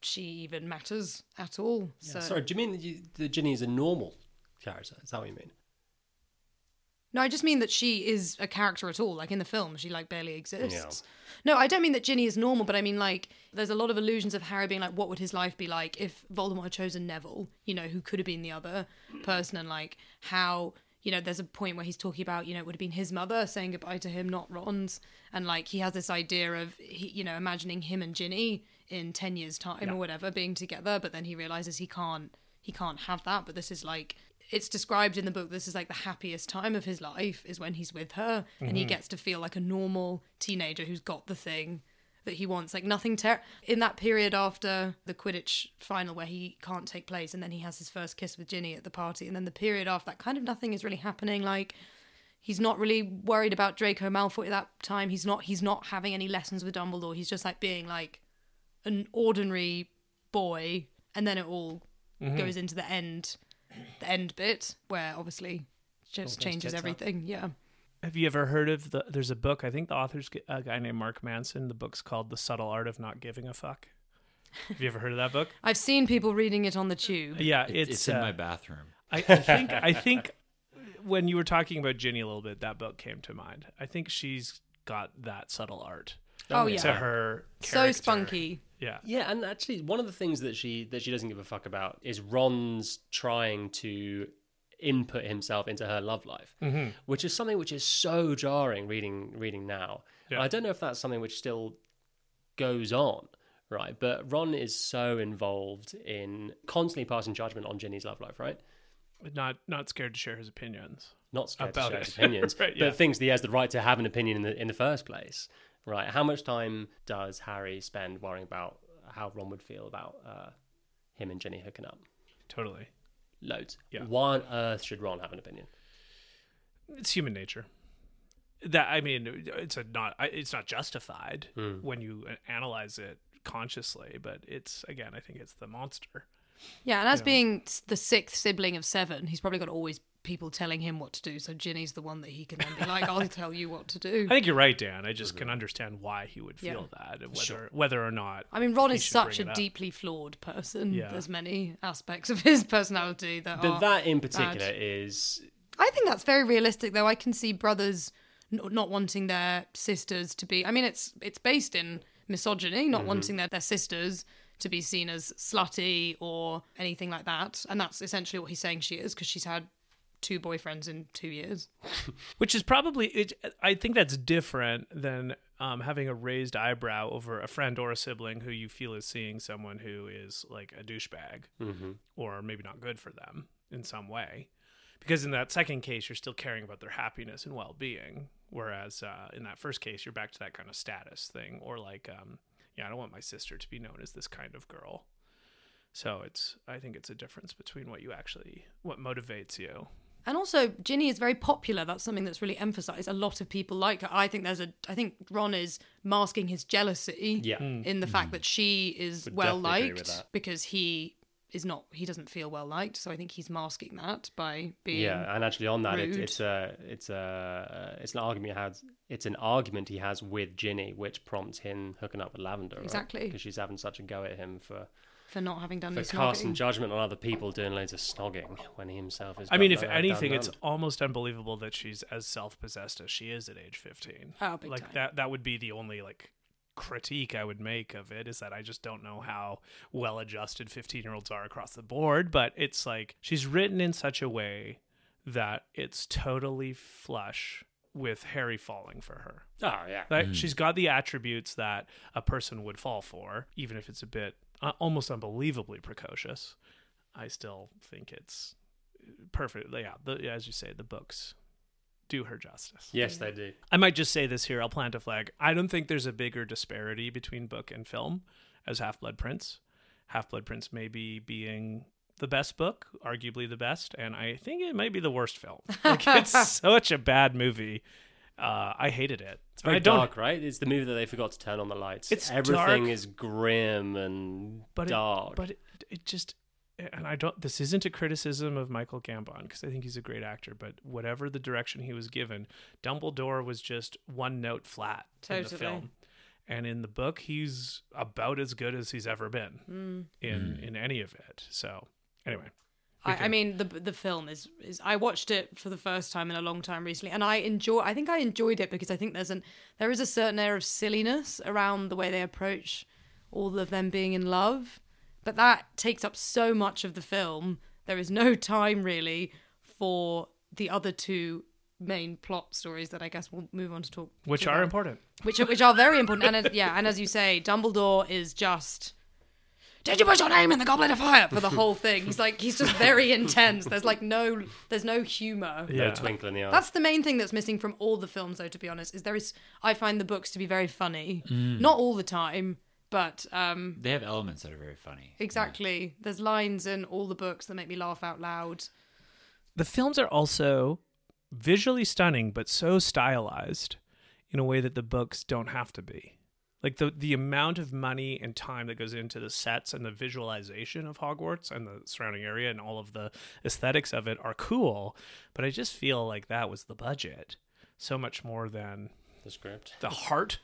[0.02, 3.62] she even matters at all so Sorry, do you mean that, you, that Ginny is
[3.62, 4.14] a normal
[4.62, 4.94] character?
[5.02, 5.50] Is that what you mean?
[7.12, 9.14] No, I just mean that she is a character at all.
[9.14, 11.02] Like in the film, she like barely exists.
[11.44, 13.90] No, I don't mean that Ginny is normal, but I mean like there's a lot
[13.90, 16.72] of illusions of Harry being like, what would his life be like if Voldemort had
[16.72, 17.48] chosen Neville?
[17.64, 18.86] You know, who could have been the other
[19.22, 22.60] person, and like how you know, there's a point where he's talking about you know
[22.60, 25.00] it would have been his mother saying goodbye to him, not Ron's,
[25.32, 29.12] and like he has this idea of he, you know imagining him and Ginny in
[29.12, 33.00] ten years time or whatever being together, but then he realizes he can't he can't
[33.00, 33.46] have that.
[33.46, 34.16] But this is like
[34.50, 37.60] it's described in the book this is like the happiest time of his life is
[37.60, 38.88] when he's with her and he mm-hmm.
[38.88, 41.82] gets to feel like a normal teenager who's got the thing
[42.24, 46.56] that he wants like nothing ter- in that period after the quidditch final where he
[46.60, 49.26] can't take place and then he has his first kiss with ginny at the party
[49.26, 51.74] and then the period after that kind of nothing is really happening like
[52.40, 56.14] he's not really worried about draco malfoy at that time he's not he's not having
[56.14, 58.20] any lessons with dumbledore he's just like being like
[58.84, 59.90] an ordinary
[60.32, 61.82] boy and then it all
[62.20, 62.36] mm-hmm.
[62.36, 63.36] goes into the end
[64.00, 65.66] the end bit where obviously
[66.10, 66.78] just goes changes tits up.
[66.78, 67.22] everything.
[67.26, 67.48] Yeah.
[68.02, 69.04] Have you ever heard of the?
[69.08, 69.64] There's a book.
[69.64, 71.66] I think the author's a guy named Mark Manson.
[71.68, 73.88] The book's called The Subtle Art of Not Giving a Fuck.
[74.68, 75.48] Have you ever heard of that book?
[75.64, 77.40] I've seen people reading it on the tube.
[77.40, 78.86] Yeah, It's, it's, in uh, my bathroom.
[79.10, 80.30] I, I think I think
[81.02, 83.66] when you were talking about Ginny a little bit, that book came to mind.
[83.80, 86.16] I think she's got that subtle art
[86.50, 86.74] Oh, yeah.
[86.76, 86.80] yeah.
[86.82, 87.44] to her.
[87.60, 88.62] So spunky.
[88.80, 88.98] Yeah.
[89.04, 91.66] Yeah, and actually, one of the things that she that she doesn't give a fuck
[91.66, 94.28] about is Ron's trying to
[94.80, 96.90] input himself into her love life, Mm-hmm.
[97.06, 100.02] which is something which is so jarring reading reading now.
[100.30, 100.40] Yeah.
[100.40, 101.74] I don't know if that's something which still
[102.56, 103.26] goes on,
[103.70, 103.98] right?
[103.98, 108.58] But Ron is so involved in constantly passing judgment on Ginny's love life, right?
[109.34, 111.14] Not not scared to share his opinions.
[111.32, 112.06] Not scared About to share it.
[112.06, 112.86] his opinions, Right, yeah.
[112.86, 114.74] but thinks that he has the right to have an opinion in the in the
[114.74, 115.48] first place,
[115.88, 116.08] right?
[116.08, 118.78] How much time does Harry spend worrying about
[119.10, 120.50] how Ron would feel about uh,
[121.16, 121.98] him and Ginny hooking up?
[122.48, 122.88] Totally.
[123.42, 123.78] Loads.
[123.90, 124.04] Yeah.
[124.04, 125.66] Why on earth should Ron have an opinion?
[126.88, 127.66] It's human nature.
[128.66, 130.16] That I mean, it's a not.
[130.20, 131.74] It's not justified Hmm.
[131.82, 135.12] when you analyze it consciously, but it's again.
[135.14, 136.26] I think it's the monster.
[136.84, 140.80] Yeah, and as being the sixth sibling of seven, he's probably got always people telling
[140.80, 141.38] him what to do.
[141.38, 143.98] So Ginny's the one that he can then be like, "I'll tell you what to
[143.98, 145.06] do." I think you're right, Dan.
[145.06, 145.52] I just can mm-hmm.
[145.52, 147.10] understand why he would feel Yeah.
[147.10, 148.46] that, and whether whether or not.
[148.52, 149.56] I mean, Ron is such a bring it up.
[149.56, 150.92] deeply flawed person.
[150.92, 151.10] Yeah.
[151.10, 153.80] There's many aspects of his personality that But are.
[153.80, 155.42] that in particular is
[155.78, 157.06] I think that's very realistic, though.
[157.06, 158.12] I can see brothers
[158.52, 160.66] n- not wanting their sisters to be.
[160.66, 163.08] I mean, it's it's based in misogyny, not mm-hmm.
[163.08, 164.24] wanting their, their sisters
[164.58, 167.64] to be seen as slutty or anything like that.
[167.68, 169.68] And that's essentially what he's saying she is, because she's had
[170.20, 171.68] two boyfriends in two years.
[172.38, 177.40] which is probably it, i think that's different than um, having a raised eyebrow over
[177.40, 180.84] a friend or a sibling who you feel is seeing someone who is like a
[180.84, 181.44] douchebag
[182.16, 184.48] or maybe not good for them in some way.
[185.00, 189.28] Because in that second case you're still caring about their happiness and well-being whereas uh,
[189.36, 192.38] in that first case you're back to that kind of status thing or like um,
[192.76, 195.04] yeah i don't want my sister to be known as this kind of girl.
[195.92, 199.88] So it's i think it's a difference between what you actually what motivates you
[200.26, 201.84] And also, Ginny is very popular.
[201.84, 203.08] That's something that's really emphasized.
[203.08, 204.08] A lot of people like her.
[204.10, 204.72] I think there's a.
[204.88, 207.58] I think Ron is masking his jealousy Yeah.
[207.58, 207.82] Hmm.
[207.84, 208.32] in the fact hmm.
[208.32, 211.16] that she is Would well definitely agree with liked because he
[211.52, 211.84] is not.
[211.92, 212.96] He doesn't feel well liked.
[212.96, 215.00] So I think he's masking that by being.
[215.00, 218.84] Yeah, and actually on that, it, it's a it's a it's an argument he has.
[219.08, 222.78] It's an argument he has with Ginny, which prompts him hooking up with Lavender.
[222.82, 223.24] Exactly.
[223.24, 224.86] because she's having such a go at him for
[225.28, 226.54] for not having done for his casting snogging.
[226.54, 229.48] judgment on other people doing loads of snogging when he himself is.
[229.52, 230.56] I mean, if no anything, it's road.
[230.62, 234.34] almost unbelievable that she's as self-possessed as she is at age 15.
[234.40, 234.90] Oh, big like time.
[234.94, 236.30] that that would be the only like
[236.76, 239.58] critique I would make of it is that I just don't know how
[239.92, 244.78] well-adjusted 15-year-olds are across the board, but it's like she's written in such a way
[245.26, 249.42] that it's totally flush with Harry falling for her.
[249.62, 250.04] Oh yeah.
[250.08, 250.32] Like hmm.
[250.32, 254.36] she's got the attributes that a person would fall for, even if it's a bit
[254.62, 256.54] uh, almost unbelievably precocious.
[257.14, 258.54] I still think it's
[259.32, 259.68] perfect.
[259.72, 261.34] Yeah, the, as you say, the books
[262.08, 262.88] do her justice.
[262.92, 263.52] Yes, they do.
[263.70, 264.62] I might just say this here.
[264.62, 265.30] I'll plant a flag.
[265.38, 268.22] I don't think there's a bigger disparity between book and film
[268.66, 269.58] as Half Blood Prince.
[270.06, 271.84] Half Blood Prince maybe being
[272.18, 275.60] the best book, arguably the best, and I think it might be the worst film.
[275.84, 276.30] Like it's
[276.60, 277.82] such a bad movie.
[278.38, 279.40] Uh, I hated it.
[279.54, 280.40] It's very I don't, dark, right?
[280.42, 282.12] It's the movie that they forgot to turn on the lights.
[282.12, 282.90] It's everything dark.
[282.92, 285.30] is grim and but dark.
[285.32, 285.58] It, but it,
[285.90, 286.34] it just
[286.78, 290.00] and I don't this isn't a criticism of Michael Gambon because I think he's a
[290.00, 292.46] great actor but whatever the direction he was given
[292.84, 295.90] Dumbledore was just one note flat in the film
[296.46, 300.04] and in the book he's about as good as he's ever been Mm.
[300.22, 301.88] in in any of it so
[302.24, 302.46] anyway
[303.04, 304.80] I, I mean, the the film is is.
[304.84, 307.80] I watched it for the first time in a long time recently, and I enjoy.
[307.80, 309.42] I think I enjoyed it because I think there's an
[309.78, 312.86] there is a certain air of silliness around the way they approach
[313.30, 314.80] all of them being in love,
[315.24, 317.58] but that takes up so much of the film.
[317.86, 319.32] There is no time really
[319.62, 321.44] for the other two
[321.80, 324.10] main plot stories that I guess we'll move on to talk.
[324.24, 326.34] which to are about important which are, which are very important.
[326.34, 328.94] And yeah, and as you say, Dumbledore is just.
[329.84, 332.04] Did you put your name in the goblet of fire for the whole thing?
[332.04, 333.64] He's like he's just very intense.
[333.64, 335.66] There's like no there's no humor.
[335.70, 336.50] no twinkle in the eye.
[336.50, 338.48] That's the main thing that's missing from all the films, though.
[338.48, 341.60] To be honest, is there is I find the books to be very funny, Mm.
[341.60, 342.58] not all the time,
[342.90, 345.14] but um They have elements that are very funny.
[345.18, 345.94] exactly.
[346.00, 348.64] There's lines in all the books that make me laugh out loud.
[349.56, 350.78] the films are also
[351.32, 353.76] visually stunning but so stylized
[354.30, 356.17] in a way that the books don't have to be
[356.62, 359.90] like the the amount of money and time that goes into the sets and the
[359.90, 363.10] visualization of Hogwarts and the surrounding area and all of the
[363.44, 364.96] aesthetics of it are cool
[365.34, 367.36] but I just feel like that was the budget
[367.76, 368.90] so much more than
[369.24, 369.74] the script.
[369.80, 370.38] the heart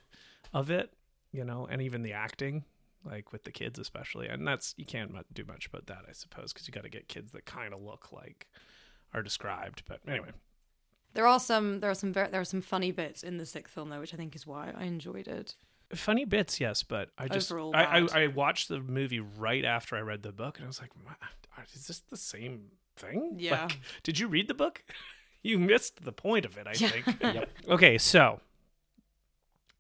[0.53, 0.93] of it
[1.33, 2.65] you know and even the acting
[3.05, 6.53] like with the kids especially and that's you can't do much about that I suppose
[6.53, 8.47] because you got to get kids that kind of look like
[9.13, 10.31] are described but anyway
[11.15, 13.75] There are some there are some ver- there are some funny bits in the sixth
[13.75, 15.55] film though, which I think is why I enjoyed it.
[15.99, 18.11] Funny bits yes but i just Overall I, bad.
[18.15, 20.91] I i watched the movie right after i read the book and i was like
[21.75, 22.67] is this the same
[22.97, 23.63] thing Yeah.
[23.63, 24.85] like, did you read the book
[25.43, 26.89] you missed the point of it i Yeah.
[26.89, 28.41] think okay so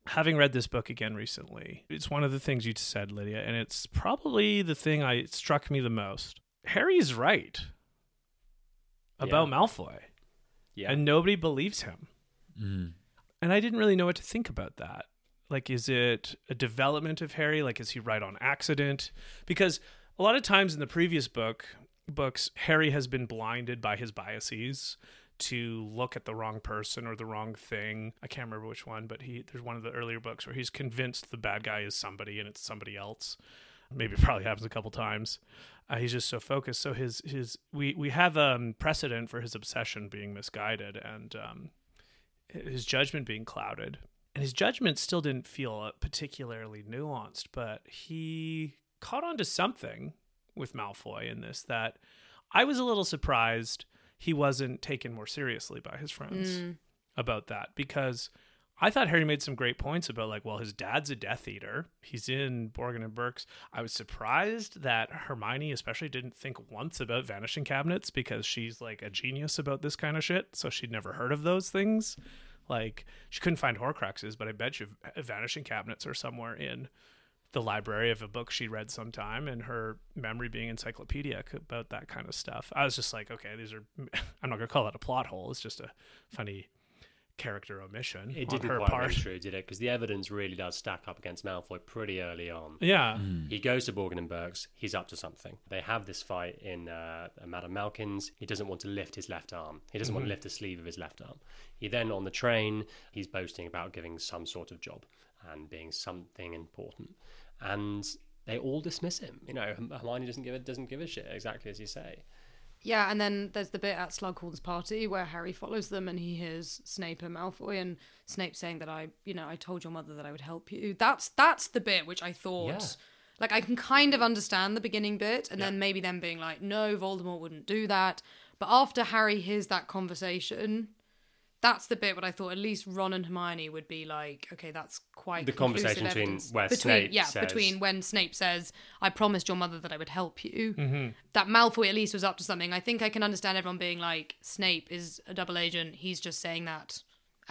[0.07, 3.57] having read this book again recently it's one of the things you said lydia and
[3.57, 7.61] it's probably the thing i struck me the most harry's right
[9.19, 9.99] about malfoy
[10.75, 10.93] Yeah.
[10.93, 12.09] and nobody believes him
[12.61, 12.93] Mm.
[13.43, 15.07] and I didn't really know what to think about that.
[15.51, 17.63] Like, is it a development of Harry?
[17.63, 19.11] Like, is he right on accident?
[19.47, 19.81] Because
[20.19, 21.67] a lot of times in the previous book
[22.09, 24.97] books, Harry has been blinded by his biases
[25.37, 28.13] to look at the wrong person or the wrong thing.
[28.23, 30.71] I can't remember which one, but he there's one of the earlier books where he's
[30.71, 33.37] convinced the bad guy is somebody and it's somebody else.
[33.93, 35.39] Maybe it probably happens a couple times.
[35.91, 36.81] Uh, he's just so focused.
[36.81, 41.71] So his his we we have um precedent for his obsession being misguided and um
[42.49, 43.99] his judgment being clouded.
[44.35, 50.13] And his judgment still didn't feel uh, particularly nuanced, but he caught on to something
[50.57, 51.99] with Malfoy in this that
[52.53, 53.85] I was a little surprised
[54.19, 56.77] he wasn't taken more seriously by his friends mm.
[57.17, 58.31] about that because
[58.81, 61.87] I thought Harry made some great points about like, well, his dad's a Death Eater.
[62.01, 63.47] He's in Borgin and Burke's.
[63.73, 69.03] I was surprised that Hermione especially didn't think once about vanishing cabinets because she's like
[69.03, 70.57] a genius about this kind of shit.
[70.57, 72.17] So she'd never heard of those things.
[72.69, 76.89] Like she couldn't find Horcruxes, but I bet you vanishing cabinets are somewhere in
[77.53, 82.09] the library of a book she read sometime and her memory being encyclopedic about that
[82.09, 82.73] kind of stuff.
[82.75, 83.85] I was just like, okay, these are
[84.43, 85.51] I'm not gonna call that a plot hole.
[85.51, 85.91] It's just a
[86.29, 86.69] funny
[87.37, 89.09] character omission It didn't her quite part.
[89.09, 89.67] ring true, did it?
[89.67, 92.77] Because the evidence really does stack up against Malfoy pretty early on.
[92.81, 93.19] Yeah,
[93.49, 94.69] He goes to Borgin and Burke's.
[94.75, 95.57] He's up to something.
[95.69, 98.31] They have this fight in uh, Madame Malkin's.
[98.37, 99.81] He doesn't want to lift his left arm.
[99.93, 101.39] He doesn't want to lift the sleeve of his left arm.
[101.77, 105.05] He then, on the train, he's boasting about giving some sort of job
[105.53, 107.11] and being something important.
[107.61, 108.07] And
[108.47, 109.41] they all dismiss him.
[109.47, 112.23] You know, Herm- Hermione doesn't give it doesn't give a shit exactly as you say.
[112.87, 116.35] Yeah, and then there's the bit at Slughorn's party where Harry follows them and he
[116.35, 120.15] hears Snape and Malfoy and Snape saying that I, you know, I told your mother
[120.15, 120.95] that I would help you.
[120.99, 122.87] That's that's the bit which I thought Yeah.
[123.41, 126.61] like I can kind of understand the beginning bit and then maybe them being like,
[126.61, 128.21] no, Voldemort wouldn't do that.
[128.59, 130.89] But after Harry hears that conversation,
[131.65, 134.71] that's the bit where I thought at least Ron and Hermione would be like, okay,
[134.71, 139.09] that's quite The conversation between where between, Snape yeah, says- between when Snape says, "I
[139.09, 141.09] promised your mother that I would help you." Mm-hmm.
[141.33, 142.75] That Malfoy at least was up to something.
[142.75, 145.95] I think I can understand everyone being like, Snape is a double agent.
[145.95, 147.03] He's just saying that,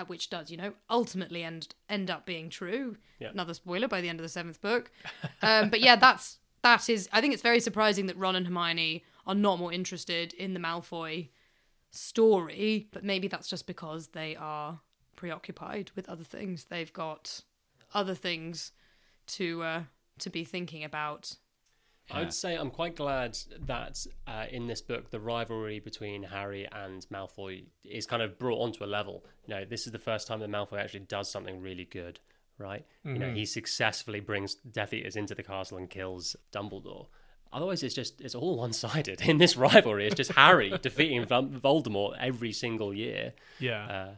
[0.06, 2.98] which does, you know, ultimately end end up being true.
[3.18, 3.30] Yeah.
[3.30, 4.92] Another spoiler by the end of the seventh book.
[5.42, 7.10] Um, but yeah, that's that is.
[7.12, 10.60] I think it's very surprising that Ron and Hermione are not more interested in the
[10.60, 11.30] Malfoy
[11.94, 14.80] story, but maybe that's just because they are
[15.16, 16.66] preoccupied with other things.
[16.66, 17.42] They've got
[17.94, 18.72] other things
[19.28, 19.84] to uh,
[20.20, 21.36] to be thinking about.
[22.12, 26.68] I would say I'm quite glad that uh, in this book the rivalry between Harry
[26.70, 29.24] and Malfoy is kind of brought onto a level.
[29.48, 32.20] You know, this is the first time that Malfoy actually does something really good,
[32.58, 32.86] right?
[33.06, 37.08] You know, he successfully brings Death Eaters into the castle and kills Dumbledore.
[37.54, 39.22] Otherwise, it's just it's all one-sided.
[39.22, 43.34] In this rivalry, it's just Harry defeating Voldemort every single year.
[43.60, 43.86] yeah.
[43.86, 44.10] Uh,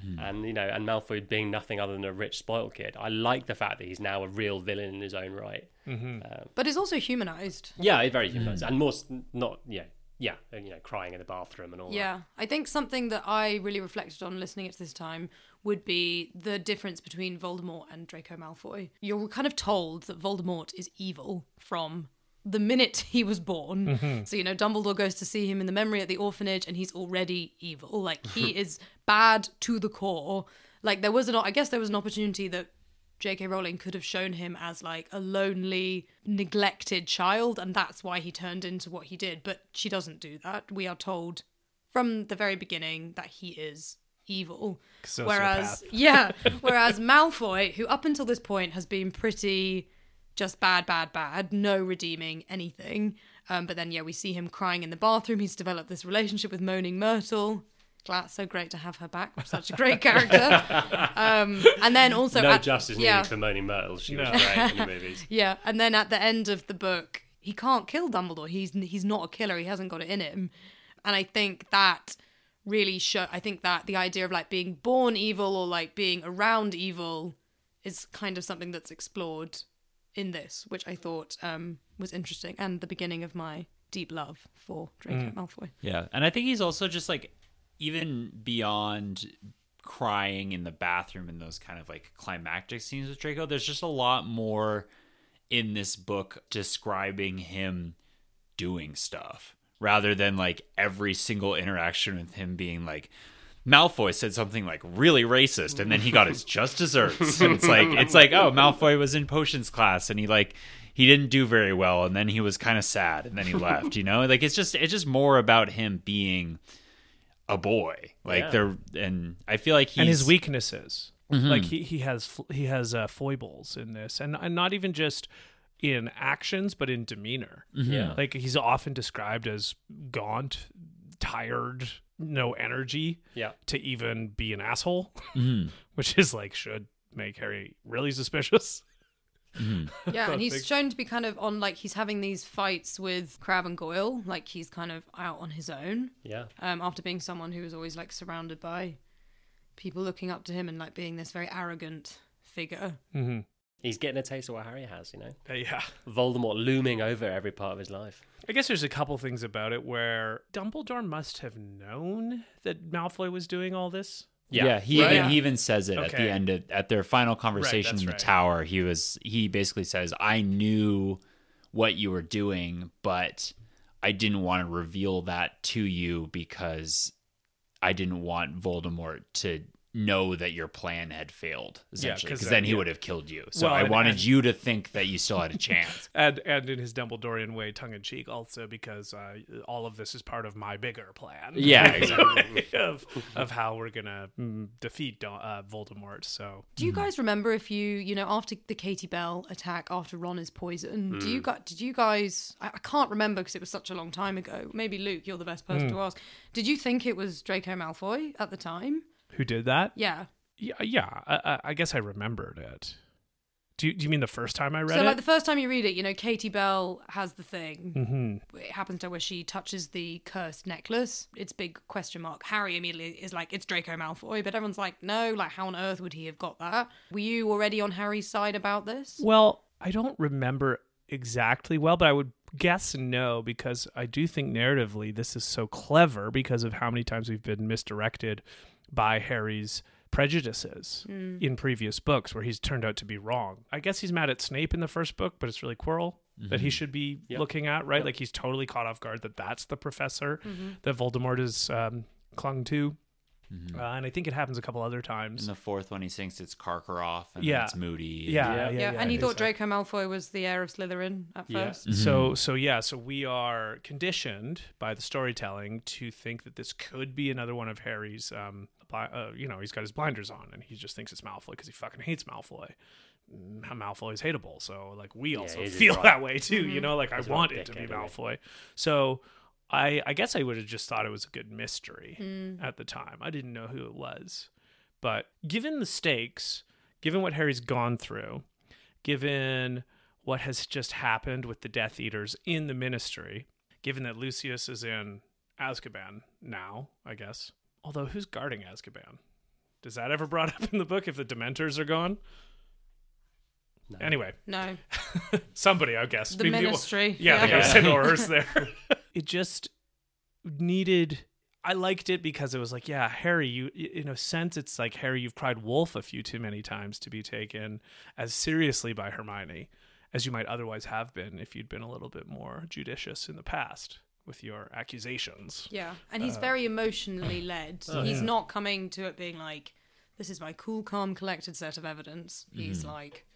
[0.00, 0.18] hmm.
[0.18, 2.96] And you know, and Malfoy being nothing other than a rich, spoiled kid.
[2.98, 5.68] I like the fact that he's now a real villain in his own right.
[5.86, 6.20] Mm-hmm.
[6.24, 7.72] Uh, but he's also humanized.
[7.76, 8.64] Yeah, he's very human, hmm.
[8.64, 8.92] and more
[9.32, 9.84] not yeah,
[10.18, 11.90] yeah, uh, you know, crying in the bathroom and all.
[11.90, 11.96] that.
[11.96, 15.28] Yeah, I think something that I really reflected on listening at this time
[15.64, 18.90] would be the difference between Voldemort and Draco Malfoy.
[19.00, 22.08] You're kind of told that Voldemort is evil from
[22.44, 23.86] the minute he was born.
[23.86, 24.24] Mm-hmm.
[24.24, 26.76] So, you know, Dumbledore goes to see him in the memory at the orphanage and
[26.76, 28.02] he's already evil.
[28.02, 30.44] Like, he is bad to the core.
[30.82, 32.66] Like, there was an, I guess there was an opportunity that
[33.18, 33.46] J.K.
[33.46, 38.30] Rowling could have shown him as like a lonely, neglected child, and that's why he
[38.30, 39.42] turned into what he did.
[39.42, 40.70] But she doesn't do that.
[40.70, 41.42] We are told
[41.90, 44.80] from the very beginning that he is evil.
[45.16, 49.88] Whereas, yeah, whereas Malfoy, who up until this point has been pretty
[50.36, 53.16] just bad, bad, bad, no redeeming anything.
[53.48, 55.38] Um, but then, yeah, we see him crying in the bathroom.
[55.40, 57.62] He's developed this relationship with Moaning Myrtle.
[58.06, 59.32] Glad, so great to have her back.
[59.46, 60.62] Such a great character.
[61.16, 63.96] Um, and then also, no at- justice yeah, needed for Moaning Myrtle.
[63.98, 65.24] She was great in the movies.
[65.28, 68.48] yeah, and then at the end of the book, he can't kill Dumbledore.
[68.48, 69.56] He's he's not a killer.
[69.56, 70.50] He hasn't got it in him.
[71.04, 72.16] And I think that
[72.66, 73.26] really show.
[73.30, 77.36] I think that the idea of like being born evil or like being around evil
[77.84, 79.62] is kind of something that's explored
[80.14, 84.46] in this, which I thought um, was interesting and the beginning of my deep love
[84.54, 85.70] for Draco Malfoy.
[85.80, 87.32] Yeah, and I think he's also just like
[87.78, 89.26] even beyond
[89.82, 93.46] crying in the bathroom and those kind of like climactic scenes with Draco.
[93.46, 94.86] There's just a lot more
[95.50, 97.94] in this book describing him
[98.56, 103.10] doing stuff rather than like every single interaction with him being like
[103.66, 107.40] Malfoy said something like really racist and then he got his just desserts.
[107.40, 110.54] And it's like it's like, oh, Malfoy was in potions class and he like
[110.92, 113.54] he didn't do very well and then he was kind of sad and then he
[113.54, 114.24] left, you know?
[114.26, 116.58] Like it's just it's just more about him being
[117.48, 118.12] a boy.
[118.24, 118.50] Like Yeah.
[118.50, 121.12] they're and I feel like he's and his weaknesses.
[121.32, 121.48] Mm-hmm.
[121.48, 125.26] Like he he has he has uh, foibles in this, and and not even just
[125.80, 127.64] in actions, but in demeanor.
[127.72, 128.12] Yeah.
[128.16, 129.74] Like he's often described as
[130.10, 130.68] gaunt,
[131.18, 131.88] tired,
[132.18, 133.52] no energy Yeah.
[133.66, 135.70] to even be an asshole, Mhm.
[135.94, 138.82] which is like should make Harry really suspicious.
[140.12, 142.98] Yeah, and he's Big- shown to be kind of on like he's having these fights
[142.98, 146.10] with Crabbe and Goyle, like he's kind of out on his own.
[146.24, 146.46] Yeah.
[146.58, 148.96] um, after being someone who was always like surrounded by
[149.76, 152.96] people looking up to him and like being this very arrogant figure.
[153.14, 153.40] Mm-hmm.
[153.80, 155.34] He's getting a taste of what Harry has, you know?
[155.54, 155.82] yeah.
[156.08, 158.22] Voldemort looming over every part of his life.
[158.48, 163.30] I guess there's a couple things about it where Dumbledore must have known that Malfoy
[163.32, 164.26] was doing all this.
[164.50, 165.12] Yeah, he Right.
[165.12, 165.28] even Yeah.
[165.30, 168.12] he even says it at the end of at their final conversation that's in the
[168.12, 168.18] right.
[168.18, 168.62] tower.
[168.64, 171.18] He was he basically says, "I knew
[171.72, 173.52] what you were doing, but
[174.02, 177.12] I didn't want to reveal that to you because
[177.82, 179.64] I didn't want Voldemort to
[179.94, 182.76] know that your plan had failed essentially 'cause because then- then he yeah.
[182.78, 183.44] would have killed you.
[183.52, 186.08] So Well, I and- wanted and- you to think that you still had a chance.
[186.14, 189.38] and and in his Dumbledorian way, tongue in cheek, also because uh,
[189.68, 191.52] all of this is part of my bigger plan.
[191.54, 192.66] Yeah, exactly.
[192.78, 196.24] of of how we're gonna mm, defeat Dol- uh, Voldemort.
[196.24, 200.16] So Do you guys remember if you, you know, after the Katie Bell attack, after
[200.16, 201.64] Ron is poisoned, do you got?
[201.66, 202.56] Did you guys?
[202.60, 204.70] I, I can't remember because it was such a long time ago.
[204.72, 206.18] Maybe Luke, you're the best person to ask.
[206.52, 209.02] Did you think it was Draco Malfoy at the time?
[209.36, 209.92] Who did that?
[209.96, 210.26] Yeah.
[210.56, 211.08] Yeah, yeah.
[211.26, 212.96] I, I- guess I remembered it.
[213.76, 214.98] Do you, do you mean the first time I read so it?
[215.00, 218.40] So, like the first time you read it, you know, Katie Bell has the thing.
[218.52, 221.26] hmm It happens to her where she touches the cursed necklace.
[221.36, 222.44] It's big question mark.
[222.44, 226.00] Harry immediately is like, it's Draco Malfoy, but everyone's like, no, like how on earth
[226.00, 226.88] would he have got that?
[227.10, 229.20] Were you already on Harry's side about this?
[229.20, 230.78] Well, I don't remember
[231.08, 235.66] exactly well, but I would guess no because I do think narratively this is so
[235.66, 238.40] clever because of how many times we've been misdirected
[238.94, 243.64] by Harry's prejudices in previous books where he's turned out to be wrong.
[243.72, 246.60] I guess he's mad at Snape in the first book, but it's really Quirrell that
[246.60, 247.38] he should be Yep.
[247.40, 248.04] looking at, right?
[248.04, 250.40] Like he's totally caught off guard that that's the professor
[250.82, 252.04] that Voldemort is um,
[252.36, 252.96] clung to.
[253.78, 255.42] Uh, and I think it happens a couple other times.
[255.42, 257.64] In the fourth one, he thinks it's Karkaroff and Yeah.
[257.64, 258.24] it's Moody.
[258.28, 258.70] Yeah, Yeah.
[258.70, 259.52] yeah, yeah, and he thought exactly.
[259.52, 261.66] Draco Malfoy was the heir of Slytherin at Yeah.
[261.68, 261.94] first.
[261.94, 267.14] So so yeah, so we are conditioned by the storytelling to think that this could
[267.14, 268.32] be another one of Harry's.
[268.32, 271.20] Um, bli- uh, you know, he's got his blinders on, and he just thinks it's
[271.22, 272.70] Malfoy because he fucking hates Malfoy.
[273.34, 276.66] Mm, Malfoy is hateable, so like we also feel that way too.
[276.68, 277.96] You know, like I He's a want it to be isn't?
[277.96, 278.38] Malfoy.
[278.74, 279.20] So
[279.70, 282.16] I I guess I would have just thought it was a good mystery
[282.62, 283.18] at the time.
[283.20, 284.50] I didn't know who it was,
[285.00, 286.64] but given the stakes,
[287.00, 288.42] given what Harry's gone through,
[289.02, 289.84] given
[290.22, 293.46] what has just happened with the Death Eaters in the Ministry,
[293.82, 295.20] given that Lucius is in
[295.60, 297.52] Azkaban now, I guess.
[297.84, 299.18] Although, who's guarding Azkaban?
[299.82, 302.16] Does that ever brought up in the book if the Dementors are gone?
[303.90, 303.98] No.
[304.00, 304.76] Anyway, No,
[305.54, 306.34] somebody, I guess.
[306.34, 307.16] the Maybe it wa- Ministry.
[307.20, 307.58] yeah, yeah.
[307.60, 308.46] they sent Horus there.
[309.14, 309.68] it just
[310.42, 311.20] needed.
[311.62, 313.46] I liked it because it was like, yeah, Harry.
[313.48, 315.20] You, in a sense, it's like Harry.
[315.20, 317.80] You've cried wolf a few too many times to be taken
[318.16, 319.68] as seriously by Hermione
[320.14, 323.36] as you might otherwise have been if you'd been a little bit more judicious in
[323.36, 325.68] the past with your accusations.
[325.70, 327.84] Yeah, and Uh, he's very emotionally led.
[327.88, 329.72] oh, he's not coming to it being like,
[330.18, 332.88] "This is my cool, calm, collected set of evidence." He's Mm-hmm.
[332.88, 333.26] like,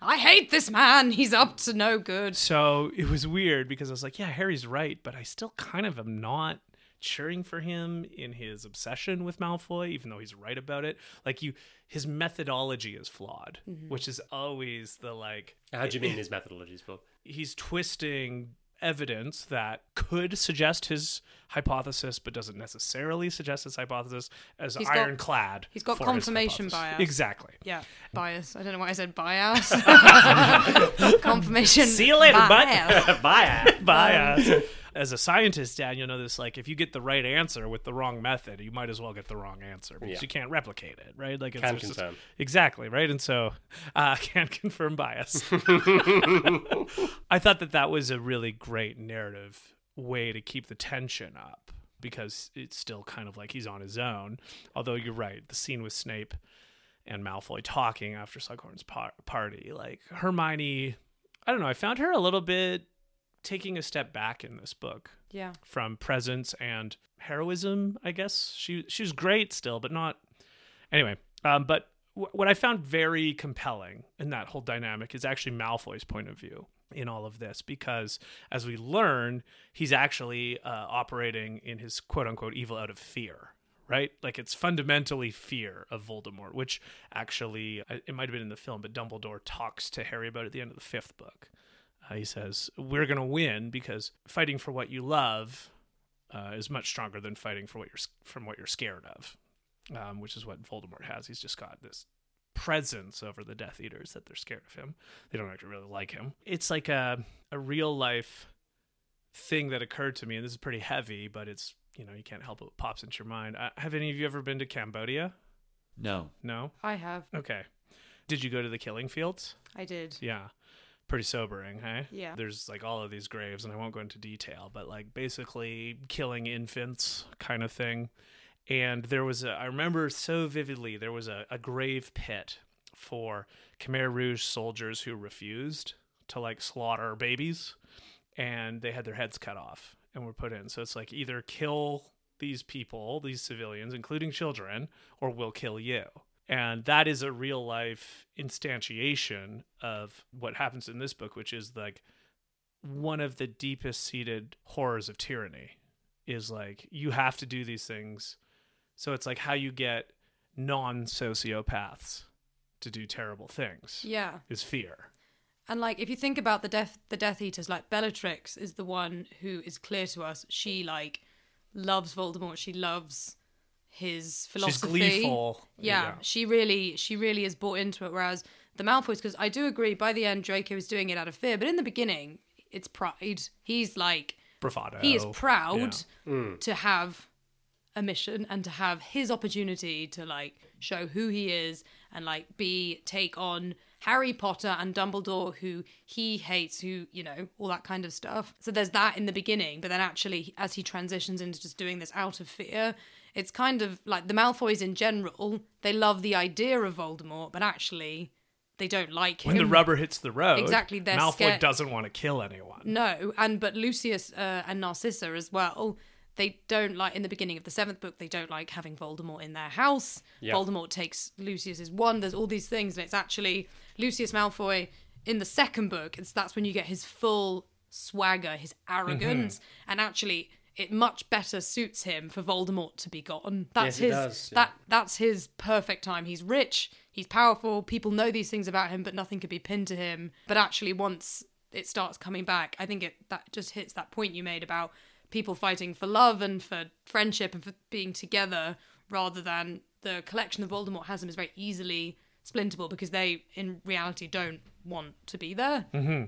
[0.00, 1.10] "I hate this man.
[1.10, 4.66] He's up to no good." So it was weird because I was like, yeah, Harry's
[4.66, 6.60] right, but I still kind of am not
[7.02, 10.98] cheering for him in his obsession with Malfoy, even though he's right about it.
[11.24, 11.54] Like you
[11.88, 16.74] his methodology is flawed, which is always the like How do you mean his methodology
[16.74, 17.00] is flawed?
[17.24, 24.76] he's twisting evidence that could suggest his hypothesis but doesn't necessarily suggest his hypothesis as
[24.76, 25.66] He's got- ironclad.
[25.70, 26.78] he's got for confirmation hypothesis.
[26.98, 27.00] bias.
[27.00, 27.54] Exactly.
[27.64, 28.54] Yeah, bias.
[28.56, 29.70] I don't know why I said bias.
[31.22, 31.86] Confirmation.
[31.86, 32.48] See you later, bud.
[32.48, 33.20] bias.
[33.20, 33.74] Bye.
[33.82, 34.64] bias.
[34.94, 36.38] As a scientist, Dan, you'll know this.
[36.38, 39.12] Like, if you get the right answer with the wrong method, you might as well
[39.12, 40.18] get the wrong answer because Yeah.
[40.22, 41.40] you can't replicate it, right?
[41.40, 42.16] Like, it's Can just- confirm.
[42.38, 43.10] exactly right.
[43.10, 43.52] And so,
[43.94, 45.42] uh, can't confirm bias.
[47.30, 51.70] I thought that that was a really great narrative way to keep the tension up
[52.00, 54.38] because it's still kind of like he's on his own.
[54.74, 56.34] Although you're right, the scene with Snape
[57.06, 60.96] and Malfoy talking after Slughorn's par- party, like Hermione,
[61.46, 62.82] I don't know, I found her a little bit
[63.42, 65.52] taking a step back in this book Yeah.
[65.62, 67.98] from presence and heroism.
[68.04, 70.18] I guess she she was great still, but not.
[70.92, 75.56] Anyway, um, but w- what I found very compelling in that whole dynamic is actually
[75.56, 78.18] Malfoy's point of view in all of this, because
[78.50, 83.50] as we learn, he's actually uh, operating in his quote unquote evil out of fear.
[83.86, 86.80] Right, like it's fundamentally fear of Voldemort, which
[87.12, 90.46] actually uh, it might have been in the film, but Dumbledore talks to Harry about
[90.46, 91.48] at the end of the fifth book.
[92.14, 95.70] He says, "We're going to win because fighting for what you love
[96.32, 99.36] uh, is much stronger than fighting for what you're from what you're scared of,"
[99.96, 101.26] um, which is what Voldemort has.
[101.26, 102.06] He's just got this
[102.54, 104.94] presence over the Death Eaters that they're scared of him.
[105.30, 106.32] They don't actually really like him.
[106.44, 108.48] It's like a a real life
[109.32, 112.22] thing that occurred to me, and this is pretty heavy, but it's you know you
[112.22, 113.56] can't help it what pops into your mind.
[113.56, 115.34] Uh, have any of you ever been to Cambodia?
[115.96, 116.30] No.
[116.42, 116.70] No.
[116.82, 117.24] I have.
[117.34, 117.62] Okay.
[118.26, 119.54] Did you go to the killing fields?
[119.76, 120.16] I did.
[120.20, 120.48] Yeah.
[121.10, 122.06] Pretty sobering, hey?
[122.12, 122.36] Yeah.
[122.36, 125.98] There's like all of these graves, and I won't go into detail, but like basically
[126.06, 128.10] killing infants kind of thing.
[128.68, 132.60] And there was a, I remember so vividly, there was a, a grave pit
[132.94, 133.48] for
[133.80, 135.94] Khmer Rouge soldiers who refused
[136.28, 137.74] to like slaughter babies,
[138.36, 140.68] and they had their heads cut off and were put in.
[140.68, 144.88] So it's like either kill these people, these civilians, including children,
[145.20, 146.04] or we'll kill you.
[146.50, 151.76] And that is a real life instantiation of what happens in this book, which is
[151.76, 152.02] like
[152.82, 155.78] one of the deepest seated horrors of tyranny
[156.26, 158.36] is like you have to do these things.
[158.96, 160.10] So it's like how you get
[160.56, 162.24] non sociopaths
[162.80, 164.40] to do terrible things Yeah.
[164.48, 165.10] is fear.
[165.68, 168.84] And like if you think about the death the Death Eaters, like Bellatrix is the
[168.84, 170.44] one who is clear to us.
[170.48, 171.20] She like
[171.74, 172.56] loves Voldemort.
[172.56, 173.36] She loves
[173.90, 175.00] his philosophy.
[175.00, 175.68] She's gleeful.
[175.78, 178.12] Yeah, she really she really is bought into it.
[178.12, 178.44] Whereas
[178.76, 181.34] the Malfoys, because I do agree, by the end Draco is doing it out of
[181.34, 182.38] fear, but in the beginning
[182.70, 183.42] it's pride.
[183.62, 184.98] He's like Bravado.
[185.00, 186.32] he is proud Yeah.
[186.32, 186.60] Mm.
[186.60, 187.26] to have
[187.96, 191.82] a mission and to have his opportunity to like show who he is
[192.14, 197.48] and like be take on Harry Potter and Dumbledore who he hates who you know
[197.58, 200.74] all that kind of stuff so there's that in the beginning but then actually as
[200.74, 202.94] he transitions into just doing this out of fear
[203.34, 207.62] it's kind of like the Malfoys in general they love the idea of Voldemort but
[207.62, 208.30] actually
[208.78, 211.90] they don't like him When the rubber hits the road, Exactly, they're Malfoy scared- doesn't
[211.90, 212.80] want to kill anyone.
[212.84, 215.98] no, and but Lucius uh, and Narcissa as well.
[216.36, 218.16] They don't like in the beginning of the seventh book.
[218.16, 220.22] They don't like having Voldemort in their house.
[220.40, 220.54] Yeah.
[220.54, 222.22] Voldemort takes Lucius's wand.
[222.22, 223.68] There's all these things, and it's actually
[223.98, 224.88] Lucius Malfoy
[225.26, 226.16] in the second book.
[226.16, 230.48] It's that's when you get his full swagger, his arrogance, and actually
[230.80, 233.66] it much better suits him for Voldemort to be gone.
[233.74, 234.56] That's Yes, it his does, yeah.
[234.56, 236.24] that that's his perfect time.
[236.24, 239.88] He's rich, he's powerful, people know these things about him, but nothing could be pinned
[239.88, 240.32] to him.
[240.46, 244.34] But actually once it starts coming back, I think it that just hits that point
[244.34, 244.90] you made about
[245.28, 248.78] people fighting for love and for friendship and for being together
[249.10, 253.82] rather than the collection of Voldemort has them is very easily splintable because they in
[253.84, 255.84] reality don't want to be there.
[255.92, 256.24] Mm-hmm.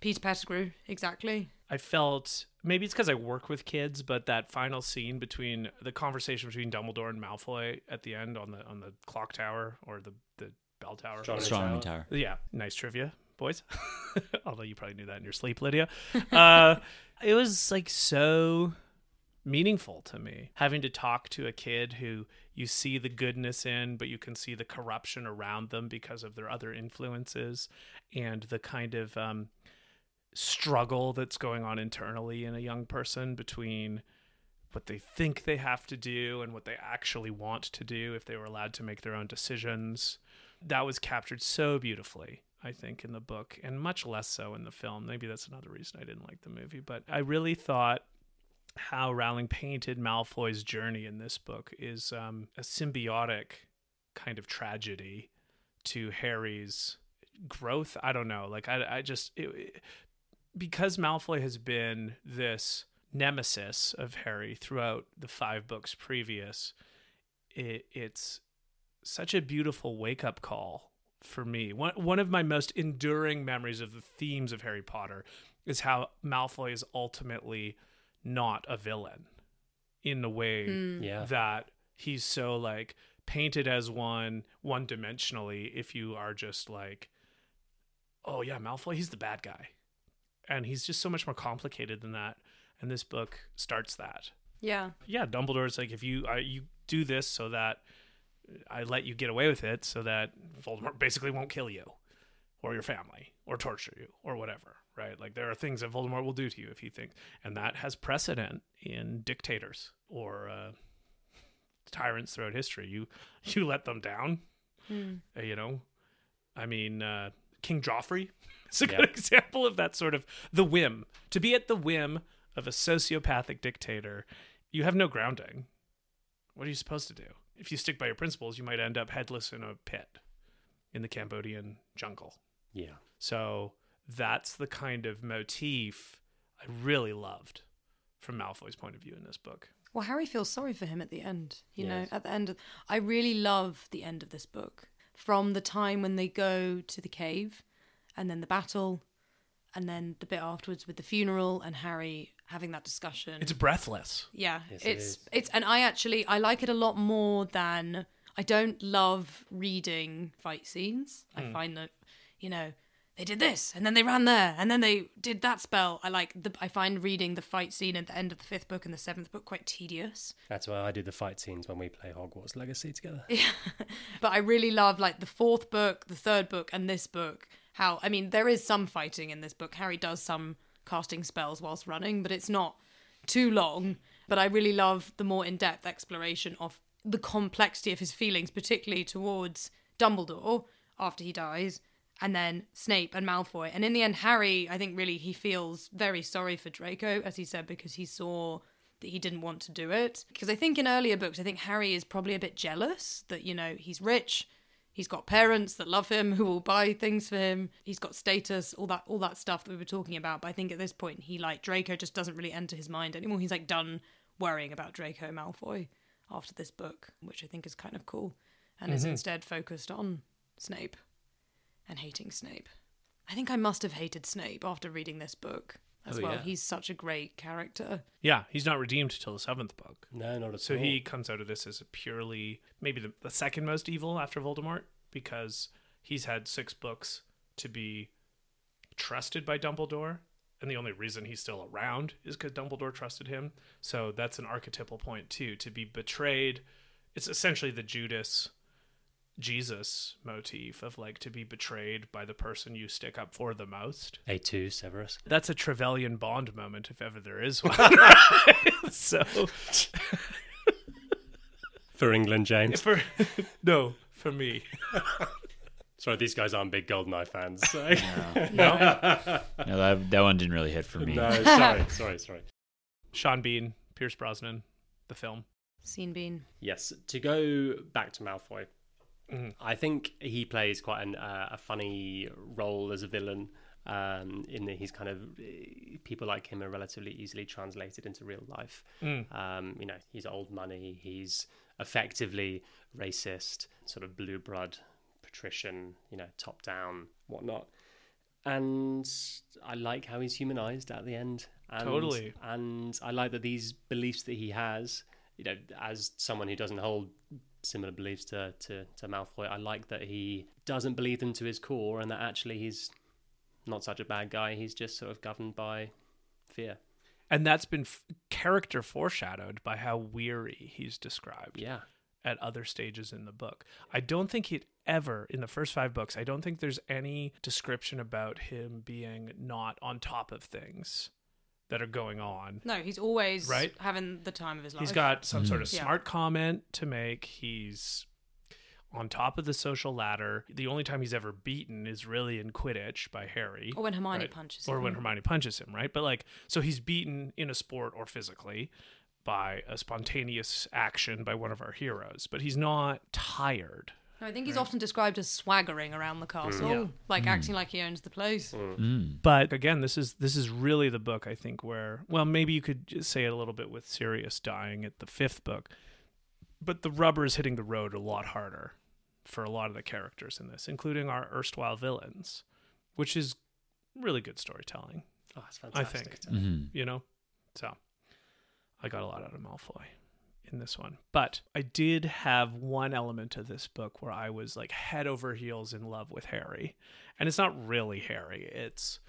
[0.00, 1.50] Peter Pettigrew, exactly.
[1.70, 5.92] I felt maybe it's because I work with kids, but that final scene between the
[5.92, 10.00] conversation between Dumbledore and Malfoy at the end on the on the clock tower or
[10.00, 11.20] the the bell tower.
[11.20, 12.06] Astronomy Astronomy Tower.
[12.10, 12.18] Tower.
[12.18, 13.62] Yeah, nice trivia, boys.
[14.46, 15.88] Although you probably knew that in your sleep, Lydia.
[16.32, 16.76] Uh,
[17.22, 18.72] it was like so
[19.44, 23.96] meaningful to me having to talk to a kid who you see the goodness in,
[23.96, 27.68] but you can see the corruption around them because of their other influences
[28.14, 29.48] and the kind of um,
[30.36, 34.02] struggle that's going on internally in a young person between
[34.72, 38.24] what they think they have to do and what they actually want to do if
[38.24, 40.18] they were allowed to make their own decisions.
[40.60, 44.64] That was captured so beautifully, I think, in the book, and much less so in
[44.64, 45.06] the film.
[45.06, 46.80] Maybe that's another reason I didn't like the movie.
[46.80, 48.02] But I really thought
[48.76, 53.52] how Rowling painted Malfoy's journey in this book is um, a symbiotic
[54.14, 55.30] kind of tragedy
[55.84, 56.98] to Harry's
[57.48, 57.96] growth.
[58.02, 58.46] I don't know.
[58.50, 59.80] Like, I, I just, it,
[60.56, 66.72] because Malfoy has been this nemesis of Harry throughout the five books previous,
[67.54, 68.40] it, it's
[69.02, 70.92] such a beautiful wake up call
[71.22, 71.72] for me.
[71.72, 75.24] One one of my most enduring memories of the themes of Harry Potter
[75.64, 77.76] is how Malfoy is ultimately
[78.22, 79.26] not a villain
[80.02, 81.02] in the way hmm.
[81.02, 81.24] Yeah.
[81.24, 82.94] that he's so like
[83.24, 87.08] painted as one one dimensionally if you are just like
[88.24, 89.70] oh yeah Malfoy he's the bad guy
[90.48, 92.36] and he's just so much more complicated than that
[92.80, 94.30] and this book starts that
[94.60, 94.90] Yeah.
[95.06, 97.78] yeah, Dumbledore's like if you uh, you do this so that
[98.70, 100.30] I let you get away with it, so that
[100.64, 101.90] Voldemort basically won't kill you
[102.62, 105.18] or your family or torture you or whatever, right?
[105.18, 107.76] Like there are things that Voldemort will do to you if he thinks, and that
[107.76, 110.70] has precedent in dictators or uh,
[111.90, 112.86] tyrants throughout history.
[112.88, 113.06] You
[113.44, 114.40] you let them down,
[114.90, 115.80] uh, you know.
[116.56, 117.30] I mean, uh,
[117.62, 118.30] King Joffrey
[118.72, 122.20] is a good example of that sort of the whim to be at the whim
[122.56, 124.26] of a sociopathic dictator.
[124.72, 125.66] You have no grounding.
[126.54, 127.24] What are you supposed to do?
[127.58, 130.18] If you stick by your principles, you might end up headless in a pit
[130.92, 132.34] in the Cambodian jungle.
[132.72, 132.96] Yeah.
[133.18, 133.72] So
[134.08, 136.20] that's the kind of motif
[136.60, 137.62] I really loved
[138.20, 139.68] from Malfoy's point of view in this book.
[139.92, 141.62] Well, Harry feels sorry for him at the end.
[141.74, 142.56] You know, at the end, of,
[142.88, 144.88] I really love the end of this book.
[145.14, 147.62] From the time when they go to the cave,
[148.16, 149.02] and then the battle,
[149.74, 153.40] and then the bit afterwards with the funeral and Harry having that discussion.
[153.42, 154.26] It's breathless.
[154.32, 155.18] yeah, Yes, it it's is.
[155.32, 158.06] it's, and I actually I like it a lot more than
[158.36, 161.24] I don't love reading fight scenes.
[161.34, 161.52] I hmm.
[161.52, 161.90] find that
[162.40, 162.72] you know
[163.16, 166.00] they did this and then they ran there and then they did that spell.
[166.02, 168.68] I like the I find reading the fight scene at the end of the fifth
[168.68, 170.34] book and the seventh book quite tedious.
[170.48, 173.24] That's why I do the fight scenes when we play Hogwarts Legacy together.
[173.28, 173.48] Yeah.
[174.20, 177.48] but I really love like the fourth book, the third book, and this book.
[177.76, 179.74] How I mean, there is some fighting in this book.
[179.74, 180.56] Harry does some
[180.86, 182.76] casting spells whilst running, but it's not
[183.26, 183.96] too long.
[184.28, 188.50] But I really love the more in depth exploration of the complexity of his feelings,
[188.50, 190.64] particularly towards Dumbledore
[190.98, 191.80] after he dies,
[192.22, 193.70] and then Snape and Malfoy.
[193.74, 197.36] And in the end, Harry, I think really he feels very sorry for Draco, as
[197.36, 198.60] he said, because he saw
[199.00, 200.24] that he didn't want to do it.
[200.28, 203.42] Because I think in earlier books, I think Harry is probably a bit jealous that,
[203.42, 204.48] you know, he's rich.
[204.96, 207.68] He's got parents that love him who will buy things for him.
[207.84, 210.40] He's got status, all that all that stuff that we were talking about.
[210.40, 213.14] But I think at this point he like Draco just doesn't really enter his mind
[213.14, 213.38] anymore.
[213.38, 214.00] He's like done
[214.40, 215.88] worrying about Draco Malfoy
[216.30, 218.36] after this book, which I think is kind of cool.
[218.80, 219.10] And is mm-hmm.
[219.10, 220.22] instead focused on
[220.56, 220.96] Snape
[221.86, 222.70] and hating Snape.
[223.28, 225.76] I think I must have hated Snape after reading this book
[226.06, 226.32] as Oh, well.
[226.34, 226.42] yeah.
[226.42, 228.02] He's such a great character.
[228.22, 230.06] Yeah, he's not redeemed till the seventh book.
[230.12, 230.78] No, not at So all.
[230.80, 234.18] So he comes out of this as a purely maybe the, the second most evil
[234.18, 235.68] after Voldemort because
[236.02, 237.22] he's had six books
[237.56, 238.10] to be
[238.96, 240.18] trusted by Dumbledore,
[240.60, 243.52] and the only reason he's still around is because Dumbledore trusted him.
[243.80, 245.56] So that's an archetypal point too.
[245.56, 246.60] To be betrayed,
[247.14, 248.50] it's essentially the Judas
[249.38, 253.66] Jesus motif of like to be betrayed by the person you stick up for the
[253.66, 254.18] most.
[254.26, 255.18] Et tu, Severus.
[255.26, 257.76] That's a Trevelyan Bond moment if ever there is one.
[258.90, 259.22] so
[261.94, 262.80] For England, James.
[262.80, 263.00] for
[263.62, 264.62] no, for me.
[265.98, 267.66] Sorry, these guys aren't big Goldeneye fans.
[267.70, 267.88] So.
[268.52, 268.76] No,
[269.56, 271.14] that, that one didn't really hit for me.
[271.14, 272.40] no, sorry, sorry, sorry.
[273.12, 274.62] Sean Bean, Pierce Brosnan,
[275.08, 275.44] the film.
[275.84, 276.42] Scene Bean.
[276.60, 278.66] Yes, to go back to Malfoy,
[279.30, 279.54] Mhm.
[279.60, 283.50] I think he plays quite an, uh, a funny role as a villain.
[283.88, 285.36] Um, in that he's kind of
[286.02, 288.82] people like him are relatively easily translated into real life.
[289.00, 289.32] Mm.
[289.32, 290.98] Um, you know, he's old money.
[291.00, 291.46] He's
[291.78, 292.64] effectively
[292.98, 294.78] racist, sort of blue blood,
[295.22, 295.94] patrician.
[296.10, 297.68] You know, top down, whatnot.
[298.44, 299.08] And
[299.64, 301.46] I like how he's humanized at the end.
[301.70, 302.32] And, Totally.
[302.42, 305.04] And I like that these beliefs that he has,
[305.36, 307.10] you know, as someone who doesn't hold
[307.66, 311.58] similar beliefs to, to, to Malfoy, I like that he doesn't believe them to his
[311.58, 312.90] core and that actually he's
[313.66, 314.54] not such a bad guy.
[314.54, 315.90] He's just sort of governed by
[316.48, 316.78] fear.
[317.30, 321.80] And that's been f- character foreshadowed by how weary he's described Yeah.
[322.24, 323.64] at other stages in the book.
[323.92, 327.32] I don't think he'd ever, in the first five books, I don't think there's any
[327.42, 331.10] description about him being not on top of things
[331.68, 332.60] that are going on.
[332.64, 333.74] No, he's always Right?
[333.78, 334.80] having the time of his life.
[334.80, 335.76] He's got some sort of mm-hmm.
[335.76, 335.82] Yeah.
[335.82, 337.24] smart comment to make.
[337.24, 338.06] He's
[338.92, 340.44] on top of the social ladder.
[340.48, 343.72] The only time he's ever beaten is really in Quidditch by Harry.
[343.76, 344.30] Or when Hermione right?
[344.30, 344.84] punches or him.
[344.84, 345.92] when Hermione punches him, right?
[345.92, 348.70] But like, so he's beaten in a sport or physically
[349.24, 353.92] by a spontaneous action by one of our heroes, but he's not tired.
[354.20, 356.86] No, I think he's often described as swaggering around the castle, Yeah.
[357.08, 358.52] like acting like he owns the place.
[358.52, 359.20] Mm.
[359.20, 362.62] But again, this is this is really the book I think where well maybe you
[362.62, 365.68] could just say it a little bit with Sirius dying at the fifth book,
[366.62, 368.72] but the rubber is hitting the road a lot harder
[369.24, 372.42] for a lot of the characters in this, including our erstwhile villains,
[372.94, 373.34] which is
[373.94, 375.02] really good storytelling.
[375.36, 376.18] Oh, that's I fantastic.
[376.22, 376.36] think.
[376.36, 376.68] Mhm.
[376.72, 377.02] you know?
[377.56, 377.76] So
[378.82, 379.84] I got a lot out of Malfoy
[380.52, 380.98] in this one.
[381.12, 385.34] But I did have one element of this book where I was like head over
[385.34, 386.76] heels in love with Harry.
[387.18, 389.00] And it's not really Harry, it's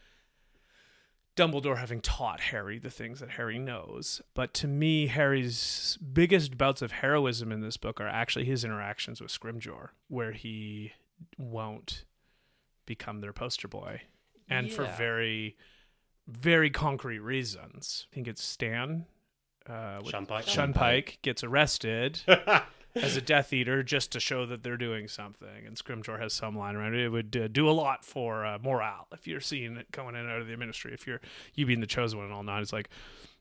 [1.37, 4.21] Dumbledore having taught Harry the things that Harry knows.
[4.33, 9.21] But to me, Harry's biggest bouts of heroism in this book are actually his interactions
[9.21, 10.93] with Scrimgeour, where he
[11.37, 12.05] won't
[12.85, 14.01] become their poster boy.
[14.49, 15.57] And for very,
[16.25, 18.07] very concrete reasons.
[18.11, 19.05] I think it's Stan.
[19.67, 20.47] Uh, Shunpike.
[20.47, 22.21] Sean Pike gets arrested
[22.95, 25.65] as a Death Eater just to show that they're doing something.
[25.65, 27.03] And Scrimgeour has some line around it.
[27.03, 30.21] It would uh, do a lot for uh, morale if you're seeing it going in
[30.21, 30.93] and out of the ministry.
[30.93, 31.21] If you're
[31.53, 32.89] you being the chosen one and all not, it's like,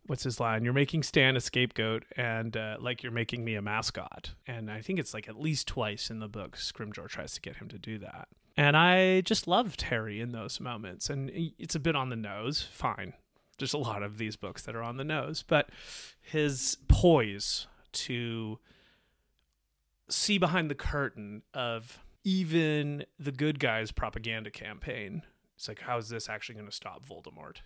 [0.06, 0.64] what's his line?
[0.64, 4.32] You're making Stan a scapegoat, and uh, like you're making me a mascot.
[4.46, 7.56] And I think it's like at least twice in the book, Scrimgeour tries to get
[7.56, 8.28] him to do that.
[8.56, 11.10] And I just loved Harry in those moments.
[11.10, 13.12] And it's a bit on the nose, fine.
[13.58, 15.70] There's a lot of these books that are on the nose, but
[16.20, 18.58] his poise to
[20.08, 25.22] see behind the curtain of even the good guys' propaganda campaign.
[25.56, 27.58] It's like, how is this actually going to stop Voldemort?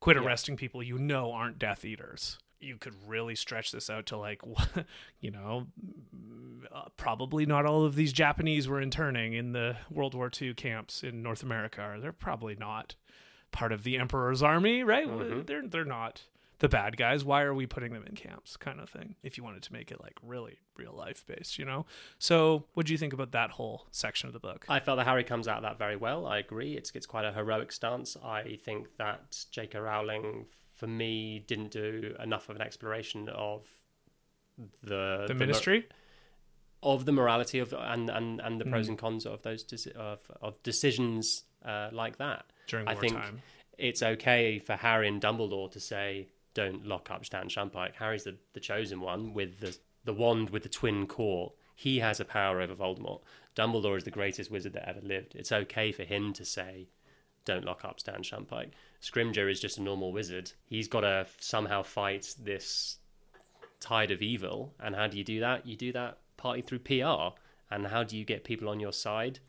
[0.00, 0.22] Quit Yeah.
[0.24, 2.38] arresting people you know aren't Death Eaters.
[2.58, 4.42] You could really stretch this out to like,
[5.20, 5.66] you know,
[6.74, 11.02] uh, probably not all of these Japanese were interning in the World War II camps
[11.02, 11.82] in North America.
[11.82, 12.96] Or they're probably not
[13.52, 15.06] part of the Emperor's army, right?
[15.08, 15.46] Mhm.
[15.46, 16.22] They're they're not
[16.60, 17.24] the bad guys.
[17.24, 18.56] Why are we putting them in camps?
[18.56, 19.16] Kind of thing.
[19.22, 21.86] If you wanted to make it like really real life based, you know.
[22.18, 24.66] So, what do you think about that whole section of the book?
[24.68, 26.26] I felt that Harry comes out of that very well.
[26.26, 26.76] I agree.
[26.76, 28.16] It's it's quite a heroic stance.
[28.22, 29.78] I think that J.K.
[29.78, 30.46] Rowling
[30.76, 33.66] for me, didn't do enough of an exploration of
[34.82, 35.88] the The mor- ministry.
[36.82, 38.90] of the morality of and and, and the pros Mm.
[38.90, 42.46] and cons of those deci- of of decisions uh, like that.
[42.70, 43.18] During I think
[43.78, 48.36] it's okay for Harry and Dumbledore to say, "Don't lock up Stan Shunpike." Harry's the,
[48.52, 51.52] the chosen one with the the wand with the twin core.
[51.74, 53.22] He has a power over Voldemort.
[53.56, 55.34] Dumbledore is the greatest wizard that ever lived.
[55.34, 56.86] It's okay for him to say,
[57.44, 58.70] "Don't lock up Stan Shunpike."
[59.02, 60.52] Scrimgeour is just a normal wizard.
[60.66, 62.98] He's got to somehow fight this
[63.80, 64.74] tide of evil.
[64.78, 65.66] And how do you do that?
[65.66, 67.34] You do that partly through PR.
[67.70, 69.40] And how do you get people on your side?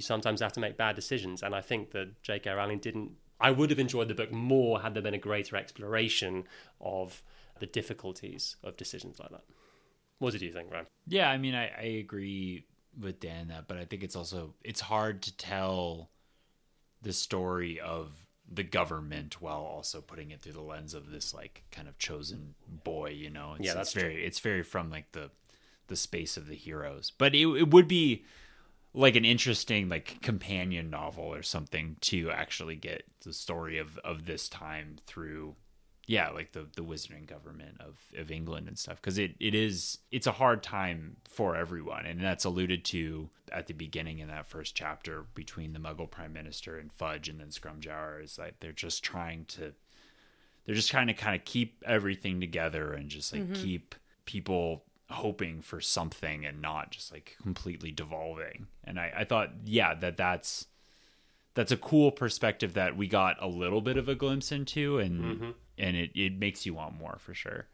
[0.00, 1.42] You sometimes have to make bad decisions.
[1.42, 2.50] And I think that J.K.
[2.50, 3.12] Rowling didn't.
[3.38, 6.44] I would have enjoyed the book more had there been a greater exploration
[6.80, 7.22] of
[7.58, 9.44] the difficulties of decisions like that.
[10.18, 10.86] What did you think, Ryan?
[11.06, 12.64] Yeah, I mean, I, I agree
[12.98, 16.08] with Dan that, but I think it's also it's hard to tell
[17.02, 21.62] the story of the government while also putting it through the lens of this like
[21.70, 23.10] kind of chosen boy.
[23.10, 25.30] You know, it's, Yeah, that's it's very it's very from like the
[25.88, 28.24] the space of the heroes, but it it would be
[28.92, 34.26] like an interesting like companion novel or something to actually get the story of of
[34.26, 35.54] this time through
[36.06, 38.96] yeah like the the wizarding government of of england and stuff.
[38.96, 42.04] Because it it is it's a hard time for everyone.
[42.06, 46.32] And that's alluded to at the beginning in that first chapter between the muggle prime
[46.32, 49.72] minister and fudge and then Scrimgeour is like they're just trying to
[50.66, 53.62] they're just trying to kind of keep everything together and just like mm-hmm.
[53.62, 53.94] keep
[54.24, 58.66] people hoping for something and not just like completely devolving.
[58.84, 60.66] And i i thought yeah that that's
[61.54, 65.20] that's a cool perspective that we got a little bit of a glimpse into and
[65.20, 65.50] mm-hmm.
[65.78, 67.66] and it, it makes you want more for sure.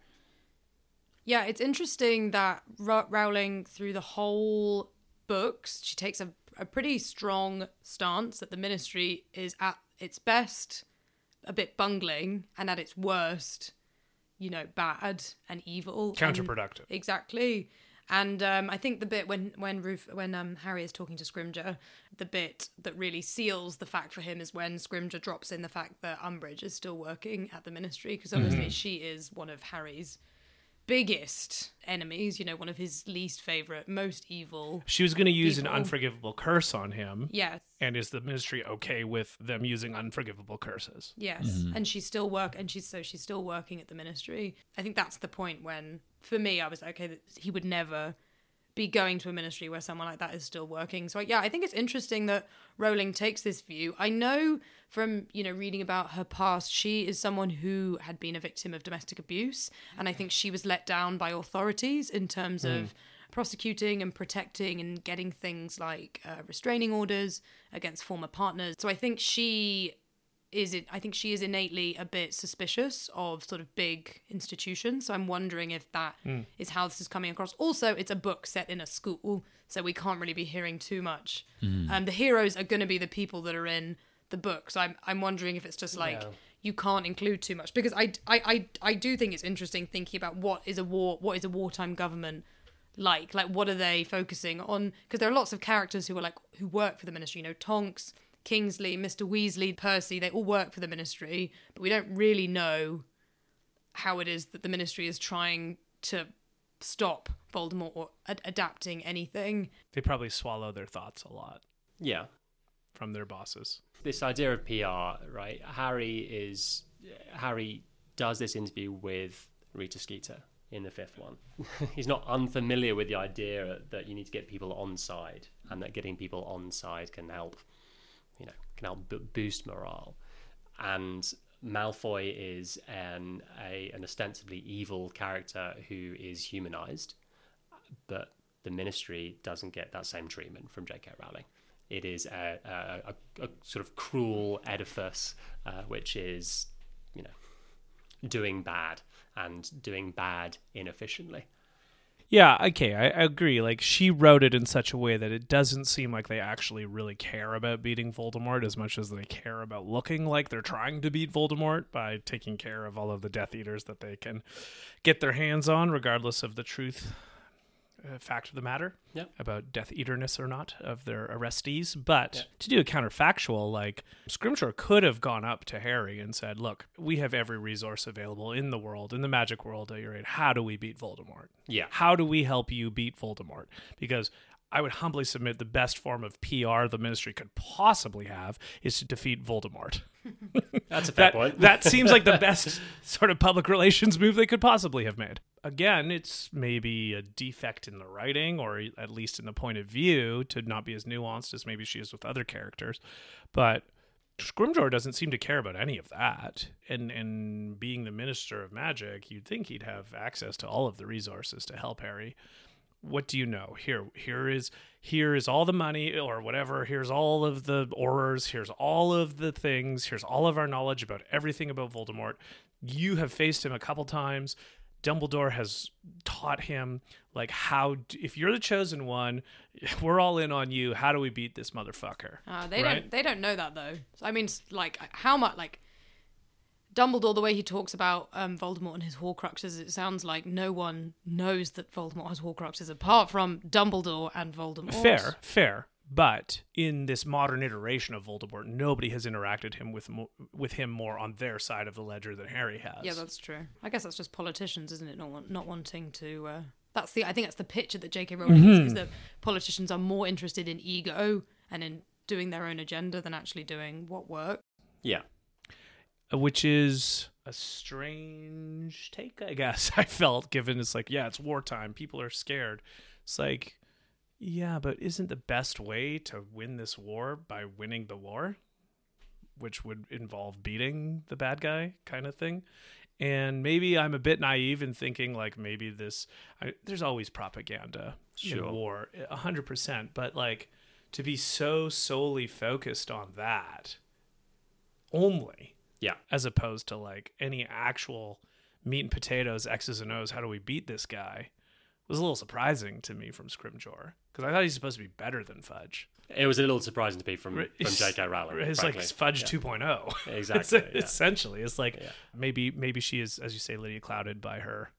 [1.24, 4.92] Yeah, it's interesting that Ro- Rowling, through the whole
[5.26, 10.84] books, she takes a, a pretty strong stance that the ministry is at its best
[11.44, 13.72] a bit bungling and at its worst,
[14.38, 16.08] you know, bad and evil.
[16.10, 16.84] and- Counterproductive.
[16.90, 17.70] exactly.
[18.08, 21.24] And um, I think the bit when when Ruf, when um, Harry is talking to
[21.24, 21.76] Scrimgeour,
[22.18, 25.68] the bit that really seals the fact for him is when Scrimgeour drops in the
[25.68, 29.60] fact that Umbridge is still working at the Ministry because obviously she is one of
[29.60, 30.18] Harry's
[30.86, 32.38] biggest enemies.
[32.38, 34.82] You know, one of his least favorite, most evil.
[34.86, 37.28] She was going to use an unforgivable curse on him.
[37.32, 41.12] Yes, And is the ministry okay with them using unforgivable curses?
[41.16, 41.76] yes, mm-hmm.
[41.76, 44.56] and she's still work, and she's so she's still working at the Ministry.
[44.76, 47.06] I think that's the point when, for me, I was like, okay.
[47.08, 48.14] That he would never
[48.76, 51.08] be going to a ministry where someone like that is still working.
[51.08, 52.46] So yeah, I think it's interesting that
[52.78, 53.94] Rowling takes this view.
[53.98, 58.36] I know from you know reading about her past, she is someone who had been
[58.36, 62.28] a victim of domestic abuse, and I think she was let down by authorities in
[62.28, 62.94] terms of
[63.30, 67.42] prosecuting and protecting and getting things like uh, restraining orders
[67.72, 68.76] against former partners.
[68.78, 69.94] So I think she
[70.52, 75.06] is it I think she is innately a bit suspicious of sort of big institutions.
[75.06, 76.14] So I'm wondering if that
[76.56, 77.52] is how this is coming across.
[77.58, 81.02] Also, it's a book set in a school, so we can't really be hearing too
[81.02, 81.44] much.
[81.90, 83.96] Um, the heroes are going to be the people that are in
[84.30, 84.70] the book.
[84.70, 86.28] So I'm I'm wondering if it's just like Yeah.
[86.62, 90.18] you can't include too much because I, I, I, I do think it's interesting thinking
[90.18, 92.44] about what is a war what is a wartime government
[92.96, 96.22] like like what are they focusing on because there are lots of characters who are
[96.22, 100.44] like who work for the ministry you know tonks kingsley mr weasley percy they all
[100.44, 103.04] work for the ministry but we don't really know
[103.92, 106.26] how it is that the ministry is trying to
[106.80, 111.62] stop voldemort or ad- adapting anything They probably swallow their thoughts a lot
[112.00, 112.26] Yeah,
[112.94, 113.80] from their bosses.
[114.02, 115.60] This idea of PR, right?
[115.64, 116.84] Harry is
[117.32, 117.84] Harry
[118.16, 121.36] does this interview with Rita Skeeter in the fifth one.
[121.94, 125.82] He's not unfamiliar with the idea that you need to get people on side, and
[125.82, 127.56] that getting people on side can help,
[128.38, 130.16] you know, can help b- boost morale.
[130.78, 131.26] And
[131.64, 137.14] Malfoy is an a, an ostensibly evil character who is humanized,
[138.06, 138.32] but
[138.64, 141.12] the Ministry doesn't get that same treatment from J.K.
[141.22, 141.44] Rowling.
[141.88, 145.34] It is a, a, a, a sort of cruel edifice,
[145.64, 146.66] uh, which is,
[147.14, 149.02] you know, doing bad
[149.36, 151.46] and doing bad inefficiently.
[152.28, 153.62] Yeah, okay, I, I agree.
[153.62, 156.84] Like she wrote it in such a way that it doesn't seem like they actually
[156.84, 161.00] really care about beating Voldemort as much as they care about looking like they're trying
[161.02, 164.42] to beat Voldemort by taking care of all of the Death Eaters that they can
[165.04, 167.12] get their hands on, regardless of the truth
[168.20, 169.30] fact of the matter Yep.
[169.38, 171.96] about Death Eaterness or not of their arrestees.
[172.02, 172.42] But Yeah.
[172.60, 176.86] to do a counterfactual, like Scrimshaw could have gone up to Harry and said, "Look,
[176.98, 180.24] we have every resource available in the world, in the magic world that you're in.
[180.24, 181.86] How do we beat Voldemort?" Yeah.
[181.90, 183.66] How do we help you beat Voldemort?
[183.98, 184.30] Because
[184.72, 188.98] I would humbly submit the best form of PR the ministry could possibly have is
[188.98, 190.02] to defeat Voldemort.
[190.88, 191.60] That's a fair That, point.
[191.60, 195.40] that seems like the best sort of public relations move they could possibly have made.
[195.62, 199.86] Again, it's maybe a defect in the writing or at least in the point of
[199.86, 203.00] view to not be as nuanced as maybe she is with other characters.
[203.52, 203.84] But
[204.38, 206.68] Scrimgeour doesn't seem to care about any of that.
[206.88, 210.98] And and being the minister of magic, you'd think he'd have access to all of
[210.98, 212.36] the resources to help Harry.
[213.00, 213.76] What do you know?
[213.78, 214.70] Here here is
[215.00, 216.84] here is all the money or whatever.
[216.84, 218.50] Here's all of the Aurors.
[218.50, 220.06] Here's all of the things.
[220.06, 222.34] Here's all of our knowledge about everything about Voldemort.
[222.82, 224.56] You have faced him a couple times.
[225.02, 225.90] Dumbledore has
[226.24, 227.00] taught him
[227.32, 229.42] like how if you're the chosen one,
[230.02, 230.94] we're all in on you.
[230.94, 232.38] How do we beat this motherfucker?
[232.46, 232.94] Uh, they Right?
[233.02, 233.10] don't.
[233.12, 233.92] They don't know that though.
[234.16, 235.78] So, I mean, like how much like
[236.96, 240.72] Dumbledore, the way he talks about um, Voldemort and his Horcruxes, it sounds like no
[240.72, 244.94] one knows that Voldemort has Horcruxes apart from Dumbledore and Voldemort.
[245.02, 245.86] Fair, fair.
[246.10, 250.88] But in this modern iteration of Voldemort, nobody has interacted him with mo- with him
[250.88, 252.98] more on their side of the ledger than Harry has.
[253.02, 253.66] Yeah, that's true.
[253.82, 255.18] I guess that's just politicians, isn't it?
[255.18, 256.46] Not want, not wanting to.
[256.46, 256.60] Uh,
[256.94, 257.24] that's the.
[257.24, 258.36] I think that's the picture that J.K.
[258.36, 258.70] Rowling Mm-hmm.
[258.70, 259.08] is, is that
[259.40, 261.42] politicians are more interested in ego
[261.72, 264.62] and in doing their own agenda than actually doing what works.
[265.02, 265.22] yeah.
[266.32, 269.90] Which is a strange take, I guess.
[269.96, 272.82] I felt given it's like, yeah, it's wartime, people are scared.
[273.22, 273.78] It's like,
[274.38, 278.56] yeah, but isn't the best way to win this war by winning the war,
[279.56, 282.62] which would involve beating the bad guy, kind of thing?
[283.18, 286.26] And maybe I'm a bit naive in thinking like maybe this.
[286.60, 288.66] I, there's always propaganda Sure.
[288.66, 290.10] in war, a hundred percent.
[290.12, 290.68] But like
[291.12, 293.96] to be so solely focused on that
[295.12, 296.14] only Yeah.
[296.30, 298.40] as opposed to like any actual
[298.84, 300.30] meat and potatoes, X's and O's.
[300.32, 301.50] How do we beat this guy?
[302.08, 305.08] Was a little surprising to me from Scrimgeour because I thought he's supposed to be
[305.16, 306.08] better than Fudge.
[306.28, 308.28] It was a little surprising to me from, from It's- J.K.
[308.28, 308.58] Rowling.
[308.60, 309.00] It's frankly.
[309.00, 309.58] like Fudge Yeah.
[309.58, 310.12] 2.0.
[310.38, 311.02] Exactly, It's- yeah.
[311.02, 312.10] Essentially, it's like Yeah.
[312.32, 314.92] maybe maybe she is, as you say, Lydia, clouded by her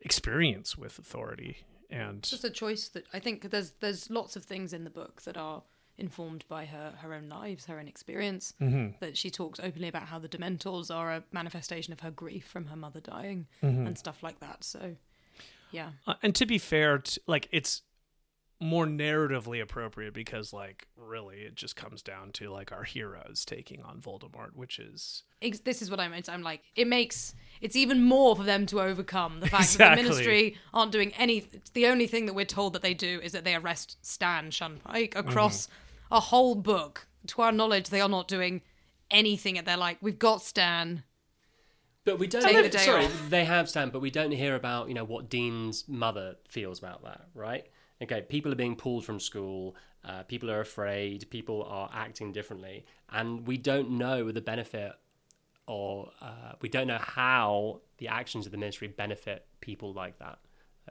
[0.00, 1.58] experience with authority
[1.90, 4.90] and It's just a choice that I think there's there's lots of things in the
[4.90, 5.62] book that are
[5.98, 8.54] informed by her her own lives, her own experience.
[8.60, 8.96] Mm-hmm.
[9.00, 12.66] That she talks openly about how the Dementors are a manifestation of her grief from
[12.66, 13.86] her mother dying Mm-hmm.
[13.86, 14.64] and stuff like that.
[14.64, 14.96] So,
[15.70, 17.82] yeah, Uh, and to be fair, t- like it's
[18.58, 23.82] more narratively appropriate because, like, really, it just comes down to like our heroes taking
[23.82, 25.24] on Voldemort, which is
[25.64, 26.30] this is what I meant.
[26.30, 30.02] I'm like, it makes it's even more for them to overcome the fact that the
[30.02, 31.44] Ministry aren't doing any.
[31.74, 35.14] The only thing that we're told that they do is that they arrest Stan Shunpike
[35.14, 35.68] across
[36.10, 37.08] a whole book.
[37.28, 38.62] To our knowledge, they are not doing
[39.10, 39.60] anything.
[39.64, 41.02] They're like, we've got Stan.
[42.04, 42.42] But we don't.
[42.42, 43.30] Take hear- the day sorry, off.
[43.30, 47.02] they have Stan, but we don't hear about you know what Dean's mother feels about
[47.02, 47.66] that, right?
[48.00, 49.74] Okay, people are being pulled from school.
[50.04, 51.28] Uh, people are afraid.
[51.30, 54.92] People are acting differently, and we don't know the benefit,
[55.66, 60.38] or uh, we don't know how the actions of the ministry benefit people like that.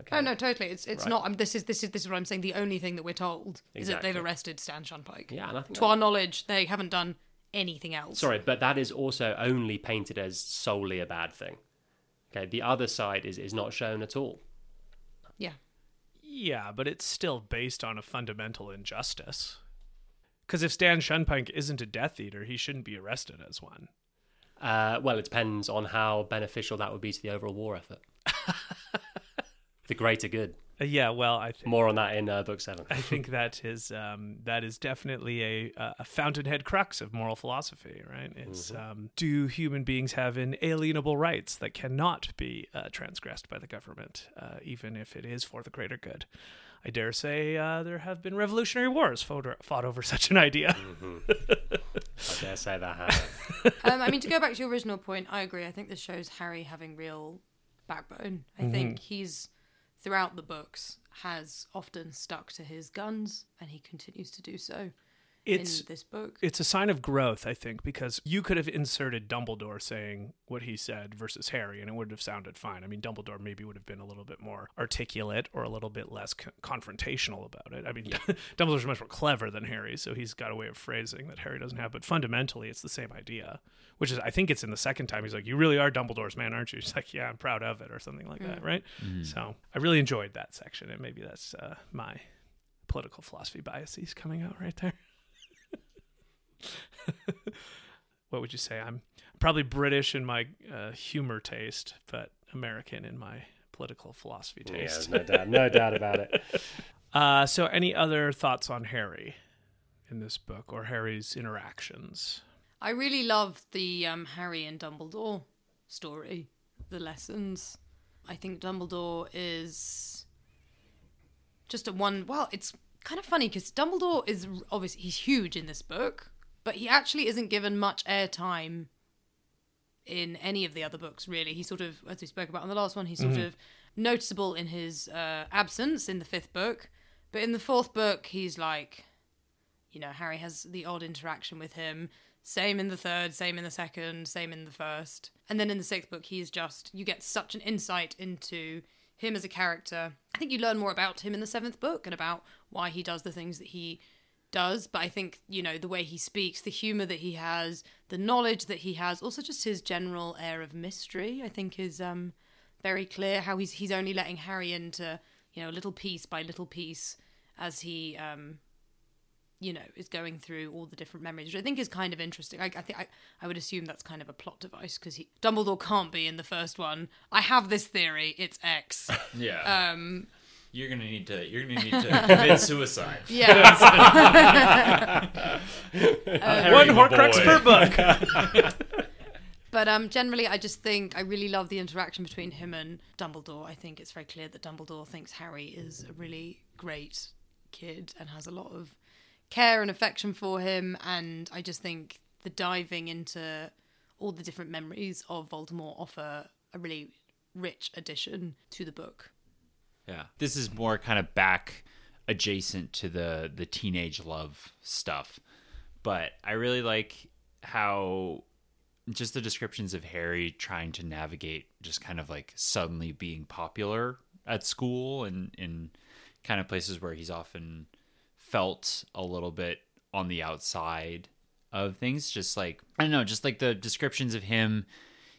[0.01, 0.17] Okay.
[0.17, 0.69] Oh no, totally.
[0.69, 1.09] It's it's Right.
[1.09, 1.25] not.
[1.25, 2.41] Um, this is this is this is what I'm saying.
[2.41, 5.31] The only thing that we're told is that they've arrested Stan Shunpike.
[5.31, 7.15] Yeah, and I think To that- our knowledge, they haven't done
[7.53, 8.19] anything else.
[8.19, 11.57] Sorry, but that is also only painted as solely a bad thing.
[12.35, 14.41] Okay, the other side is is not shown at all.
[15.37, 15.53] Yeah.
[16.21, 19.57] yeah, but it's still based on a fundamental injustice.
[20.45, 23.87] Because if Stan Shunpike isn't a Death Eater, he shouldn't be arrested as one.
[24.61, 27.99] Uh, well, it depends on how beneficial that would be to the overall war effort.
[29.87, 30.55] the greater good.
[30.79, 31.67] Uh, yeah, well, I think.
[31.67, 32.85] More on that in uh, book seven.
[32.89, 38.03] I think that is um, that is definitely a a fountainhead crux of moral philosophy,
[38.09, 38.31] right?
[38.35, 43.67] It's um, do human beings have inalienable rights that cannot be uh, transgressed by the
[43.67, 46.25] government, uh, even if it is for the greater good?
[46.87, 50.75] I dare say uh, there have been revolutionary wars fought, fought over such an idea.
[51.27, 53.21] I dare say that has.
[53.83, 55.65] um, I mean, to go back to your original point, I agree.
[55.65, 57.39] I think this shows Harry having real
[57.87, 58.43] backbone.
[58.59, 58.71] I Mm-hmm.
[58.71, 59.49] think he's
[60.05, 64.91] throughout the books has often stuck to his guns, and he continues to do so
[65.45, 66.39] It's in this book.
[66.41, 70.63] it's a sign of growth, I think, because you could have inserted Dumbledore saying what
[70.63, 72.83] he said versus Harry, and it would have sounded fine.
[72.83, 75.89] I mean, Dumbledore maybe would have been a little bit more articulate or a little
[75.89, 77.85] bit less co- confrontational about it.
[77.87, 78.05] I mean,
[78.57, 81.59] Dumbledore's much more clever than Harry, so he's got a way of phrasing that Harry
[81.59, 81.91] doesn't have.
[81.91, 83.59] But fundamentally, it's the same idea,
[83.99, 86.35] which is I think it's in the second time he's like, "You really are Dumbledore's
[86.35, 88.83] man, aren't you?" He's like, "Yeah, I'm proud of it," or something like that, right?
[89.23, 92.19] So I really enjoyed that section, and maybe that's uh, my
[92.87, 94.93] political philosophy biases coming out right there.
[98.29, 98.79] what would you say?
[98.79, 99.01] I'm
[99.39, 105.09] probably British in my uh, humor taste, but American in my political philosophy yeah, taste.
[105.09, 106.41] no doubt, no doubt about it.
[107.13, 109.35] Uh, so, any other thoughts on Harry
[110.11, 112.41] in this book or Harry's interactions?
[112.81, 115.43] I really love the um, Harry and Dumbledore
[115.87, 116.49] story,
[116.89, 117.77] the lessons.
[118.27, 120.25] I think Dumbledore is
[121.69, 122.25] just a one.
[122.27, 122.73] Well, it's
[123.05, 126.31] kind of funny because Dumbledore is obviously he's huge in this book,
[126.65, 128.87] but he actually isn't given much airtime
[130.05, 131.27] in any of the other books.
[131.27, 133.55] Really, he sort of, as we spoke about in the last one, he's sort of
[133.95, 136.89] noticeable in his uh, absence in the fifth book,
[137.31, 139.05] but in the fourth book, he's like,
[139.91, 142.09] you know, Harry has the odd interaction with him.
[142.43, 145.31] Same in the third, same in the second, same in the first.
[145.49, 148.81] And then in the sixth book, he's just, you get such an insight into
[149.17, 150.13] him as a character.
[150.35, 153.01] I think you learn more about him in the seventh book and about why he
[153.01, 153.99] does the things that he
[154.55, 154.87] does.
[154.87, 158.17] But I think, you know, the way he speaks, the humor that he has, the
[158.17, 162.31] knowledge that he has, also just his general air of mystery, I think is um,
[162.81, 165.19] very clear how he's, he's only letting Harry into,
[165.53, 167.17] you know, little piece by little piece
[167.59, 168.59] as he um,
[169.59, 172.21] you know, is going through all the different memories, which I think is kind of
[172.21, 172.59] interesting.
[172.61, 173.07] I, I think I,
[173.41, 176.43] I would assume that's kind of a plot device because Dumbledore can't be in the
[176.43, 177.09] first one.
[177.31, 179.09] I have this theory; it's X.
[179.37, 179.91] Yeah.
[179.91, 180.27] Um,
[180.75, 181.47] you're gonna need to.
[181.47, 183.19] You're gonna need to commit suicide.
[183.29, 183.71] yeah,
[186.71, 188.75] One Horcrux per book.
[189.71, 193.65] but um, generally, I just think I really love the interaction between him and Dumbledore.
[193.65, 197.27] I think it's very clear that Dumbledore thinks Harry is a really great
[197.71, 198.93] kid and has a lot of
[199.49, 200.97] care and affection for him.
[201.05, 203.71] And I just think the diving into
[204.19, 207.11] all the different memories of Voldemort offer a really
[207.55, 209.31] rich addition to the book.
[210.07, 210.23] Yeah.
[210.37, 211.83] This is more kind of back
[212.27, 215.39] adjacent to the the teenage love stuff.
[216.03, 217.27] But I really like
[217.63, 218.43] how
[219.09, 224.17] just the descriptions of Harry trying to navigate just kind of like suddenly being popular
[224.47, 225.89] at school and in
[226.43, 227.87] kind of places where he's often
[228.37, 229.79] felt a little bit
[230.13, 231.27] on the outside
[231.73, 234.85] of things just like I don't know, just like the descriptions of him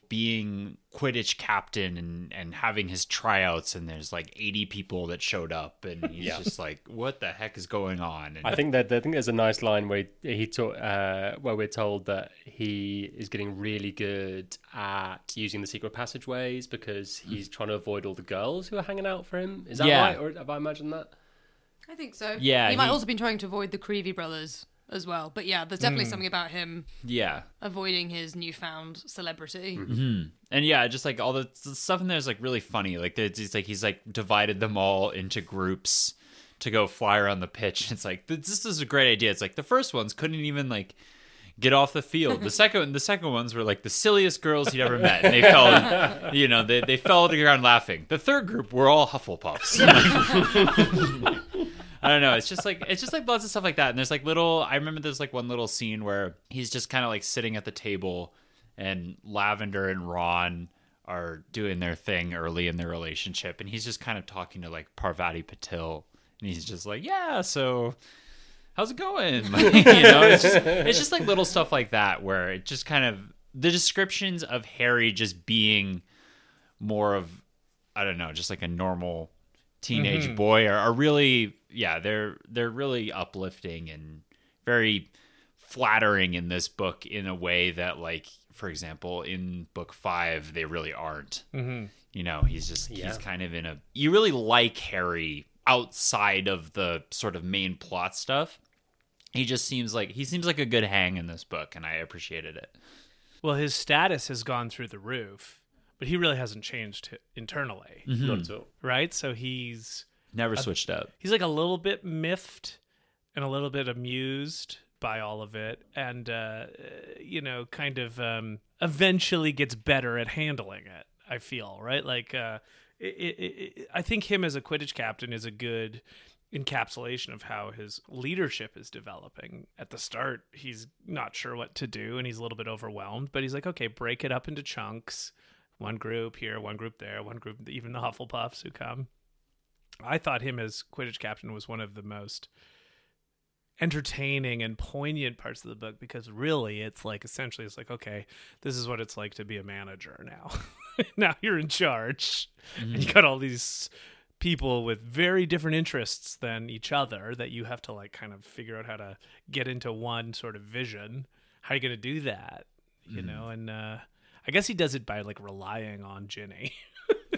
[0.08, 5.52] being Quidditch captain and and having his tryouts and there's like 80 people that showed
[5.52, 6.38] up and he's Yeah.
[6.38, 9.28] just like what the heck is going on and I think that I think there's
[9.28, 13.58] a nice line where he, he taught, uh, where we're told that he is getting
[13.58, 18.68] really good at using the secret passageways because he's trying to avoid all the girls
[18.68, 19.66] who are hanging out for him.
[19.68, 20.00] Is that Yeah.
[20.02, 21.10] right, or have I imagined that?
[21.88, 22.36] I think so.
[22.40, 25.30] Yeah, he might he- also been trying to avoid the Creevey brothers as well.
[25.34, 26.10] But yeah, there's definitely hmm.
[26.10, 27.42] something about him yeah.
[27.60, 29.76] avoiding his newfound celebrity.
[29.76, 30.22] Mm-hmm.
[30.50, 32.98] and yeah just like all the, the stuff in there is like really funny.
[32.98, 36.14] Like it's, it's like he's like divided them all into groups
[36.60, 37.90] to go fly around the pitch.
[37.96, 39.30] It's like th- this is a great idea.
[39.30, 40.94] It's like the first ones couldn't even like
[41.58, 42.42] get off the field.
[42.42, 45.24] The second the second ones were like the silliest girls he'd ever met.
[45.24, 48.06] And they fell you know they, they fell to the ground laughing.
[48.08, 49.80] The third group were all hufflepuffs
[52.06, 52.34] I don't know.
[52.34, 53.90] It's just like it's just like lots of stuff like that.
[53.90, 54.64] And there's like little.
[54.68, 57.64] I remember there's like one little scene where he's just kind of like sitting at
[57.64, 58.34] the table,
[58.78, 60.68] and Lavender and Ron
[61.04, 64.70] are doing their thing early in their relationship, and he's just kind of talking to
[64.70, 66.04] like Parvati Patil,
[66.40, 67.94] and he's just like, "Yeah, so."
[68.74, 69.50] How's it going?
[69.52, 72.84] Like, you know, it's just, it's just like little stuff like that where it just
[72.84, 73.18] kind of
[73.54, 76.02] the descriptions of Harry just being
[76.78, 77.30] more of
[77.96, 79.30] I don't know, just like a normal
[79.80, 84.22] teenage boy are, are really yeah, they're they're really uplifting and
[84.64, 85.10] very
[85.58, 90.64] flattering in this book in a way that like for example in book 5 they
[90.64, 91.44] really aren't.
[91.54, 91.88] Mhm.
[92.12, 93.08] You know, he's just Yeah.
[93.08, 97.76] he's kind of in a you really like Harry outside of the sort of main
[97.76, 98.58] plot stuff.
[99.32, 101.94] He just seems like he seems like a good hang in this book and I
[101.94, 102.74] appreciated it.
[103.42, 105.60] Well, his status has gone through the roof,
[105.98, 108.66] but he really hasn't changed hi- internally, Not at all.
[108.82, 109.12] right?
[109.14, 111.10] So he's Never switched up.
[111.18, 112.78] he's like a little bit miffed
[113.34, 116.64] and a little bit amused by all of it and uh
[117.20, 122.34] you know kind of um eventually gets better at handling it i feel right like
[122.34, 122.58] uh
[122.98, 123.40] it, it,
[123.78, 126.00] it, i think him as a quidditch captain is a good
[126.54, 131.86] encapsulation of how his leadership is developing at the start he's not sure what to
[131.86, 134.62] do and he's a little bit overwhelmed but he's like okay break it up into
[134.62, 135.32] chunks
[135.78, 139.08] one group here one group there one group even the hufflepuffs who come.
[140.04, 142.48] I thought him as Quidditch captain was one of the most
[143.80, 148.24] entertaining and poignant parts of the book because really it's like essentially it's like okay
[148.62, 150.50] this is what it's like to be a manager now.
[151.18, 152.50] Now you're in charge.
[152.80, 153.90] And you got all these
[154.38, 158.46] people with very different interests than each other that you have to like kind of
[158.46, 159.18] figure out how to
[159.50, 161.26] get into one sort of vision.
[161.60, 162.64] How are you going to do that?
[163.08, 163.96] You know and uh
[164.46, 166.72] i guess he does it by like relying on ginny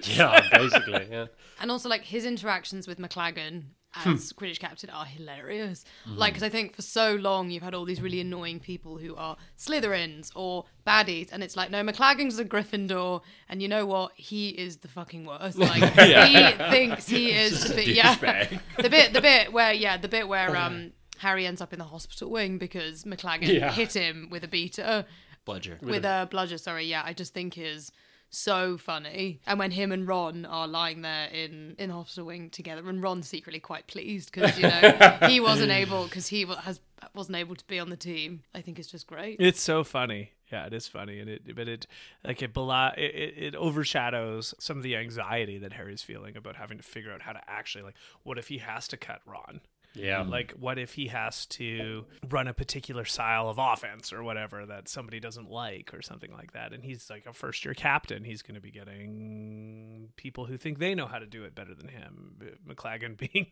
[0.03, 1.09] Yeah, basically.
[1.11, 1.27] Yeah.
[1.61, 3.65] And also like his interactions with McLaggen
[3.95, 5.85] as Quidditch captain are hilarious.
[6.07, 9.17] Like, because I think for so long you've had all these really annoying people who
[9.17, 14.13] are Slytherins or baddies, and it's like, no, McLaggen's a Gryffindor, and you know what?
[14.15, 15.59] He is the fucking worst.
[15.59, 18.15] Like, he thinks he is the bit, yeah,
[18.81, 21.85] the bit, the bit where, yeah, the bit where um Harry ends up in the
[21.85, 23.73] hospital wing because McLaggen Yeah.
[23.73, 25.05] hit him with a beater
[25.49, 25.79] Bludger.
[25.83, 26.59] with a bludger.
[26.59, 27.91] Sorry, yeah, I just think is
[28.31, 29.41] so funny.
[29.47, 33.03] And when him and Ron are lying there in in the hospital wing together, and
[33.03, 36.81] Ron's secretly quite pleased because you know he wasn't able because he wa- has
[37.15, 38.43] wasn't able to be on the team.
[38.55, 39.37] I think it's just great.
[39.41, 40.33] It's so funny.
[40.53, 41.87] Yeah, it is funny, and it but it
[42.25, 46.57] like it, bela- it it it overshadows some of the anxiety that Harry's feeling about
[46.57, 49.61] having to figure out how to actually like what if he has to cut Ron.
[49.94, 50.23] Yeah.
[50.23, 54.89] Like, what if he has to run a particular style of offense or whatever that
[54.89, 56.73] somebody doesn't like or something like that?
[56.73, 58.24] And he's like a first year captain.
[58.24, 61.74] He's going to be getting people who think they know how to do it better
[61.74, 62.36] than him.
[62.66, 63.47] McLaggen being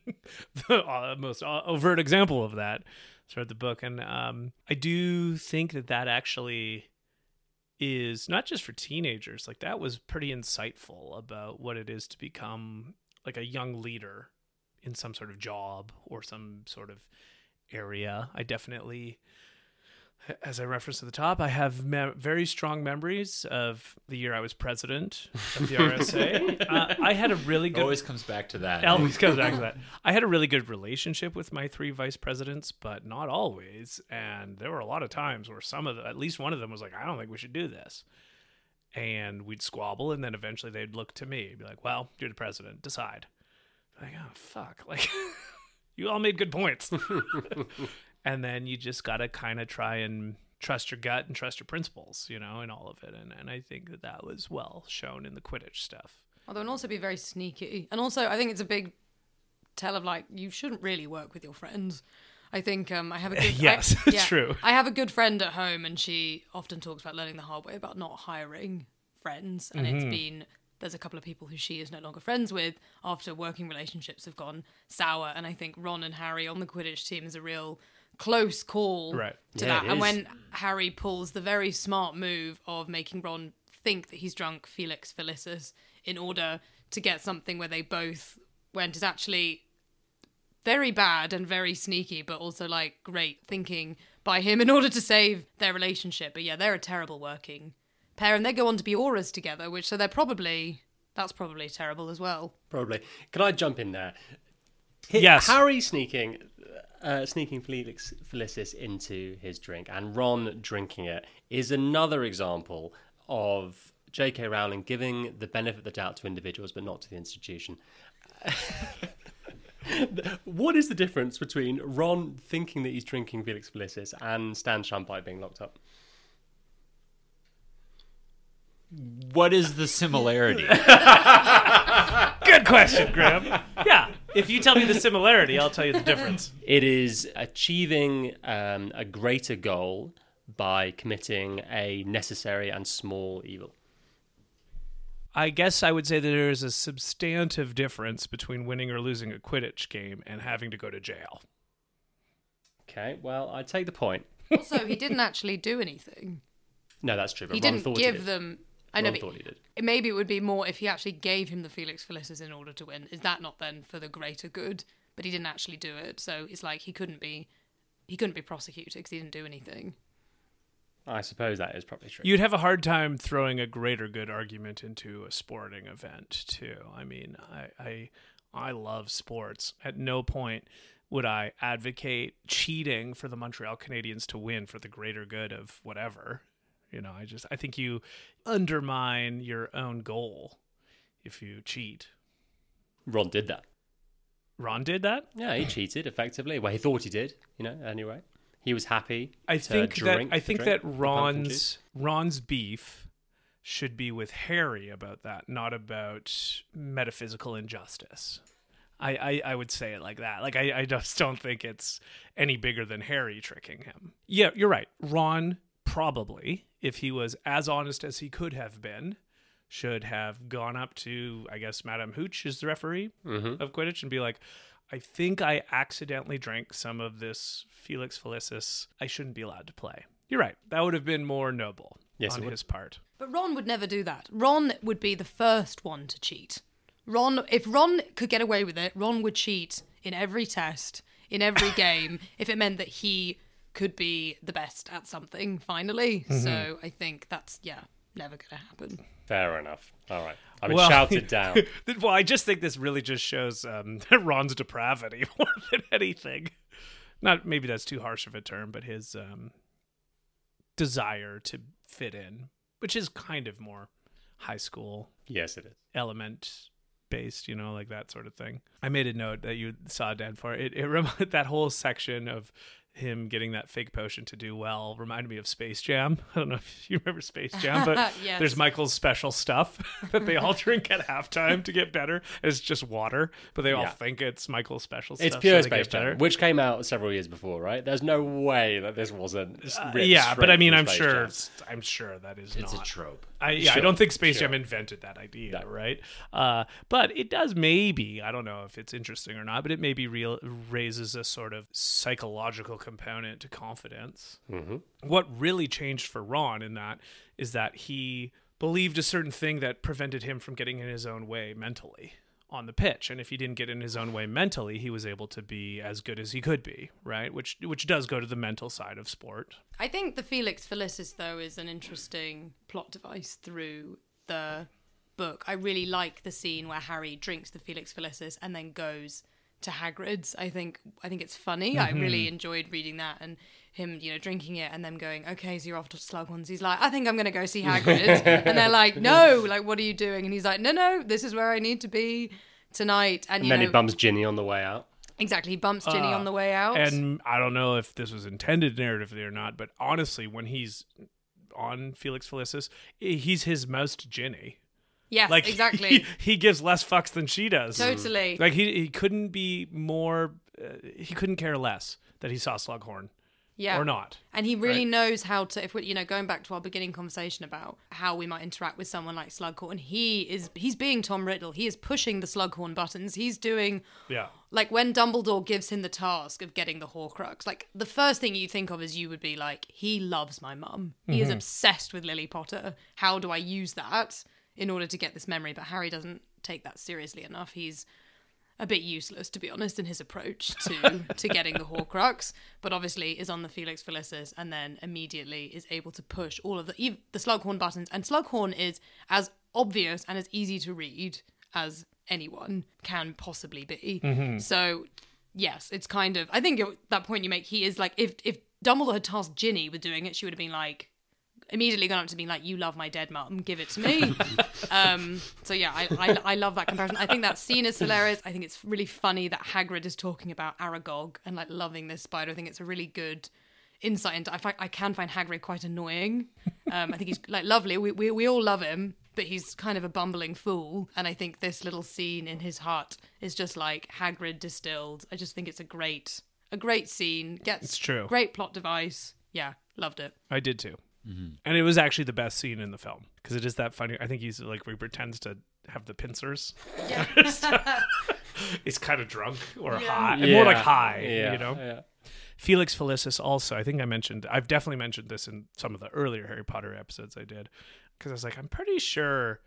[0.69, 2.83] the uh, most overt example of that
[3.29, 3.83] throughout the book.
[3.83, 6.91] And um, I do think that that actually
[7.79, 12.19] is not just for teenagers, like, that was pretty insightful about what it is to
[12.19, 12.95] become
[13.27, 14.31] like a young leader
[14.87, 16.99] in some sort of job or some sort of
[17.73, 18.31] area.
[18.35, 19.19] I definitely,
[20.43, 24.33] as I referenced at the top, I have me- very strong memories of the year
[24.33, 26.67] I was president of the RSA.
[26.71, 27.83] uh, I had a really good.
[27.83, 28.85] Always comes back to that.
[28.85, 29.77] Always comes back to that.
[30.05, 34.01] I had a really good relationship with my three vice presidents, but not always.
[34.09, 36.61] And there were a lot of times where some of the, at least one of
[36.61, 38.05] them was like, I don't think we should do this.
[38.95, 42.35] And we'd squabble, and then eventually they'd look to me, be like, Well, you're the
[42.35, 43.27] president, decide.
[44.01, 44.83] Like, oh fuck!
[44.89, 45.09] Like,
[45.97, 46.91] you all made good points.
[48.25, 51.67] and then you just gotta kind of try and trust your gut and trust your
[51.67, 53.15] principles, you know, in all of it.
[53.15, 56.21] And and I think that that was well shown in the Quidditch stuff.
[56.49, 58.93] Although and also be very sneaky, and also I think it's a big
[59.75, 62.03] tell of like you shouldn't really work with your friends.
[62.53, 64.55] I think um, I have a good Yes, I, it's true.
[64.63, 67.65] I have a good friend at home, and she often talks about learning the hard
[67.65, 68.87] way about not hiring
[69.23, 69.97] friends, and Mm-hmm.
[69.97, 70.45] it's been
[70.81, 72.75] there's a couple of people who she is no longer friends with
[73.05, 77.07] after working relationships have gone sour, and I think Ron and Harry on the Quidditch
[77.09, 77.79] team is a real
[78.19, 79.37] close call Right.
[79.59, 79.91] to Yeah, that.
[79.91, 83.53] And when Harry pulls the very smart move of making Ron
[83.85, 85.73] think that he's drunk Felix Felicis
[86.05, 88.39] in order to get something where they both
[88.75, 89.63] went is actually
[90.65, 95.01] very bad and very sneaky, but also like great thinking by him in order to
[95.01, 96.35] save their relationship.
[96.35, 97.75] But yeah, they're a terrible working
[98.17, 100.83] pair, and they go on to be Aurors together, which so they're probably
[101.15, 102.53] that's probably terrible as well.
[102.69, 103.01] Probably.
[103.33, 104.13] Can I jump in there?
[105.11, 105.47] Hi- Yes.
[105.47, 106.39] Harry sneaking,
[107.01, 112.93] uh, sneaking Felix Felicis into his drink, and Ron drinking it is another example
[113.29, 114.49] of J.K.
[114.49, 117.77] Rowling giving the benefit of the doubt to individuals, but not to the institution.
[120.45, 125.25] what is the difference between Ron thinking that he's drinking Felix Felicis and Stan Shunpike
[125.25, 125.79] being locked up?
[129.33, 130.63] What is the similarity?
[132.45, 133.45] Good question, Graham.
[133.85, 134.09] yeah.
[134.35, 136.53] If you tell me the similarity, I'll tell you the difference.
[136.63, 140.15] It is achieving um, a greater goal
[140.57, 143.75] by committing a necessary and small evil.
[145.35, 149.33] I guess I would say that there is a substantive difference between winning or losing
[149.33, 151.43] a Quidditch game and having to go to jail.
[152.89, 154.25] Okay, well, I take the point.
[154.51, 156.41] Also, he didn't actually do anything.
[157.03, 157.49] No, that's true.
[157.49, 158.27] But He Ron didn't give he did.
[158.27, 158.59] them.
[158.97, 159.57] I know, Ron but thought he did.
[159.81, 162.73] maybe it would be more if he actually gave him the Felix Felicis in order
[162.73, 163.09] to win.
[163.11, 164.85] Is that not then for the greater good?
[165.17, 167.49] But he didn't actually do it, so it's like he couldn't be,
[168.07, 169.95] he couldn't be prosecuted because he didn't do anything.
[171.07, 172.23] I suppose that is probably true.
[172.25, 176.77] You'd have a hard time throwing a greater good argument into a sporting event, too.
[176.95, 178.11] I mean, I, I,
[178.53, 179.73] I love sports.
[179.85, 180.65] At no point
[181.09, 185.81] would I advocate cheating for the Montreal Canadiens to win for the greater good of
[185.83, 186.43] whatever.
[186.91, 188.01] You know, I just I think you
[188.45, 190.59] undermine your own goal
[191.25, 192.09] if you cheat.
[193.07, 193.65] Ron did that.
[194.59, 195.27] Ron did that.
[195.35, 196.59] Yeah, he cheated effectively.
[196.59, 197.35] Well, he thought he did.
[197.59, 197.79] You know.
[197.85, 198.21] Anyway,
[198.65, 199.33] he was happy.
[199.47, 201.79] I think that I think drink, that the pumpkin juice.
[201.95, 203.09] Ron's Ron's beef
[203.63, 206.33] should be with Harry about that, not about
[206.73, 208.39] metaphysical injustice.
[209.01, 210.41] I, I, I would say it like that.
[210.41, 212.01] Like I, I just don't think it's
[212.37, 214.13] any bigger than Harry tricking him.
[214.27, 214.89] Yeah, you're right.
[215.01, 215.59] Ron
[215.97, 219.17] probably, if he was as honest as he could have been,
[219.67, 223.63] should have gone up to I guess Madame Hooch is the referee Mm-hmm.
[223.63, 224.39] of Quidditch and be like,
[224.93, 228.87] I think I accidentally drank some of this Felix Felicis.
[229.01, 230.05] I shouldn't be allowed to play.
[230.29, 230.55] You're right.
[230.69, 232.51] That would have been more noble Yes, on it would.
[232.53, 233.01] his part.
[233.19, 234.29] But Ron would never do that.
[234.31, 236.61] Ron would be the first one to cheat.
[237.07, 241.01] Ron, if Ron could get away with it, Ron would cheat in every test,
[241.31, 243.39] in every game, if it meant that he
[243.77, 246.25] could be the best at something finally.
[246.29, 246.39] Mm-hmm.
[246.41, 247.83] So I think that's yeah,
[248.17, 248.99] never gonna happen.
[249.27, 249.93] Fair enough.
[250.11, 250.37] All right.
[250.63, 251.59] I've been Well- shouted down.
[252.01, 256.49] well, I just think this really just shows um, Ron's depravity more than anything.
[257.23, 259.51] Not maybe that's too harsh of a term, but his um,
[260.77, 262.49] desire to fit in,
[262.81, 263.89] which is kind of more
[264.39, 265.73] high school yes, it is.
[265.95, 266.71] element
[267.09, 268.61] based, you know, like that sort of thing.
[268.83, 270.75] I made a note that you saw Dan for it.
[270.75, 272.53] It reminded that whole section of
[272.97, 276.19] him getting that fake potion to do well reminded me of Space Jam.
[276.35, 278.39] I don't know if you remember Space Jam, but Yes.
[278.39, 279.79] there's Michael's special stuff
[280.13, 282.23] that they all drink at halftime to get better.
[282.43, 283.91] It's just water, but they all Yeah.
[283.91, 285.27] think it's Michael's special stuff.
[285.27, 286.11] It's pure they Space get better.
[286.13, 287.85] Jam, which came out several years before, right?
[287.85, 289.63] There's no way that this wasn't.
[289.79, 291.67] Uh, yeah, but I mean, I'm Space sure, Jam.
[291.71, 292.83] I'm sure that is It's not.
[292.83, 293.27] a trope.
[293.41, 294.49] I, yeah, I don't think Space sure.
[294.49, 296.01] Jam invented that idea, right?
[296.33, 299.81] Uh, but it does maybe, I don't know if it's interesting or not, but it
[299.81, 300.39] maybe real,
[300.71, 304.39] raises a sort of psychological component to confidence.
[304.51, 304.83] Mhm.
[305.03, 307.01] What really changed for Ron in that
[307.37, 311.27] is that he believed a certain thing that prevented him from getting in his own
[311.27, 312.15] way mentally
[312.49, 315.05] on the pitch and if he didn't get in his own way mentally he was
[315.05, 318.27] able to be as good as he could be right which which does go to
[318.27, 322.91] the mental side of sport I think the Felix Felicis though is an interesting plot
[322.91, 324.69] device through the
[325.17, 325.45] book.
[325.47, 329.23] I really like the scene where Harry drinks the Felix Felicis and then goes
[329.63, 330.35] to Hagrid's.
[330.39, 331.79] I think I think it's funny.
[331.79, 332.01] I mm-hmm.
[332.01, 333.37] really enjoyed reading that and
[333.77, 336.63] him, you know, drinking it and them going, "Okay, so you're off to Slughorns." He's
[336.63, 339.79] like, "I think I'm going to go see Hagrid," and they're like, "No, like, what
[339.79, 342.31] are you doing?" And he's like, "No, no, this is where I need to be
[342.73, 344.87] tonight." And, And you then know, he bumps Ginny on the way out.
[345.19, 346.79] exactly, he bumps Ginny Uh, on the way out.
[346.79, 350.85] And I don't know if this was intended narratively or not, but honestly, when he's
[351.55, 354.59] on Felix Felicis, he's his most Ginny.
[355.11, 357.77] yes, Like exactly, he, he gives less fucks than she does.
[357.79, 358.37] totally.
[358.39, 360.35] Like he he couldn't be more.
[360.59, 363.11] Uh, he couldn't care less that he saw Slughorn
[363.57, 364.19] yeah, or not.
[364.33, 364.89] And he really Right.
[364.89, 368.15] knows how to, if we, you know, going back to our beginning conversation about how
[368.15, 371.53] we might interact with someone like Slughorn, he is, he's being Tom Riddle.
[371.53, 373.15] He is pushing the Slughorn buttons.
[373.15, 374.29] He's doing, Yeah.
[374.51, 378.35] like, when Dumbledore gives him the task of getting the Horcrux, like, the first thing
[378.35, 380.95] you think of is you would be like, he loves my mum.
[381.07, 381.39] He is mm-hmm.
[381.39, 382.75] obsessed with Lily Potter.
[382.97, 384.23] How do I use that
[384.57, 385.53] in order to get this memory?
[385.55, 387.53] But Harry doesn't take that seriously enough.
[387.53, 387.87] He's,
[388.59, 392.33] a bit useless, to be honest, in his approach to to getting the Horcrux.
[392.63, 396.59] But obviously, is on the Felix Felicis, and then immediately is able to push all
[396.59, 397.89] of the the Slughorn buttons.
[397.93, 398.81] And Slughorn is
[399.11, 401.21] as obvious and as easy to read
[401.55, 404.01] as anyone can possibly be.
[404.03, 404.39] Mm-hmm.
[404.39, 404.87] So,
[405.35, 406.29] yes, it's kind of.
[406.33, 409.37] I think at that point you make, he is like if if Dumbledore had tasked
[409.37, 410.91] Ginny with doing it, she would have been like.
[411.51, 414.15] Immediately gone up to me like, "You love my dead mum, give it to me."
[414.71, 416.97] Um, so yeah, I, I I love that comparison.
[416.97, 418.21] I think that scene is hilarious.
[418.25, 422.03] I think it's really funny that Hagrid is talking about Aragog and like loving this
[422.03, 422.33] spider.
[422.33, 423.29] I think it's a really good
[423.83, 424.33] insight into.
[424.33, 426.27] I find I can find Hagrid quite annoying.
[426.73, 427.79] Um, I think he's like lovely.
[427.79, 430.89] We, we we all love him, but he's kind of a bumbling fool.
[430.97, 435.05] And I think this little scene in his hut is just like Hagrid distilled.
[435.13, 437.37] I just think it's a great a great scene.
[437.37, 438.07] Gets It's true.
[438.09, 439.15] Great plot device.
[439.33, 440.15] Yeah, loved it.
[440.31, 440.77] I did too.
[441.09, 441.35] Mm-hmm.
[441.45, 443.97] And it was actually the best scene in the film because it is that funny.
[444.01, 445.37] I think he's like he pretends to
[445.69, 446.55] have the pincers.
[446.89, 447.07] Yeah.
[448.65, 449.89] He's kind of drunk or Yeah.
[449.89, 451.01] high, more like high.
[451.09, 451.55] Yeah, You know.
[451.59, 451.81] yeah.
[452.37, 453.57] Felix Felicis also.
[453.57, 454.27] I think I mentioned.
[454.31, 457.49] I've definitely mentioned this in some of the earlier Harry Potter episodes I did
[457.99, 459.41] because I was like, I'm pretty sure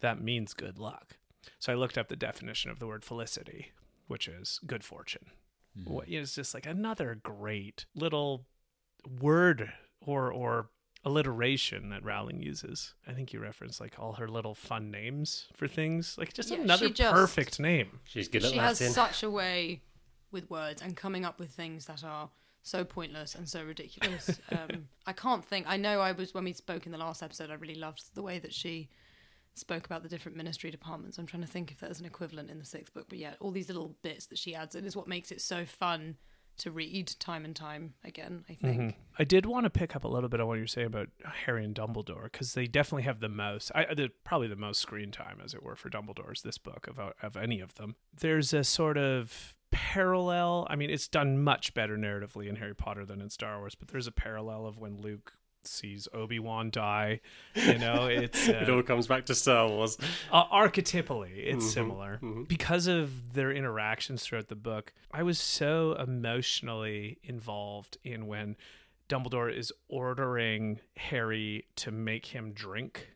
[0.00, 1.16] that means good luck.
[1.58, 3.72] So I looked up the definition of the word felicity,
[4.08, 5.26] which is good fortune.
[5.78, 5.92] Mm-hmm.
[5.92, 8.44] What It's just like another great little
[9.20, 9.72] word
[10.02, 10.68] or or
[11.04, 12.94] alliteration that Rowling uses.
[13.06, 16.16] I think you referenced like all her little fun names for things.
[16.18, 18.00] Like just Yeah, another just- perfect name.
[18.04, 19.82] She's good at she has such a way
[20.30, 22.30] with words and coming up with things that are
[22.62, 24.40] so pointless and so ridiculous.
[24.50, 25.66] um, I can't think.
[25.68, 27.50] I know I was when we spoke in the last episode.
[27.50, 28.88] I really loved the way that she
[29.54, 31.18] spoke about the different ministry departments.
[31.18, 33.50] I'm trying to think if there's an equivalent in the sixth book, but yeah, all
[33.52, 36.16] these little bits that she adds in is what makes it so fun
[36.58, 38.44] to read time and time again.
[38.48, 38.66] I mm-hmm.
[38.66, 38.96] think.
[39.18, 41.08] I did want to pick up a little bit on what you're saying about
[41.44, 45.10] Harry and Dumbledore because they definitely have the most, I, the, probably the most screen
[45.10, 47.96] time, as it were, for Dumbledore's this book of of any of them.
[48.18, 50.66] There's a sort of parallel.
[50.70, 53.88] I mean, it's done much better narratively in Harry Potter than in Star Wars, but
[53.88, 55.34] there's a parallel of when Luke
[55.66, 57.20] sees Obi Wan die.
[57.54, 59.96] You know, it's It uh, all comes back to Star Wars.
[60.32, 67.18] uh, archetypally it's similar because of their interactions throughout the book i was so emotionally
[67.22, 68.56] involved in when
[69.08, 73.08] dumbledore is ordering harry to make him drink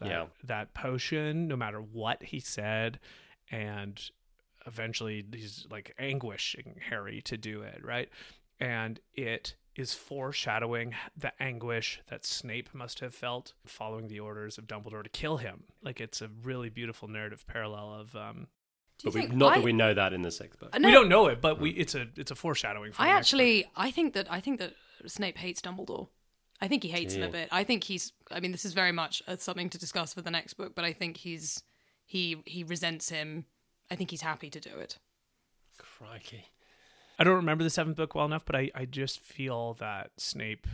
[0.00, 0.26] that, Yeah.
[0.44, 2.98] that potion no matter what he said
[3.50, 4.00] and
[4.66, 8.08] eventually he's like anguishing Harry to do it, right?
[8.58, 14.66] And it is foreshadowing the anguish that Snape must have felt following the orders of
[14.66, 15.64] Dumbledore to kill him.
[15.82, 18.46] Like it's a really beautiful narrative parallel of um
[18.98, 20.78] Do But we, not I- that we know that in the sixth book.
[20.78, 23.12] No, we don't know it, but we it's a it's a foreshadowing for I the
[23.14, 23.40] next book.
[23.40, 24.74] actually, I think that I think that
[25.06, 26.08] Snape hates Dumbledore.
[26.60, 27.48] I think he hates him a bit.
[27.50, 28.12] I think he's.
[28.30, 30.84] I mean, this is very much uh, something to discuss for the next book, but
[30.84, 31.62] I think he's
[32.06, 33.44] he he resents him.
[33.90, 34.98] I think he's happy to do it.
[35.78, 36.44] Crikey.
[37.18, 40.66] I don't remember the seventh book well enough, but I, I just feel that Snape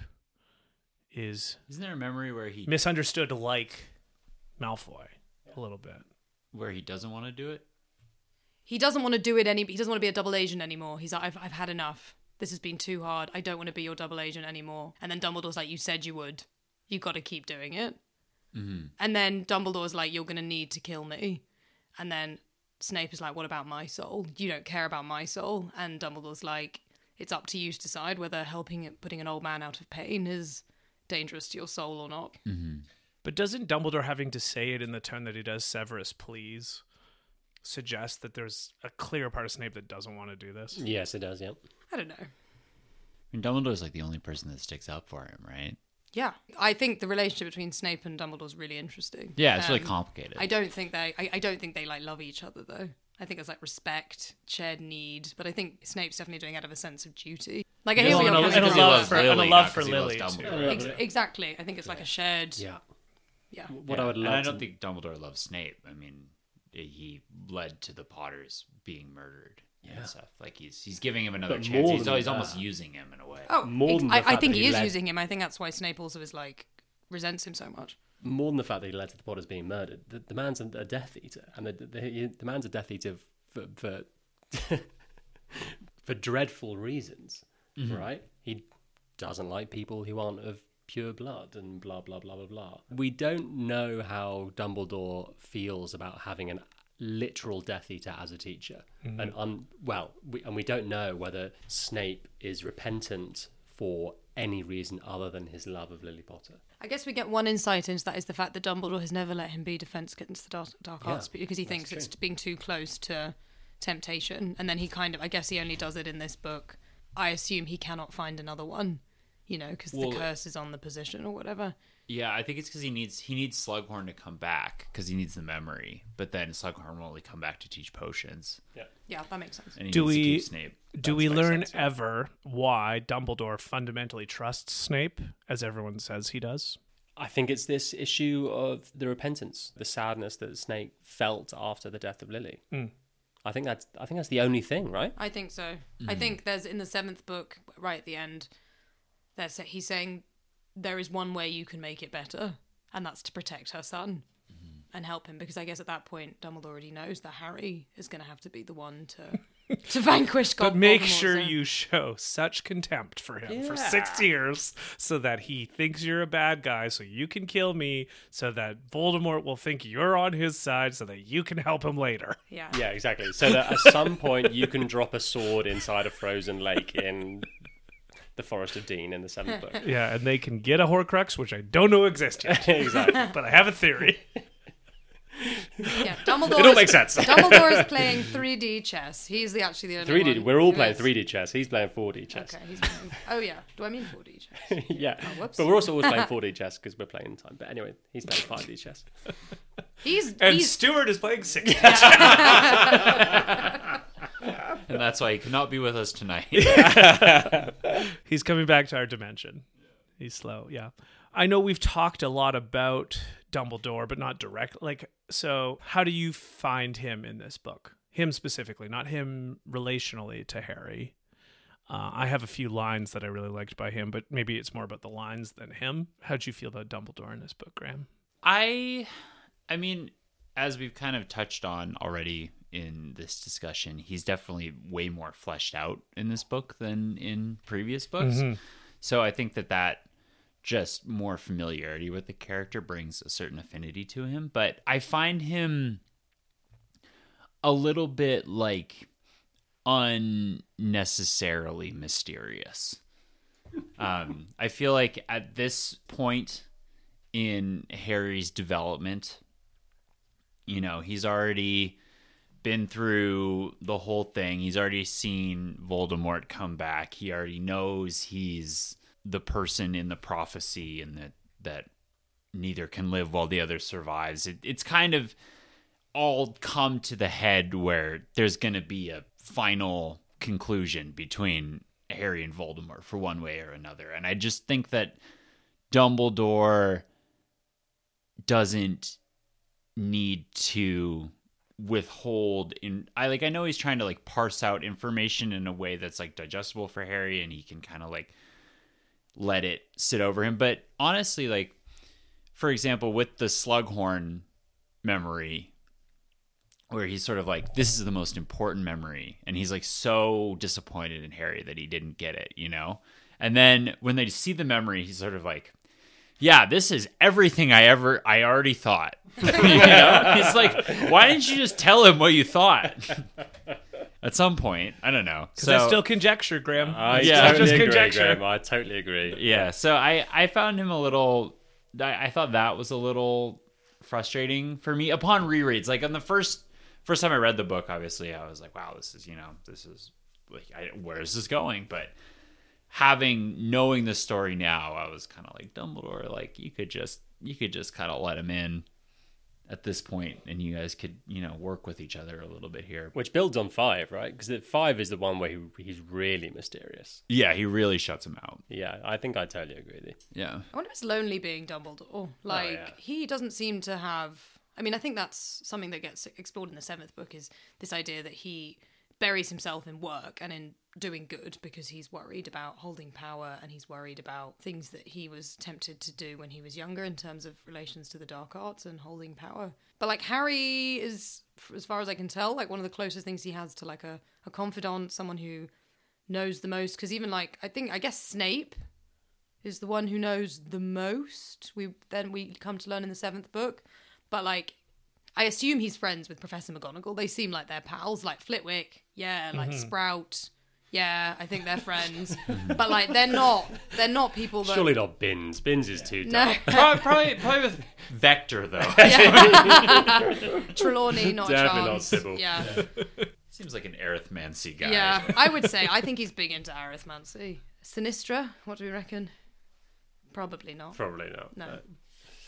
[1.12, 3.88] is Isn't there a memory where he misunderstood like
[4.60, 5.06] Malfoy
[5.56, 6.02] a little bit.
[6.52, 7.66] where he doesn't want to do it?
[8.62, 9.64] He doesn't want to do it any.
[9.64, 10.98] He doesn't want to be a double agent anymore.
[11.00, 12.14] He's like, I've I've had enough.
[12.38, 13.30] This has been too hard.
[13.34, 14.94] I don't want to be your double agent anymore.
[15.02, 16.44] And then Dumbledore's like, you said you would.
[16.88, 17.96] You got to keep doing it.
[18.56, 18.86] Mm-hmm.
[18.98, 21.42] And then Dumbledore's like, you're going to need to kill me.
[21.98, 22.38] And then
[22.80, 24.26] Snape is like, what about my soul?
[24.36, 25.70] You don't care about my soul.
[25.76, 26.80] And Dumbledore's like,
[27.18, 29.90] it's up to you to decide whether helping it, putting an old man out of
[29.90, 30.62] pain is
[31.08, 32.36] dangerous to your soul or not.
[32.48, 32.78] Mm-hmm.
[33.22, 36.82] But doesn't Dumbledore having to say it in the tone that he does, Severus, please,
[37.62, 40.78] suggest that there's a clear part of Snape that doesn't want to do this?
[40.78, 41.40] Yes, it does.
[41.40, 41.56] yep.
[41.92, 42.14] I don't know.
[42.18, 42.26] I
[43.32, 45.76] mean, Dumbledore's like the only person that sticks up for him, right?
[46.12, 49.32] Yeah, I think the relationship between Snape and Dumbledore's really interesting.
[49.36, 50.36] Yeah, it's really Um, complicated.
[50.38, 51.14] I don't think they.
[51.18, 52.88] I, I don't think they like love each other though.
[53.20, 55.28] I think it's like respect, shared need.
[55.36, 57.64] But I think Snape's definitely doing it out of a sense of duty.
[57.84, 59.26] Like I hear Well, where and you're a- coming and a love loves for- and
[59.26, 61.56] a Lily, love not for 'cause he loves Lily, Ex- exactly.
[61.58, 62.58] I think it's like a shared.
[62.58, 62.78] Yeah.
[63.50, 63.66] Yeah.
[63.68, 64.24] What Yeah, I would love.
[64.24, 65.78] and love I don't think Dumbledore loves Snape.
[65.88, 66.26] I mean,
[66.72, 69.92] he led to the Potters being murdered Yeah.
[69.98, 70.28] and stuff.
[70.40, 71.82] Like he's he's giving him another But chance.
[71.86, 73.40] more He's, than oh, he's almost using him in a way.
[73.48, 75.16] Oh, More than the I, I fact think that he he is led- using him.
[75.18, 76.66] I think that's why Snape also is like
[77.10, 77.96] resents him so much.
[78.22, 80.00] more than the fact that he led to the Potters being murdered.
[80.08, 83.16] The, the man's a, a Death Eater, and the, the the man's a Death Eater
[83.52, 84.02] for for,
[86.04, 87.44] for dreadful reasons,
[87.78, 87.96] mm-hmm.
[87.96, 88.22] right?
[88.42, 88.64] He
[89.18, 92.78] doesn't like people who aren't of pure blood, and blah blah blah blah blah.
[92.90, 96.60] We don't know how Dumbledore feels about having an
[97.00, 99.18] literal Death Eater as a teacher, mm-hmm.
[99.18, 105.00] and un, well, we, and we don't know whether Snape is repentant for any reason
[105.06, 106.54] other than his love of Lily Potter.
[106.80, 109.34] I guess we get one insight into that is the fact that Dumbledore has never
[109.34, 111.98] let him be defense against the dark, dark Yeah, arts because he thinks true.
[111.98, 113.34] it's being too close to
[113.80, 114.56] temptation.
[114.58, 116.78] And then he kind of, I guess he only does it in this book.
[117.16, 119.00] I assume he cannot find another one,
[119.46, 121.74] you know, because Well, the curse is on the position or whatever.
[122.10, 125.14] Yeah, I think it's because he needs he needs Slughorn to come back because he
[125.14, 126.02] needs the memory.
[126.16, 129.76] But then Slughorn will only come back to teach potions, Yeah, yeah, that makes sense.
[129.76, 130.76] and he Do needs to we- keep Snape.
[131.00, 131.86] Do That we learn sense, yeah.
[131.86, 136.78] ever why Dumbledore fundamentally trusts Snape, as everyone says he does?
[137.16, 142.00] I think it's this issue of the repentance, the sadness that Snape felt after the
[142.00, 142.58] death of Lily.
[142.72, 142.86] Hmm.
[143.44, 145.12] I think that's I think that's the only thing, right?
[145.16, 145.76] I think so.
[146.08, 146.18] I hmm.
[146.18, 148.48] think there's in the seventh book, right at the end,
[149.36, 150.24] there's he's saying
[150.76, 152.54] there is one way you can make it better,
[152.92, 154.80] and that's to protect her son mm-hmm.
[154.92, 155.38] and help him.
[155.38, 158.40] Because I guess at that point, Dumbledore already knows that Harry is going to have
[158.42, 159.38] to be the one to
[159.90, 160.70] to vanquish God.
[160.70, 165.18] But make Voldemort, sure so- you show such contempt for him for six years so
[165.18, 169.44] that he thinks you're a bad guy, so you can kill me, so that Voldemort
[169.44, 172.36] will think you're on his side, so that you can help him later.
[172.48, 172.68] Yeah.
[172.76, 173.32] Yeah, exactly.
[173.32, 177.42] So that at some point you can drop a sword inside a frozen lake in
[178.40, 179.72] the Forest of Dean in the seventh book.
[179.86, 183.28] Yeah, and they can get a Horcrux, which I don't know exists yet, exactly.
[183.34, 184.18] but I have a theory.
[185.78, 186.16] Yeah.
[186.26, 186.58] Dumbledore.
[186.60, 187.16] It all is- makes sense.
[187.16, 189.24] Dumbledore is playing 3D chess.
[189.26, 190.36] He's the actually the only 3D.
[190.36, 191.00] one We're all who playing is.
[191.00, 191.50] 3D chess.
[191.50, 192.52] He's playing 4D chess.
[192.54, 192.62] Okay.
[192.68, 193.54] He's playing, oh yeah.
[193.78, 194.84] Do I mean 4D chess?
[194.90, 195.16] yeah.
[195.18, 195.56] Oh, whoops.
[195.56, 197.56] but we're also always playing 4D chess because we're playing in time.
[197.58, 199.02] But anyway, he's playing 5D chess.
[200.04, 201.72] He's And he's Stuart is playing six.
[204.90, 206.46] And that's why he cannot be with us tonight.
[208.24, 209.62] He's coming back to our dimension.
[210.18, 210.90] He's slow, yeah.
[211.32, 213.22] I know we've talked a lot about
[213.52, 214.82] Dumbledore, but not direct.
[214.82, 217.96] Like, so how do you find him in this book?
[218.10, 221.14] Him specifically, not him relationally to Harry.
[221.88, 224.74] Uh, I have a few lines that I really liked by him, but maybe it's
[224.74, 226.08] more about the lines than him.
[226.20, 228.06] How'd you feel about Dumbledore in this book, Graham?
[228.42, 229.06] I
[229.68, 230.10] I mean,
[230.56, 235.74] as we've kind of touched on already in this discussion, he's definitely way more fleshed
[235.74, 238.40] out in this book than in previous books.
[239.00, 239.98] So I think that that
[240.62, 245.42] just more familiarity with the character brings a certain affinity to him, but I find
[245.42, 246.00] him
[247.64, 249.08] a little bit like
[249.86, 252.96] unnecessarily mysterious.
[253.98, 256.64] Um, I feel like at this point
[257.32, 259.38] in Harry's development,
[260.66, 261.98] you know, he's already
[262.62, 264.60] been through the whole thing.
[264.60, 267.14] He's already seen Voldemort come back.
[267.14, 271.32] He already knows he's the person in the prophecy and that
[271.62, 271.90] that
[272.52, 274.46] neither can live while the other survives.
[274.46, 275.34] It, it's kind of
[276.14, 282.42] all come to the head where there's going to be a final conclusion between Harry
[282.42, 284.10] and Voldemort for one way or another.
[284.10, 285.16] And I just think that
[285.92, 287.02] Dumbledore
[288.46, 289.18] doesn't
[289.96, 291.30] need to
[291.86, 295.72] withhold in I like I know he's trying to like parse out information in a
[295.72, 298.28] way that's like digestible for Harry and he can kind of like
[299.36, 300.56] let it sit over him.
[300.56, 301.74] But honestly like
[302.52, 304.40] for example with the slughorn
[305.02, 305.72] memory
[306.90, 310.56] where he's sort of like this is the most important memory and he's like so
[310.58, 313.00] disappointed in Harry that he didn't get it you know?
[313.38, 315.72] And then when they see the memory he's sort of like
[316.40, 319.16] yeah, this is everything I ever I already thought.
[319.40, 320.34] you know?
[320.36, 322.92] He's like, why didn't you just tell him what you thought?
[324.22, 325.48] At some point, I don't know.
[325.54, 326.94] Because So that's still conjecture, Graham.
[326.94, 328.34] I Yeah, totally just agree, conjecture.
[328.34, 328.42] Graham.
[328.42, 329.36] I totally agree.
[329.38, 331.56] yeah, so I I found him a little.
[331.98, 333.62] I, I thought that was a little
[334.02, 335.88] frustrating for me upon rereads.
[335.88, 336.64] Like on the first
[337.04, 339.48] first time I read the book, obviously I was like, wow, this is you know
[339.64, 340.10] this is
[340.50, 341.86] like I, where is this going?
[341.88, 342.08] But
[342.90, 346.30] having knowing the story now, I was kind of like Dumbledore.
[346.30, 348.84] Like you could just you could just kind of let him in
[349.70, 352.68] at this point, and you guys could you know work with each other a little
[352.68, 353.10] bit here.
[353.14, 354.36] Which builds on five, right?
[354.36, 357.22] Because five is the one where he, he's really mysterious.
[357.28, 358.62] Yeah, he really shuts him out.
[358.68, 360.14] Yeah, I think I totally agree with you.
[360.32, 360.60] Yeah.
[360.72, 362.30] I wonder if it's lonely being Dumbledore.
[362.42, 362.90] Like oh, yeah.
[362.96, 364.40] he doesn't seem to have.
[364.76, 367.92] I mean, I think that's something that gets explored in the seventh book is this
[367.92, 368.78] idea that he
[369.20, 373.70] buries himself in work and in doing good because he's worried about holding power and
[373.70, 377.14] he's worried about things that he was tempted to do when he was younger in
[377.14, 379.70] terms of relations to the dark arts and holding power.
[380.00, 381.42] But like Harry is,
[381.74, 383.84] as far as I can tell, like one of the closest things he has to
[383.84, 385.68] like a, a confidant, someone who
[386.28, 386.96] knows the most.
[386.96, 388.74] Because even like I think I guess Snape
[389.62, 391.72] is the one who knows the most.
[391.74, 393.82] We then we come to learn in the seventh book,
[394.30, 394.74] but like
[395.36, 397.16] I assume he's friends with Professor McGonagall.
[397.16, 399.78] They seem like they're pals, like Flitwick, yeah, like mm-hmm.
[399.78, 400.50] Sprout,
[400.90, 401.36] yeah.
[401.38, 402.36] I think they're friends,
[402.76, 403.70] but like they're not.
[403.96, 404.74] They're not people that.
[404.74, 405.60] Surely not Binns.
[405.60, 408.80] Binns is too no, probably, probably, probably with Vector though.
[410.74, 412.04] Trelawney, not Definitely not Chance.
[412.04, 412.38] Sybill.
[412.38, 412.64] Yeah,
[413.50, 414.90] Seems like an arithmancy guy.
[414.90, 415.22] yeah.
[415.36, 417.60] I would say I think he's big into arithmancy.
[417.84, 419.30] Sinistra, what do we reckon?
[420.32, 420.96] Probably not.
[420.96, 421.56] Probably not.
[421.56, 421.78] No.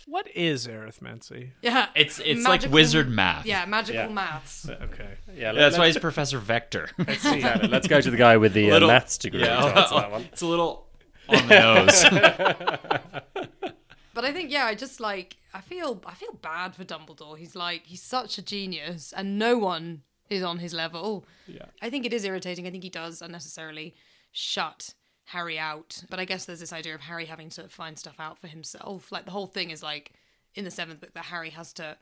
[0.07, 1.51] What is arithmancy?
[1.63, 3.47] Yeah, It's it's like Magical- wizard math.
[3.47, 4.09] Yeah, magical Yeah.
[4.09, 4.69] maths.
[4.69, 5.15] Okay.
[5.35, 6.89] Yeah, That's why he's Professor Vector.
[6.99, 7.69] Exactly.
[7.69, 9.41] Let's go to the guy with the uh, maths degree.
[9.41, 10.23] to answer that one.
[10.33, 10.87] it's a little
[11.29, 12.05] on the nose.
[14.15, 17.39] But I think yeah, I just like I feel I feel bad for Dumbledore.
[17.39, 21.25] He's like he's such a genius and no one is on his level.
[21.47, 21.65] Yeah.
[21.81, 22.67] I think it is irritating.
[22.67, 23.95] I think he does unnecessarily
[24.31, 24.93] shut
[25.33, 26.03] Harry out.
[26.11, 29.11] But I guess there's this idea of Harry having to find stuff out for himself.
[29.11, 30.13] Like the whole thing is like
[30.55, 31.97] in the seventh book that Harry has to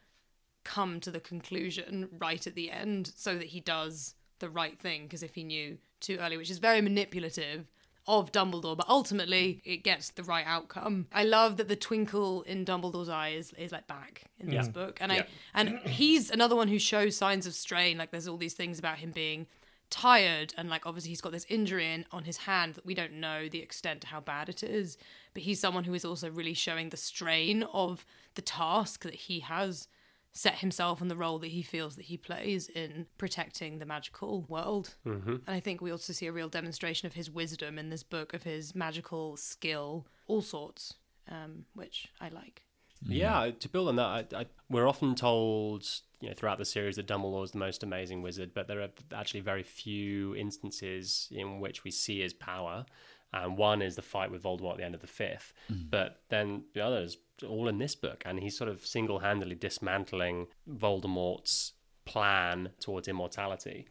[0.65, 5.05] come to the conclusion right at the end so that he does the right thing
[5.05, 7.67] because if he knew too early which is very manipulative
[8.07, 12.65] of Dumbledore but ultimately it gets the right outcome I love that the twinkle in
[12.65, 15.23] Dumbledore's eye is, is like back in this book and Yeah.
[15.55, 18.79] I and he's another one who shows signs of strain like there's all these things
[18.79, 19.47] about him being
[19.91, 23.13] tired and like obviously he's got this injury in, on his hand that we don't
[23.13, 24.97] know the extent to how bad it is
[25.35, 29.41] but he's someone who is also really showing the strain of the task that he
[29.41, 29.89] has
[30.33, 34.45] set himself and the role that he feels that he plays in protecting the magical
[34.49, 35.31] world mm-hmm.
[35.31, 38.33] and i think we also see a real demonstration of his wisdom in this book
[38.33, 40.95] of his magical skill all sorts
[41.29, 42.63] um, which i like
[43.03, 43.59] Yeah, mm-hmm.
[43.59, 45.87] to build on that, I, I, we're often told,
[46.21, 48.89] you know, throughout the series that Dumbledore is the most amazing wizard, but there are
[49.15, 52.85] actually very few instances in which we see his power.
[53.33, 55.85] And one is the fight with Voldemort at the end of the fifth, mm-hmm.
[55.89, 57.17] but then the others
[57.49, 61.73] all in this book, and he's sort of single-handedly dismantling Voldemort's
[62.11, 63.87] plan towards immortality,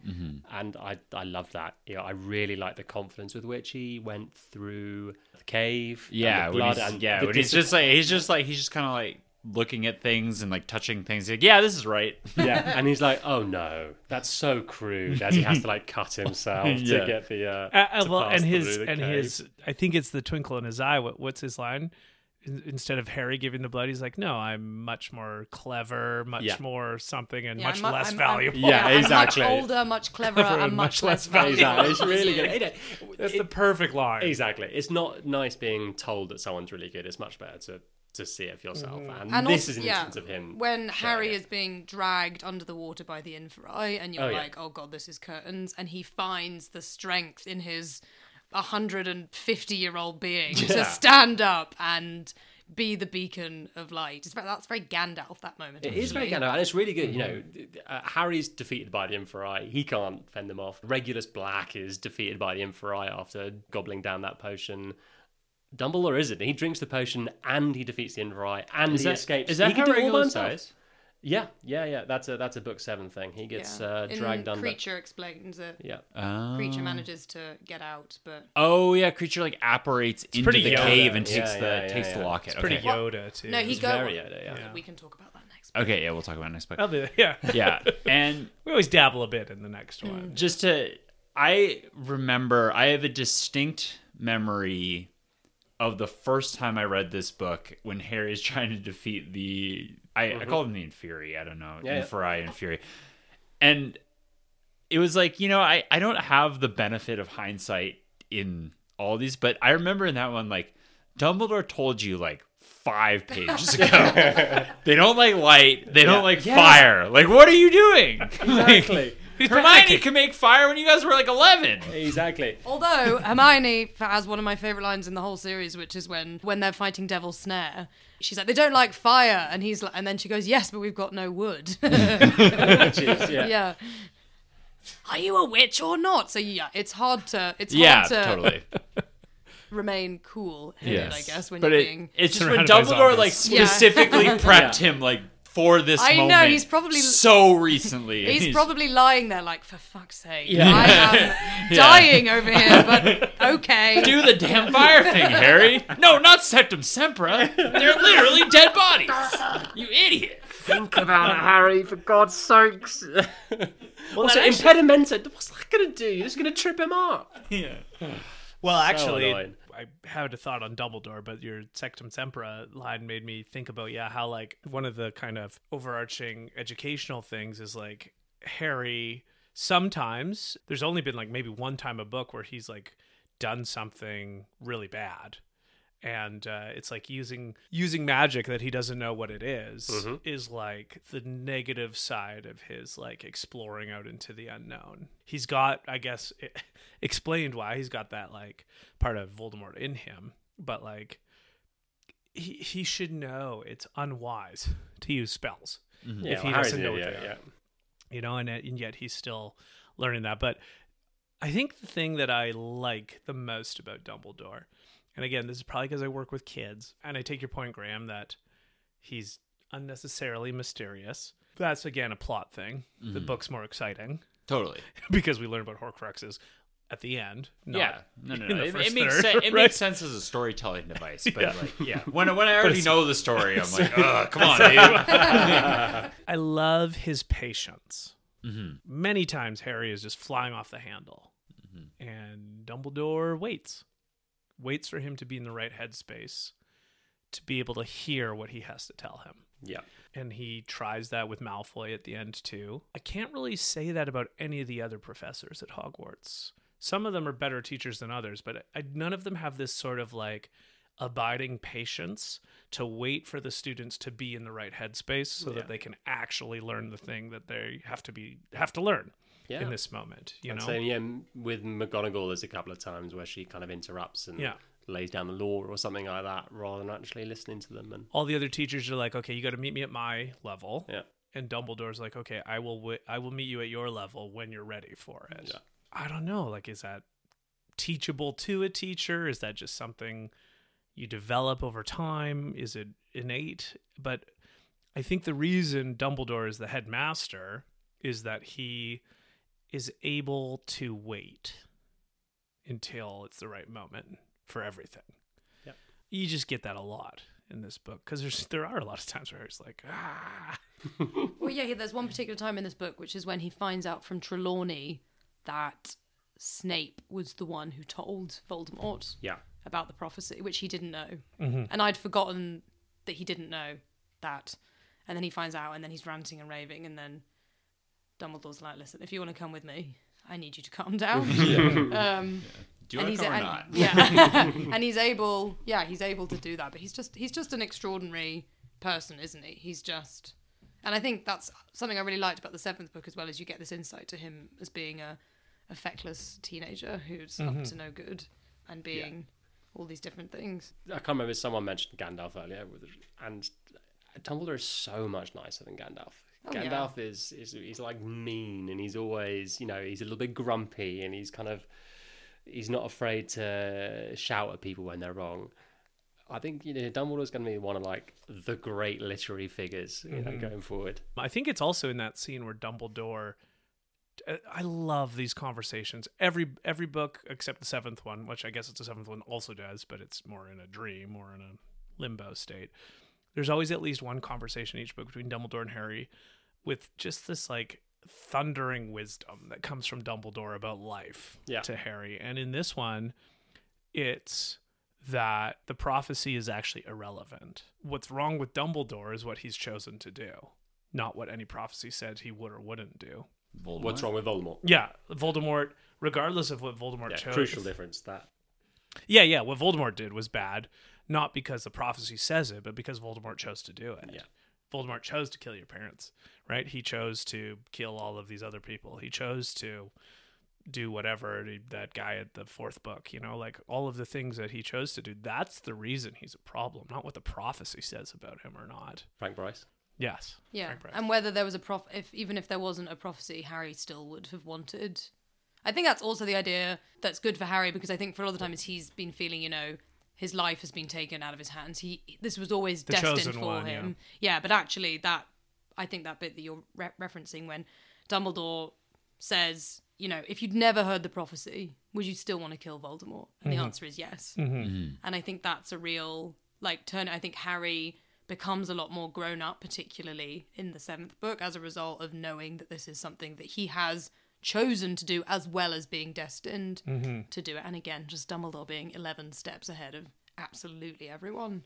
[0.51, 1.75] and I I love that.
[1.87, 6.17] You know, I really like the confidence with which he went through the cave, and
[6.19, 7.19] Yeah, the when blood, he's, and yeah.
[7.21, 10.01] the When he's just like he's just like he's just kind of like looking at
[10.01, 11.27] things and like touching things.
[11.27, 12.17] He's like, yeah, this is right.
[12.35, 16.13] Yeah, and he's like, "Oh no, that's so crude." As he has to like cut
[16.25, 16.99] himself Yeah.
[16.99, 19.23] to get the uh, Uh, uh, to well, pass and his the and cave.
[19.23, 20.99] his, I think it's the twinkle in his eye.
[20.99, 21.91] What, what's his line?
[22.43, 26.43] In, instead of Harry giving the blood, he's like, "No, I'm much more clever, much
[26.43, 26.55] Yeah.
[26.59, 29.43] more something, and Yeah, much I'm less I'm- I'm- valuable." Yeah, I'm exactly.
[29.43, 31.57] much older much cleverer Cleverer and much less valuable.
[31.59, 32.61] valuable Exactly, it's really good.
[32.61, 34.23] It- That's it- the perfect line.
[34.23, 37.05] Exactly, it's not nice being told that someone's really good.
[37.05, 38.99] It's much better to to see it for yourself.
[38.99, 39.21] Mm-hmm.
[39.21, 41.33] And, And this also- is an yeah, instance of him when Harry it.
[41.41, 44.37] is being dragged under the water by the Inferi, and you're Oh, yeah.
[44.37, 48.01] like, "Oh God, this is curtains," and he finds the strength in his
[48.51, 50.67] 150 year old being Yeah.
[50.67, 52.33] to stand up and
[52.75, 54.25] be the beacon of light.
[54.25, 55.85] It's, ve- that's very Gandalf that moment.
[55.85, 56.29] It is very.
[56.29, 57.11] Gandalf, and it's really good.
[57.11, 57.43] You know,
[57.87, 59.67] uh, Harry's defeated by the Inferi.
[59.69, 60.79] He can't fend them off.
[60.83, 64.93] Regulus Black is defeated by the Inferi after gobbling down that potion.
[65.75, 66.41] Dumbledore isn't.
[66.41, 69.51] He drinks the potion and he defeats the Inferi and Is he that, escapes.
[69.51, 70.73] is that he can how do all by Regulus himself.
[71.21, 71.29] Dies?
[71.31, 72.03] Yeah, yeah, yeah.
[72.07, 73.31] That's a that's a book seven thing.
[73.33, 73.87] He gets Yeah.
[73.87, 74.65] uh, In dragged under.
[74.65, 75.75] Kreacher explains it.
[75.83, 75.97] Yeah.
[76.15, 76.21] Oh.
[76.57, 80.77] Kreacher manages to get out, but Oh yeah, Kreacher like apparates into the Yoda.
[80.77, 82.25] cave and Yeah, takes the yeah, yeah, takes the yeah.
[82.25, 82.53] locket.
[82.53, 82.77] It's pretty.
[82.77, 83.49] Yoda too.
[83.49, 83.91] no, he It's goes.
[83.91, 84.55] very Yoda, yeah.
[84.57, 84.73] Yeah.
[84.73, 85.75] We can talk about that next.
[85.75, 86.77] Okay, yeah, we'll talk about it next book.
[86.89, 90.11] The- yeah, yeah, and We always dabble a bit in the next Mm.
[90.11, 90.35] one.
[90.35, 90.91] just to
[91.35, 95.09] i remember i have a distinct memory
[95.79, 100.23] of the first time i read this book when harry's trying to defeat the i,
[100.23, 100.49] I mm-hmm.
[100.49, 102.03] call him the inferi i don't know Yeah, yeah.
[102.03, 102.79] inferi inferi.
[103.61, 103.97] And
[104.89, 107.97] it was like you know I, I don't have the benefit of hindsight
[108.31, 110.73] in all these but i remember in that one like
[111.17, 114.65] dumbledore told you like five pages ago.
[114.85, 115.93] They don't like light.
[115.93, 117.09] They don't like fire.
[117.09, 118.21] Like what are you doing?
[118.41, 119.15] Exactly.
[119.47, 121.81] Hermione can make fire when you guys were like 11.
[121.93, 122.57] exactly.
[122.65, 126.39] Although Hermione has one of my favorite lines in the whole series, which is when
[126.43, 127.87] when they're fighting Devil's Snare.
[128.21, 130.79] She's like, "They don't like fire," and he's like, and then she goes, "Yes, but
[130.79, 133.47] we've got no wood." Witches, yeah.
[133.47, 133.73] yeah.
[135.11, 136.29] Are you a witch or not?
[136.31, 138.63] So yeah, it's hard to it's Yeah, hard to totally.
[139.71, 140.73] remain cool.
[140.77, 142.09] Headed, I guess when but you're it, being.
[142.15, 143.59] it's just when Surrounded Dumbledore like zombies.
[143.59, 143.65] Yeah.
[143.65, 148.25] specifically prepped him like for this I know, he's probably- so recently.
[148.29, 150.69] and He's probably lying there like, for fuck's sake, Yeah.
[150.69, 154.01] I am dying over here, but okay.
[154.03, 155.83] do the damn fire thing, Harry.
[155.97, 157.53] No, not Sectum Sempra.
[157.55, 159.09] They're literally dead bodies.
[159.75, 160.43] You idiot.
[160.49, 163.03] Think about it, Harry, for God's sakes.
[164.15, 165.23] also, that actually- impedimenta.
[165.33, 166.05] What's that going to do?
[166.09, 167.35] You're just going to trip him up.
[167.49, 167.75] Yeah.
[168.61, 169.55] Well, actually, annoying.
[169.79, 173.91] I had a thought on Dumbledore, but your Sectum Sempra line made me think about
[173.91, 179.23] yeah, how like one of the kind of overarching educational things is like Harry.
[179.53, 182.93] Sometimes there's only been like maybe one time a book where he's like
[183.39, 185.37] done something really bad.
[186.01, 190.15] And uh, it's like using using magic that he doesn't know what it is, mm-hmm.
[190.23, 195.09] is like the negative side of his like exploring out into the unknown.
[195.25, 196.55] He's got, I guess, it,
[197.01, 198.65] explained why he's got that like
[198.97, 201.19] part of Voldemort in him, but like
[202.33, 204.69] he he should know it's unwise
[205.01, 206.25] to use spells mm-hmm.
[206.25, 207.29] Yeah, if he well, doesn't know what idiot, they are.
[207.31, 207.37] yeah.
[208.11, 209.55] You know, and, it- and yet he's still
[209.97, 210.39] learning that.
[210.39, 210.57] But
[211.41, 214.63] I think the thing that I like the most about Dumbledore,
[215.19, 217.73] and again, this is probably because I work with kids, and I take your point,
[217.73, 218.37] Graham, that
[218.99, 219.39] he's
[219.73, 221.33] unnecessarily mysterious.
[221.57, 222.85] That's again a plot thing.
[223.01, 223.25] The mm-hmm.
[223.25, 224.79] book's more exciting Totally.
[225.11, 226.39] because we learn about Horcruxes
[226.89, 227.49] at the end.
[227.65, 227.99] yeah.
[228.23, 228.63] No, no, no.
[228.63, 229.35] It, it makes third, sense.
[229.43, 229.63] It right?
[229.63, 231.53] makes sense as a storytelling device, but Yeah.
[231.61, 231.99] like, yeah.
[232.09, 234.79] When when I already know the story, I'm like, ugh, come on, dude.
[236.27, 238.15] I love his patience.
[238.45, 238.77] Mm-hmm.
[238.87, 241.33] Many times Harry is just flying off the handle,
[241.75, 242.07] mm-hmm.
[242.09, 243.83] and Dumbledore waits,
[244.61, 246.51] waits for him to be in the right headspace
[247.31, 249.33] to be able to hear what he has to tell him.
[249.61, 249.81] Yeah.
[250.15, 252.81] And he tries that with Malfoy at the end too.
[252.95, 256.51] I can't really say that about any of the other professors at Hogwarts.
[256.79, 259.73] Some of them are better teachers than others, but I, none of them have this
[259.73, 260.49] sort of like
[260.97, 262.39] abiding patience
[262.71, 265.95] to wait for the students to be in the right headspace so that they can
[266.05, 269.11] actually learn the thing that they have to be have to learn
[269.49, 269.61] Yeah.
[269.63, 270.35] in this moment.
[270.43, 270.99] You And know, so, yeah,
[271.35, 274.53] with McGonagall, there's a couple of times where she kind of interrupts and Yeah.
[274.87, 277.91] lays down the law or something like that rather than actually listening to them.
[277.93, 280.33] And all the other teachers are like, "Okay, you got to meet me at my
[280.43, 281.01] level." yeah.
[281.35, 284.51] and Dumbledore's like, "Okay, I will wi- I will meet you at your level when
[284.51, 285.59] you're ready for it." Yeah.
[285.93, 287.03] I don't know, like is that
[287.77, 289.27] teachable to a teacher?
[289.27, 290.31] Is that just something
[290.95, 292.53] you develop over time?
[292.55, 293.77] Is it innate?
[293.97, 294.25] But
[294.95, 297.63] I think the reason Dumbledore is the headmaster
[298.01, 299.01] is that he
[299.71, 301.53] is able to wait
[302.67, 305.03] until it's the right moment for everything.
[305.65, 305.73] Yeah.
[306.09, 308.99] You just get that a lot in this book because there's there are a lot
[308.99, 310.57] of times where it's like ah
[311.39, 314.03] Well, yeah, there's one particular time in this book, which is when he finds out
[314.03, 315.01] from Trelawney
[315.45, 315.95] that
[316.37, 319.37] Snape was the one who told Voldemort Yeah.
[319.65, 321.07] about the prophecy, which he didn't know.
[321.39, 322.61] And I'd forgotten
[323.05, 323.73] that he didn't know
[324.21, 324.55] that.
[325.07, 327.23] And then he finds out, and then he's ranting and raving, and then
[328.19, 329.95] Dumbledore's like, "Listen, if you want to come with me,
[330.29, 331.21] I need you to calm down."
[331.93, 332.41] um,
[332.87, 333.65] Do and it he's or and- not?
[333.71, 335.57] Yeah, and he's able.
[335.65, 336.71] Yeah, he's able to do that.
[336.71, 338.45] But he's just he's just an extraordinary
[338.79, 339.53] person, isn't he?
[339.53, 340.33] He's just,
[340.83, 343.27] and I think that's something I really liked about the seventh book as well.
[343.29, 345.17] Is you get this insight to him as being a,
[345.69, 348.25] a feckless teenager who's up to no good
[348.67, 349.25] and being
[349.75, 350.73] all these different things.
[350.87, 351.31] I can't remember.
[351.31, 352.65] If someone mentioned Gandalf earlier,
[353.23, 353.47] and
[354.21, 356.13] Dumbledore is so much nicer than Gandalf.
[356.47, 356.65] Oh, yeah.
[356.65, 360.33] Gandalf is, is he's like mean, and he's always you know he's a little bit
[360.33, 361.65] grumpy, and he's kind of
[362.45, 365.51] he's not afraid to shout at people when they're wrong.
[366.29, 370.05] I think you know Dumbledore's going to be one of like the great literary figures
[370.07, 371.01] you know going forward.
[371.17, 373.33] I think it's also in that scene where Dumbledore.
[374.27, 376.07] uh, I love these conversations.
[376.19, 379.53] Every every book except the seventh one, which I guess it's the seventh one, also
[379.53, 382.69] does, but it's more in a dream or in a limbo state.
[383.35, 386.09] There's always at least one conversation in each book between Dumbledore and Harry,
[386.65, 391.61] with just this like thundering wisdom that comes from Dumbledore about life Yeah.
[391.61, 392.19] to Harry.
[392.19, 393.13] And in this one,
[393.93, 394.59] it's
[395.07, 397.63] that the prophecy is actually irrelevant.
[397.81, 400.31] What's wrong with Dumbledore is what he's chosen to do,
[400.91, 403.25] not what any prophecy said he would or wouldn't do.
[403.59, 403.81] Voldemort.
[403.81, 404.59] What's wrong with Voldemort?
[404.63, 407.33] Yeah, Voldemort, regardless of what Voldemort Yeah, chose.
[407.33, 408.29] crucial difference that.
[409.07, 410.67] Yeah, yeah, what Voldemort did was bad,
[411.09, 414.11] not because the prophecy says it, but because Voldemort chose to do it.
[414.13, 414.21] Yeah.
[414.71, 416.11] Voldemort chose to kill your parents,
[416.47, 416.67] right?
[416.67, 418.97] He chose to kill all of these other people.
[418.97, 419.91] He chose to
[420.69, 424.37] do whatever that guy at the fourth book, you know, like all of the things
[424.37, 425.15] that he chose to do.
[425.19, 429.05] That's the reason he's a problem, not what the prophecy says about him or not.
[429.17, 429.65] Frank Bryce.
[429.97, 430.37] Yes.
[430.51, 430.93] Yeah, Frank Bryce.
[430.95, 434.07] and whether there was a prof, if even if there wasn't a prophecy, Harry still
[434.09, 435.01] would have wanted.
[435.65, 438.25] I think that's also the idea that's good for Harry because I think for a
[438.25, 439.75] lot of times he's been feeling, you know,
[440.19, 441.79] his life has been taken out of his hands.
[441.79, 443.95] He this was always The destined for one, him.
[444.19, 444.41] Yeah.
[444.41, 445.25] but actually that
[445.77, 447.63] I think that bit that you're re- referencing when
[448.09, 448.73] Dumbledore
[449.19, 452.81] says, you know, if you'd never heard the prophecy, would you still want to kill
[452.81, 453.29] Voldemort?
[453.41, 453.65] And the mm-hmm.
[453.65, 454.35] answer is yes.
[454.37, 454.55] Mm-hmm.
[454.55, 454.95] Mm-hmm.
[455.05, 457.07] And I think that's a real like turn.
[457.07, 457.95] I think Harry
[458.27, 462.13] becomes a lot more grown up, particularly in the seventh book, as a result of
[462.13, 466.13] knowing that this is something that he has chosen to do, as well as being
[466.13, 466.81] destined
[467.31, 467.63] to do it.
[467.65, 470.05] And again, just Dumbledore being eleven steps ahead of
[470.37, 471.63] absolutely everyone.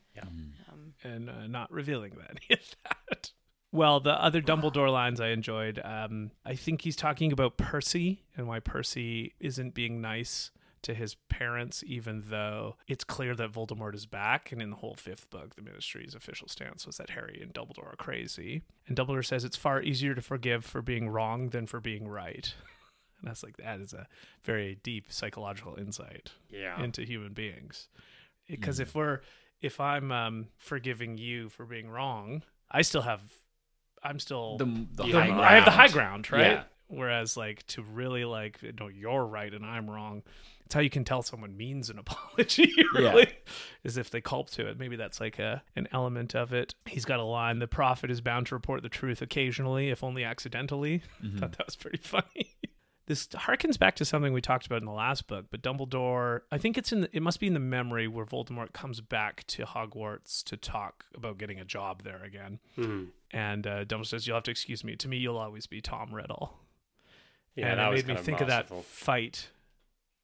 [1.04, 3.32] and uh, not revealing that any of that.
[3.72, 5.82] Well, the other Dumbledore lines I enjoyed.
[5.84, 10.52] Um, I think he's talking about Percy and why Percy isn't being nice
[10.84, 14.51] to his parents, even though it's clear that Voldemort is back.
[14.51, 17.93] And in the whole fifth book, the Ministry's official stance was that Harry and Dumbledore
[17.93, 18.61] are crazy.
[18.88, 22.53] And Dumbledore says it's far easier to forgive for being wrong than for being right.
[23.19, 24.05] And that's like that is a
[24.43, 26.84] very deep psychological insight Yeah.
[26.84, 27.88] into human beings
[28.49, 29.22] because if we're
[29.61, 33.22] if i'm um forgiving you for being wrong i still have
[34.03, 36.64] i'm still the, the The- i have the high ground right Yeah.
[36.95, 40.24] Whereas like to really like no you're right and i'm wrong
[40.65, 43.28] it's how you can tell someone means an apology really
[43.84, 47.06] is if they culp to it maybe that's like a an element of it he's
[47.06, 51.02] got a line the prophet is bound to report the truth occasionally if only accidentally
[51.38, 52.56] thought that was pretty funny
[53.06, 56.57] this harkens back to something we talked about in the last book, but Dumbledore, I
[56.57, 59.65] think it's in the, it must be in the memory where Voldemort comes back to
[59.65, 62.60] Hogwarts to talk about getting a job there again.
[62.78, 63.07] Mhm.
[63.32, 64.95] And uh, Dumbledore says, "You'll have to excuse me.
[64.95, 66.57] To me, you'll always be Tom Riddle."
[67.56, 69.50] Yeah, and that it was made me kind of think of that fight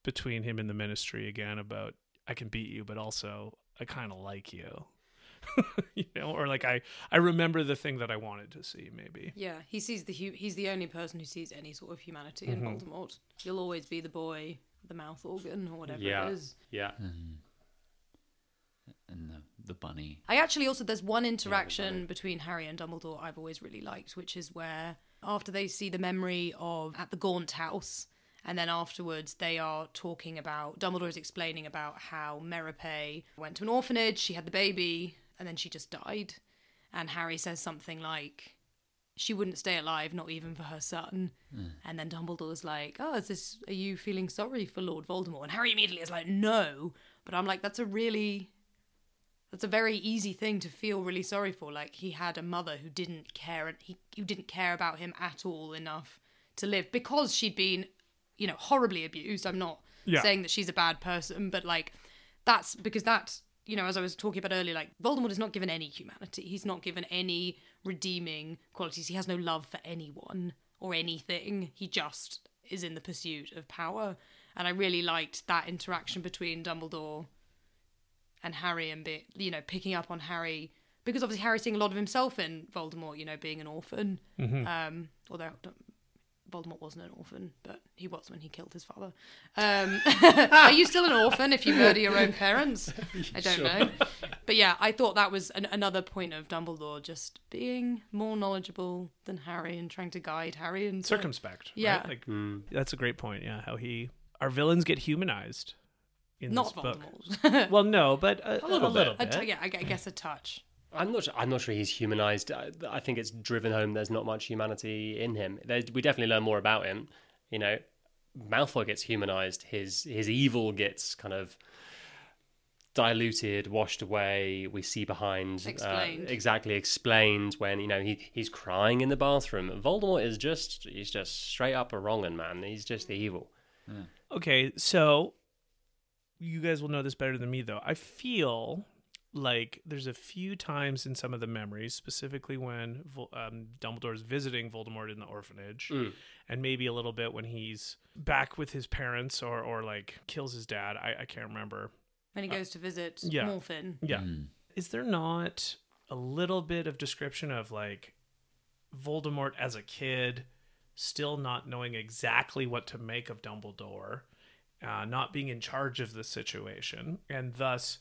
[0.04, 1.94] between him and the Ministry again about
[2.28, 4.86] I can beat you, but also I kind of like you.
[5.96, 6.82] you know, or like I
[7.12, 9.34] I remember the thing that I wanted to see maybe.
[9.36, 12.48] Yeah, he sees the hu- he's the only person who sees any sort of humanity
[12.48, 12.68] in mm-hmm.
[12.68, 13.18] Voldemort.
[13.44, 16.28] You'll always be the boy, the mouth organ, or whatever Yeah.
[16.28, 16.56] it is.
[16.72, 16.92] Yeah.
[19.08, 20.22] and the, the bunny.
[20.28, 24.36] I actually also there's one interaction between Harry and Dumbledore I've always really liked, which
[24.38, 28.08] is where after they see the memory of at the Gaunt house,
[28.46, 33.64] and then afterwards they are talking about Dumbledore is explaining about how Merope went to
[33.64, 36.36] an orphanage, she had the baby, and then she just died,
[36.94, 38.56] and Harry says something like.
[39.16, 41.32] She wouldn't stay alive, not even for her son.
[41.54, 41.66] Hmm.
[41.84, 43.58] And then Dumbledore's like, "Oh, is this?
[43.68, 46.94] Are you feeling sorry for Lord Voldemort?" And Harry immediately is like, "No."
[47.26, 48.50] But I'm like, "That's a really
[49.52, 51.72] that's a very easy thing to feel really sorry for.
[51.72, 55.14] Like he had a mother who didn't care and he who didn't care about him
[55.20, 56.20] at all enough
[56.58, 57.86] to live because she'd been,
[58.38, 59.46] you know, horribly abused.
[59.48, 60.22] I'm not Yeah.
[60.22, 61.94] saying that she's a bad person, but like
[62.46, 65.54] that's because that you know, as I was talking about earlier, like Voldemort is not
[65.54, 66.42] given any humanity.
[66.42, 69.08] He's not given any redeeming qualities.
[69.08, 71.70] He has no love for anyone or anything.
[71.76, 74.18] He just is in the pursuit of power.
[74.56, 77.28] And I really liked that interaction between Dumbledore
[78.44, 80.72] and Harry and be, you know picking up on Harry
[81.06, 84.20] because obviously Harry's seeing a lot of himself in Voldemort, you know, being an orphan.
[84.68, 85.50] Um, although
[86.52, 89.12] Voldemort wasn't an orphan, but he was when he killed his father.
[89.56, 90.00] Um,
[90.52, 92.92] are you still an orphan if you murder your own parents?
[93.36, 93.90] I don't know.
[94.46, 99.12] But yeah, I thought that was an, another point of Dumbledore just being more knowledgeable
[99.26, 101.72] than Harry and trying to guide Harry and circumspect.
[101.76, 101.98] Yeah.
[101.98, 102.10] right?
[102.28, 103.44] like that's a great point.
[103.44, 104.10] Yeah, how he
[104.42, 105.74] our villains get humanized
[106.40, 107.70] in Not this book.
[107.70, 109.30] Well, no, but a, a little little, bit.
[109.30, 109.42] A bit.
[109.42, 110.64] t- yeah, I guess a touch.
[110.92, 111.26] I'm not.
[111.26, 112.52] Sure, I'm not sure he's humanized.
[112.52, 113.94] I, I think it's driven home.
[113.94, 115.60] There's not much humanity in him.
[115.66, 117.08] There's, we definitely learn more about him.
[117.52, 117.78] You know,
[118.50, 119.64] Malfoy gets humanized.
[119.64, 121.58] His his evil gets kind of
[122.96, 124.68] diluted, washed away.
[124.68, 129.70] We see behind uh, exactly explained when you know he he's crying in the bathroom.
[129.84, 132.64] Voldemort is just he's just straight up a wrong man.
[132.64, 133.52] He's just the evil.
[134.32, 135.34] Okay, so
[136.40, 137.82] you guys will know this better than me, though.
[137.84, 138.86] I feel
[139.34, 144.22] like there's a few times in some of the memories, specifically when Vol- um, Dumbledore's
[144.22, 146.08] visiting Voldemort in the orphanage, hmm.
[146.48, 150.54] and maybe a little bit when he's back with his parents or or like kills
[150.54, 150.96] his dad.
[150.98, 151.92] I, I can't remember.
[152.34, 153.46] When he uh, goes to visit yeah.
[153.46, 154.00] Morphin.
[154.02, 154.22] Yeah.
[154.22, 154.44] Hmm.
[154.76, 155.76] Is there not
[156.10, 158.14] a little bit of description of like
[158.98, 160.46] Voldemort as a kid,
[160.96, 164.22] still not knowing exactly what to make of Dumbledore,
[164.86, 168.00] uh, not being in charge of the situation, and thus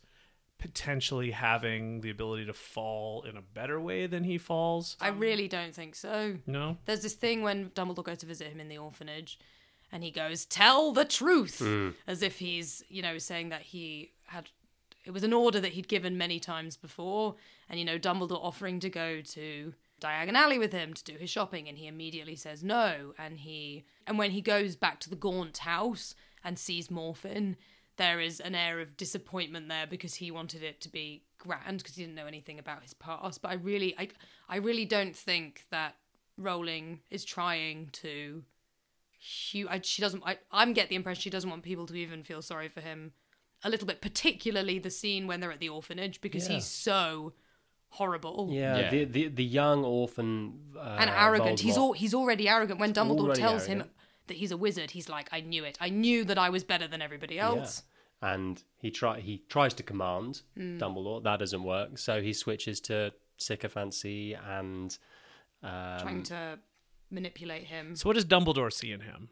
[0.58, 4.96] potentially having the ability to fall in a better way than he falls?
[5.00, 6.36] I really don't think so.
[6.46, 6.78] No?
[6.84, 9.38] There's this thing when Dumbledore goes to visit him in the orphanage,
[9.92, 11.62] and he goes, "Tell the truth,"
[12.06, 14.48] as if he's, you know, saying that he had.
[15.04, 17.36] It was an order that he'd given many times before,
[17.70, 21.30] and you know, Dumbledore offering to go to Diagon Alley with him to do his
[21.30, 23.14] shopping, and he immediately says no.
[23.18, 27.56] And he, and when he goes back to the Gaunt house and sees Morphin,
[27.96, 31.96] there is an air of disappointment there because he wanted it to be grand because
[31.96, 33.42] he didn't know anything about his past.
[33.42, 34.08] But I really, I,
[34.48, 35.96] I really don't think that
[36.36, 38.44] Rowling is trying to.
[39.52, 40.22] Hu- I, she doesn't.
[40.24, 43.12] I, I'm get the impression she doesn't want people to even feel sorry for him
[43.64, 46.54] a little bit, particularly the scene when they're at the orphanage because Yeah.
[46.56, 47.32] he's so
[47.90, 48.90] horrible Yeah, Yeah.
[48.90, 51.58] The, the the young orphan uh, and arrogant.
[51.60, 52.78] He's all he's already arrogant.
[52.78, 53.96] When Dumbledore already tells him arrogant.
[54.28, 55.76] That he's a wizard, he's like, "I knew it.
[55.80, 57.82] I knew that I was better than everybody else."
[58.20, 60.76] and he try he tries to command Hmm.
[60.78, 61.22] Dumbledore.
[61.22, 64.96] That doesn't work, so he switches to sycophancy and
[65.62, 66.58] um, Trying to
[67.10, 67.94] manipulate him.
[67.96, 69.28] So, what does Dumbledore see in him?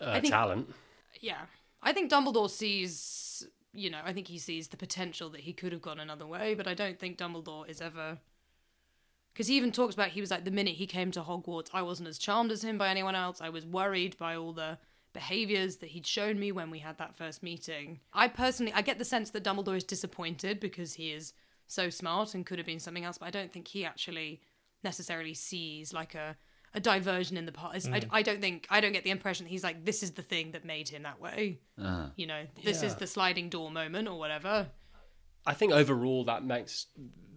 [0.00, 0.74] uh, think- talent.
[1.20, 1.42] Yeah.
[1.82, 5.72] I think Dumbledore sees, you know, I think he sees the potential that he could
[5.72, 8.18] have gone another way, but I don't think Dumbledore is ever.
[9.32, 11.82] Because he even talks about, he was like, the minute he came to Hogwarts, I
[11.82, 13.40] wasn't as charmed as him by anyone else.
[13.40, 14.78] I was worried by all the
[15.12, 18.00] behaviors that he'd shown me when we had that first meeting.
[18.12, 21.32] I personally, I get the sense that Dumbledore is disappointed because he is
[21.66, 24.40] so smart and could have been something else, but I don't think he actually
[24.84, 26.36] necessarily sees like a
[26.74, 27.88] a diversion in the past.
[27.88, 28.08] I, mm.
[28.10, 30.52] I don't think I don't get the impression that he's like this is the thing
[30.52, 31.58] that made him that way.
[31.78, 32.06] Uh-huh.
[32.16, 34.68] You know, this is the sliding door moment or whatever.
[35.46, 36.86] I think overall that makes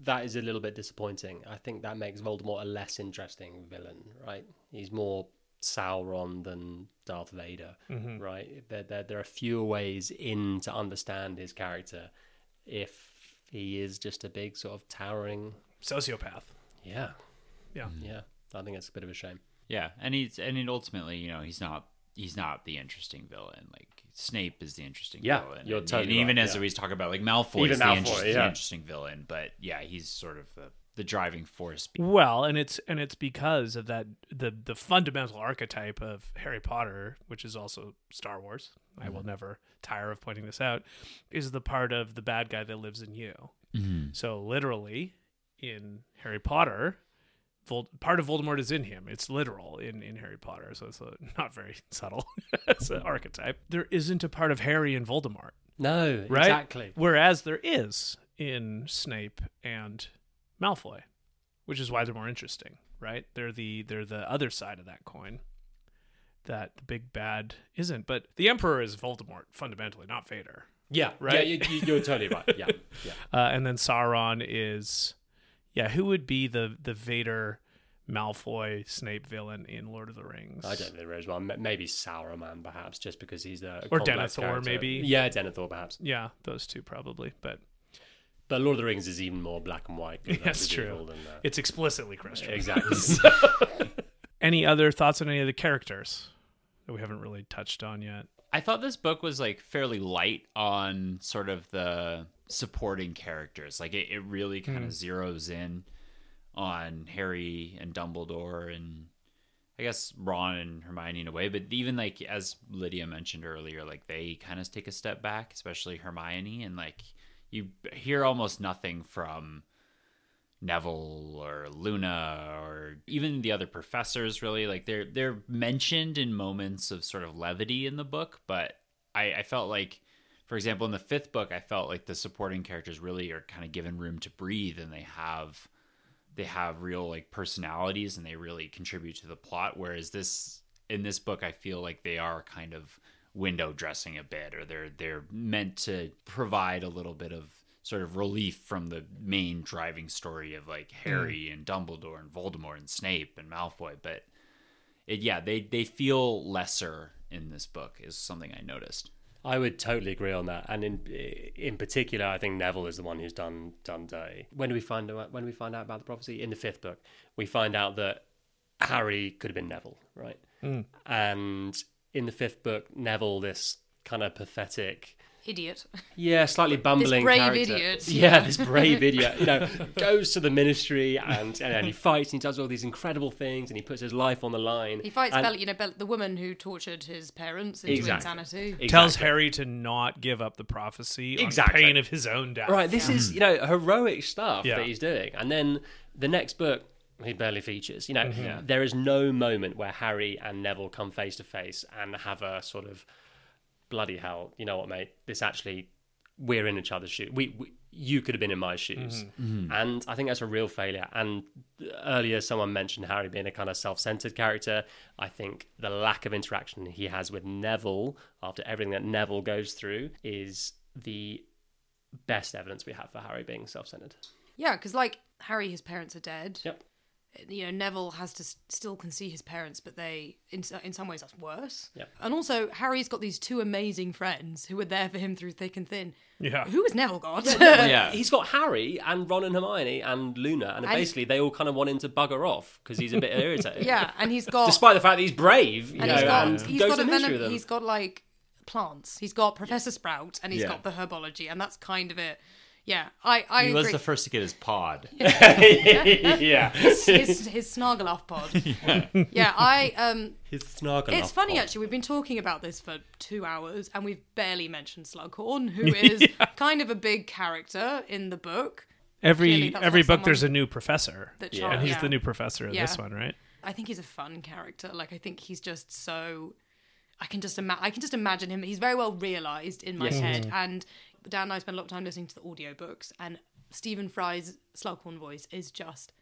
[0.04, 1.42] that is a little bit disappointing.
[1.50, 4.46] I think that makes Voldemort a less interesting villain, right?
[4.72, 5.26] He's more
[5.62, 8.20] Sauron than Darth Vader, mm-hmm.
[8.20, 8.64] right?
[8.70, 12.12] There, there, there are fewer ways in to understand his character
[12.68, 13.10] if
[13.50, 15.54] he is just a big sort of towering.
[15.82, 16.44] Sociopath.
[16.84, 17.12] Yeah,
[17.74, 17.88] Yeah.
[18.00, 18.22] yeah.
[18.54, 19.40] I think it's a bit of a shame.
[19.68, 23.68] Yeah, and he's and it ultimately, you know, he's not he's not the interesting villain.
[23.72, 25.68] Like Snape is the interesting Yeah, villain.
[25.68, 26.62] you're and, totally and even right, as yeah.
[26.62, 29.82] we talk about like Malfoy Even is the, Malfoy, interest- the interesting villain, but yeah,
[29.82, 31.90] he's sort of the, the driving force.
[32.00, 37.18] Well, and it's and it's because of that the the fundamental archetype of Harry Potter,
[37.28, 38.72] which is also Star Wars.
[38.98, 39.28] I will mm-hmm.
[39.28, 40.84] never tire of pointing this out.
[41.30, 43.34] Is the part of the bad guy that lives in you.
[43.76, 44.08] Mm-hmm.
[44.14, 45.16] So literally,
[45.60, 46.98] in Harry Potter,
[47.68, 49.08] Vol- part of Voldemort is in him.
[49.10, 52.26] It's literal in, in Harry Potter, so it's uh not very subtle
[52.68, 53.60] as an archetype.
[53.70, 56.42] There isn't a part of Harry in Voldemort, No, right?
[56.44, 56.92] exactly.
[56.96, 60.08] Whereas there is in Snape and
[60.62, 61.02] Malfoy,
[61.66, 63.26] which is why they're more interesting, right?
[63.34, 65.40] They're the they're the other side of that coin
[66.46, 68.06] that the big bad isn't.
[68.06, 70.66] But the Emperor is Voldemort fundamentally, not Vader.
[70.92, 71.48] Yeah, Right?
[71.48, 72.44] Yeah, you, you're totally right.
[72.56, 72.68] Yeah,
[73.04, 73.14] yeah.
[73.34, 75.16] Uh, and then Sauron is,
[75.76, 77.60] yeah, who would be the the Vader,
[78.10, 80.64] Malfoy, Snape villain in Lord of the Rings?
[80.66, 81.52] I don't think there is one.
[81.60, 84.70] Maybe Sauron, perhaps, just because he's a Or complex Denethor, character.
[84.70, 84.88] maybe.
[85.04, 85.98] Yeah, Denethor, perhaps.
[86.02, 87.60] Yeah, those two probably, but
[88.48, 90.24] But Lord of the Rings is even more black and white.
[90.24, 91.06] good That's true.
[91.08, 91.40] Than that.
[91.44, 92.54] it's explicitly Christian.
[92.54, 92.96] Exactly.
[94.42, 96.28] Any other thoughts on any of the characters
[96.86, 98.28] that we haven't really touched on yet?
[98.54, 103.80] I thought this book was like fairly light on sort of the supporting characters.
[103.80, 104.90] Like it, it really kind of hmm.
[104.90, 105.84] zeroes in
[106.54, 109.08] on Harry and Dumbledore and
[109.78, 113.84] I guess Ron and Hermione in a way, but even like as Lydia mentioned earlier,
[113.84, 117.02] like they kind of take a step back, especially Hermione, and like
[117.52, 119.64] you hear almost nothing from
[120.62, 124.66] Neville or Luna or even the other professors really.
[124.66, 128.78] Like they're they're mentioned in moments of sort of levity in the book, but
[129.14, 130.00] I, I felt like
[130.46, 133.64] for example, in the fifth book, I felt like the supporting characters really are kind
[133.66, 135.68] of given room to breathe and they have
[136.36, 139.78] they have real like personalities and they really contribute to the plot.
[139.78, 143.00] Whereas this in this book, I feel like they are kind of
[143.34, 147.52] window dressing a bit, or they're they're meant to provide a little bit of
[147.82, 151.10] sort of relief from the main driving story of like hmm.
[151.10, 153.96] Harry and Dumbledore and Voldemort and Snape and Malfoy.
[154.02, 154.26] But
[155.08, 159.10] it, yeah, they they feel lesser in this book is something I noticed.
[159.46, 161.00] I would totally agree on that, and in
[161.56, 164.48] in particular, I think Neville is the one who's done done dirty.
[164.50, 165.32] When do we find out?
[165.32, 167.00] When do we find out about the prophecy in the fifth book?
[167.38, 168.26] We find out that
[168.82, 170.40] Harry could have been Neville, right?
[170.62, 170.82] Hmm.
[171.06, 171.78] And
[172.14, 175.16] in the fifth book, Neville, this kind of pathetic,
[175.46, 175.86] Idiot.
[176.16, 177.74] yeah, slightly bumbling brave character.
[177.76, 178.08] idiot.
[178.08, 179.40] Yeah, this brave idiot.
[179.40, 179.68] You know,
[179.98, 183.30] goes to the ministry and, and and he fights and he does all these incredible
[183.32, 185.02] things and he puts his life on the line.
[185.04, 188.16] He fights and, Bella, you know, Bella, the woman who tortured his parents into Exactly.
[188.16, 188.68] insanity.
[188.70, 188.88] Exactly.
[188.88, 191.84] Tells Harry to not give up the prophecy Exactly.
[191.84, 192.70] on pain of his own death.
[192.70, 194.78] Right, this is you know heroic stuff Yeah.
[194.78, 195.80] that he's doing, and then
[196.16, 196.84] the next book
[197.24, 198.10] he barely features.
[198.10, 198.66] You know, Mm-hmm.
[198.66, 202.62] there is no moment where Harry and Neville come face to face and have a
[202.62, 203.06] sort of
[203.90, 204.54] bloody hell.
[204.58, 205.12] You know what, mate?
[205.26, 205.90] This actually
[206.38, 207.30] we're in each other's shoes.
[207.34, 209.72] We, we you could have been in my shoes, Mm-hmm.
[209.72, 211.08] and I think that's a real failure.
[211.14, 211.44] And
[212.04, 214.84] earlier, someone mentioned Harry being a kind of self-centered character.
[215.18, 219.72] I think the lack of interaction he has with Neville after everything that Neville goes
[219.74, 221.42] through is the
[222.28, 224.16] best evidence we have for Harry being self-centered.
[224.58, 226.60] Yeah, because like Harry, his parents are dead.
[226.66, 226.84] Yep.
[227.50, 230.94] You know, Neville has to s- still can see his parents, but they, in in
[230.94, 231.90] some ways, that's worse.
[231.96, 232.10] Yep.
[232.22, 235.76] And also, Harry's got these two amazing friends who were there for him through thick
[235.78, 236.14] and thin.
[236.40, 236.66] Yeah.
[236.66, 237.46] Who has Neville got?
[237.60, 238.12] Yeah.
[238.12, 241.68] He's got Harry and Ron and Hermione and Luna, and, And- basically they all kind
[241.70, 243.84] of want him to bugger off because he's a bit irritating.
[243.88, 246.48] yeah, and he's got Despite the fact that he's brave, you and know, he's got
[246.48, 247.52] and he's goes got a venom, them.
[247.52, 248.24] he's got like
[248.66, 249.18] plants.
[249.20, 250.70] He's got Professor Sprout, and he's Yeah.
[250.70, 252.40] got the herbology, and that's kind of it.
[252.88, 253.82] Yeah, I I He agree.
[253.82, 255.10] was the first to get his pod.
[255.20, 257.06] yeah, his
[257.48, 258.50] his Snargaluff pod.
[259.32, 259.54] yeah.
[259.58, 260.36] I um.
[260.44, 261.14] his snargle.
[261.14, 261.80] It's funny actually.
[261.80, 266.28] We've been talking about this for two hours, and we've barely mentioned Slughorn, who is
[266.56, 268.86] kind of a big character in the book.
[269.24, 271.72] Every every not book, there's a new professor, That Yeah.
[271.72, 272.02] And he's yeah.
[272.02, 273.34] the new professor in this one, right?
[273.64, 274.92] I think he's a fun character.
[274.94, 276.54] Like I think he's just so.
[277.20, 278.62] I can just ima- I can just imagine him.
[278.62, 280.50] He's very well realized in my Yes, head.
[280.54, 280.86] And
[281.30, 283.40] Dan and I spent a lot of time listening to the audiobooks, and
[283.72, 286.14] Stephen Fry's Slughorn voice is just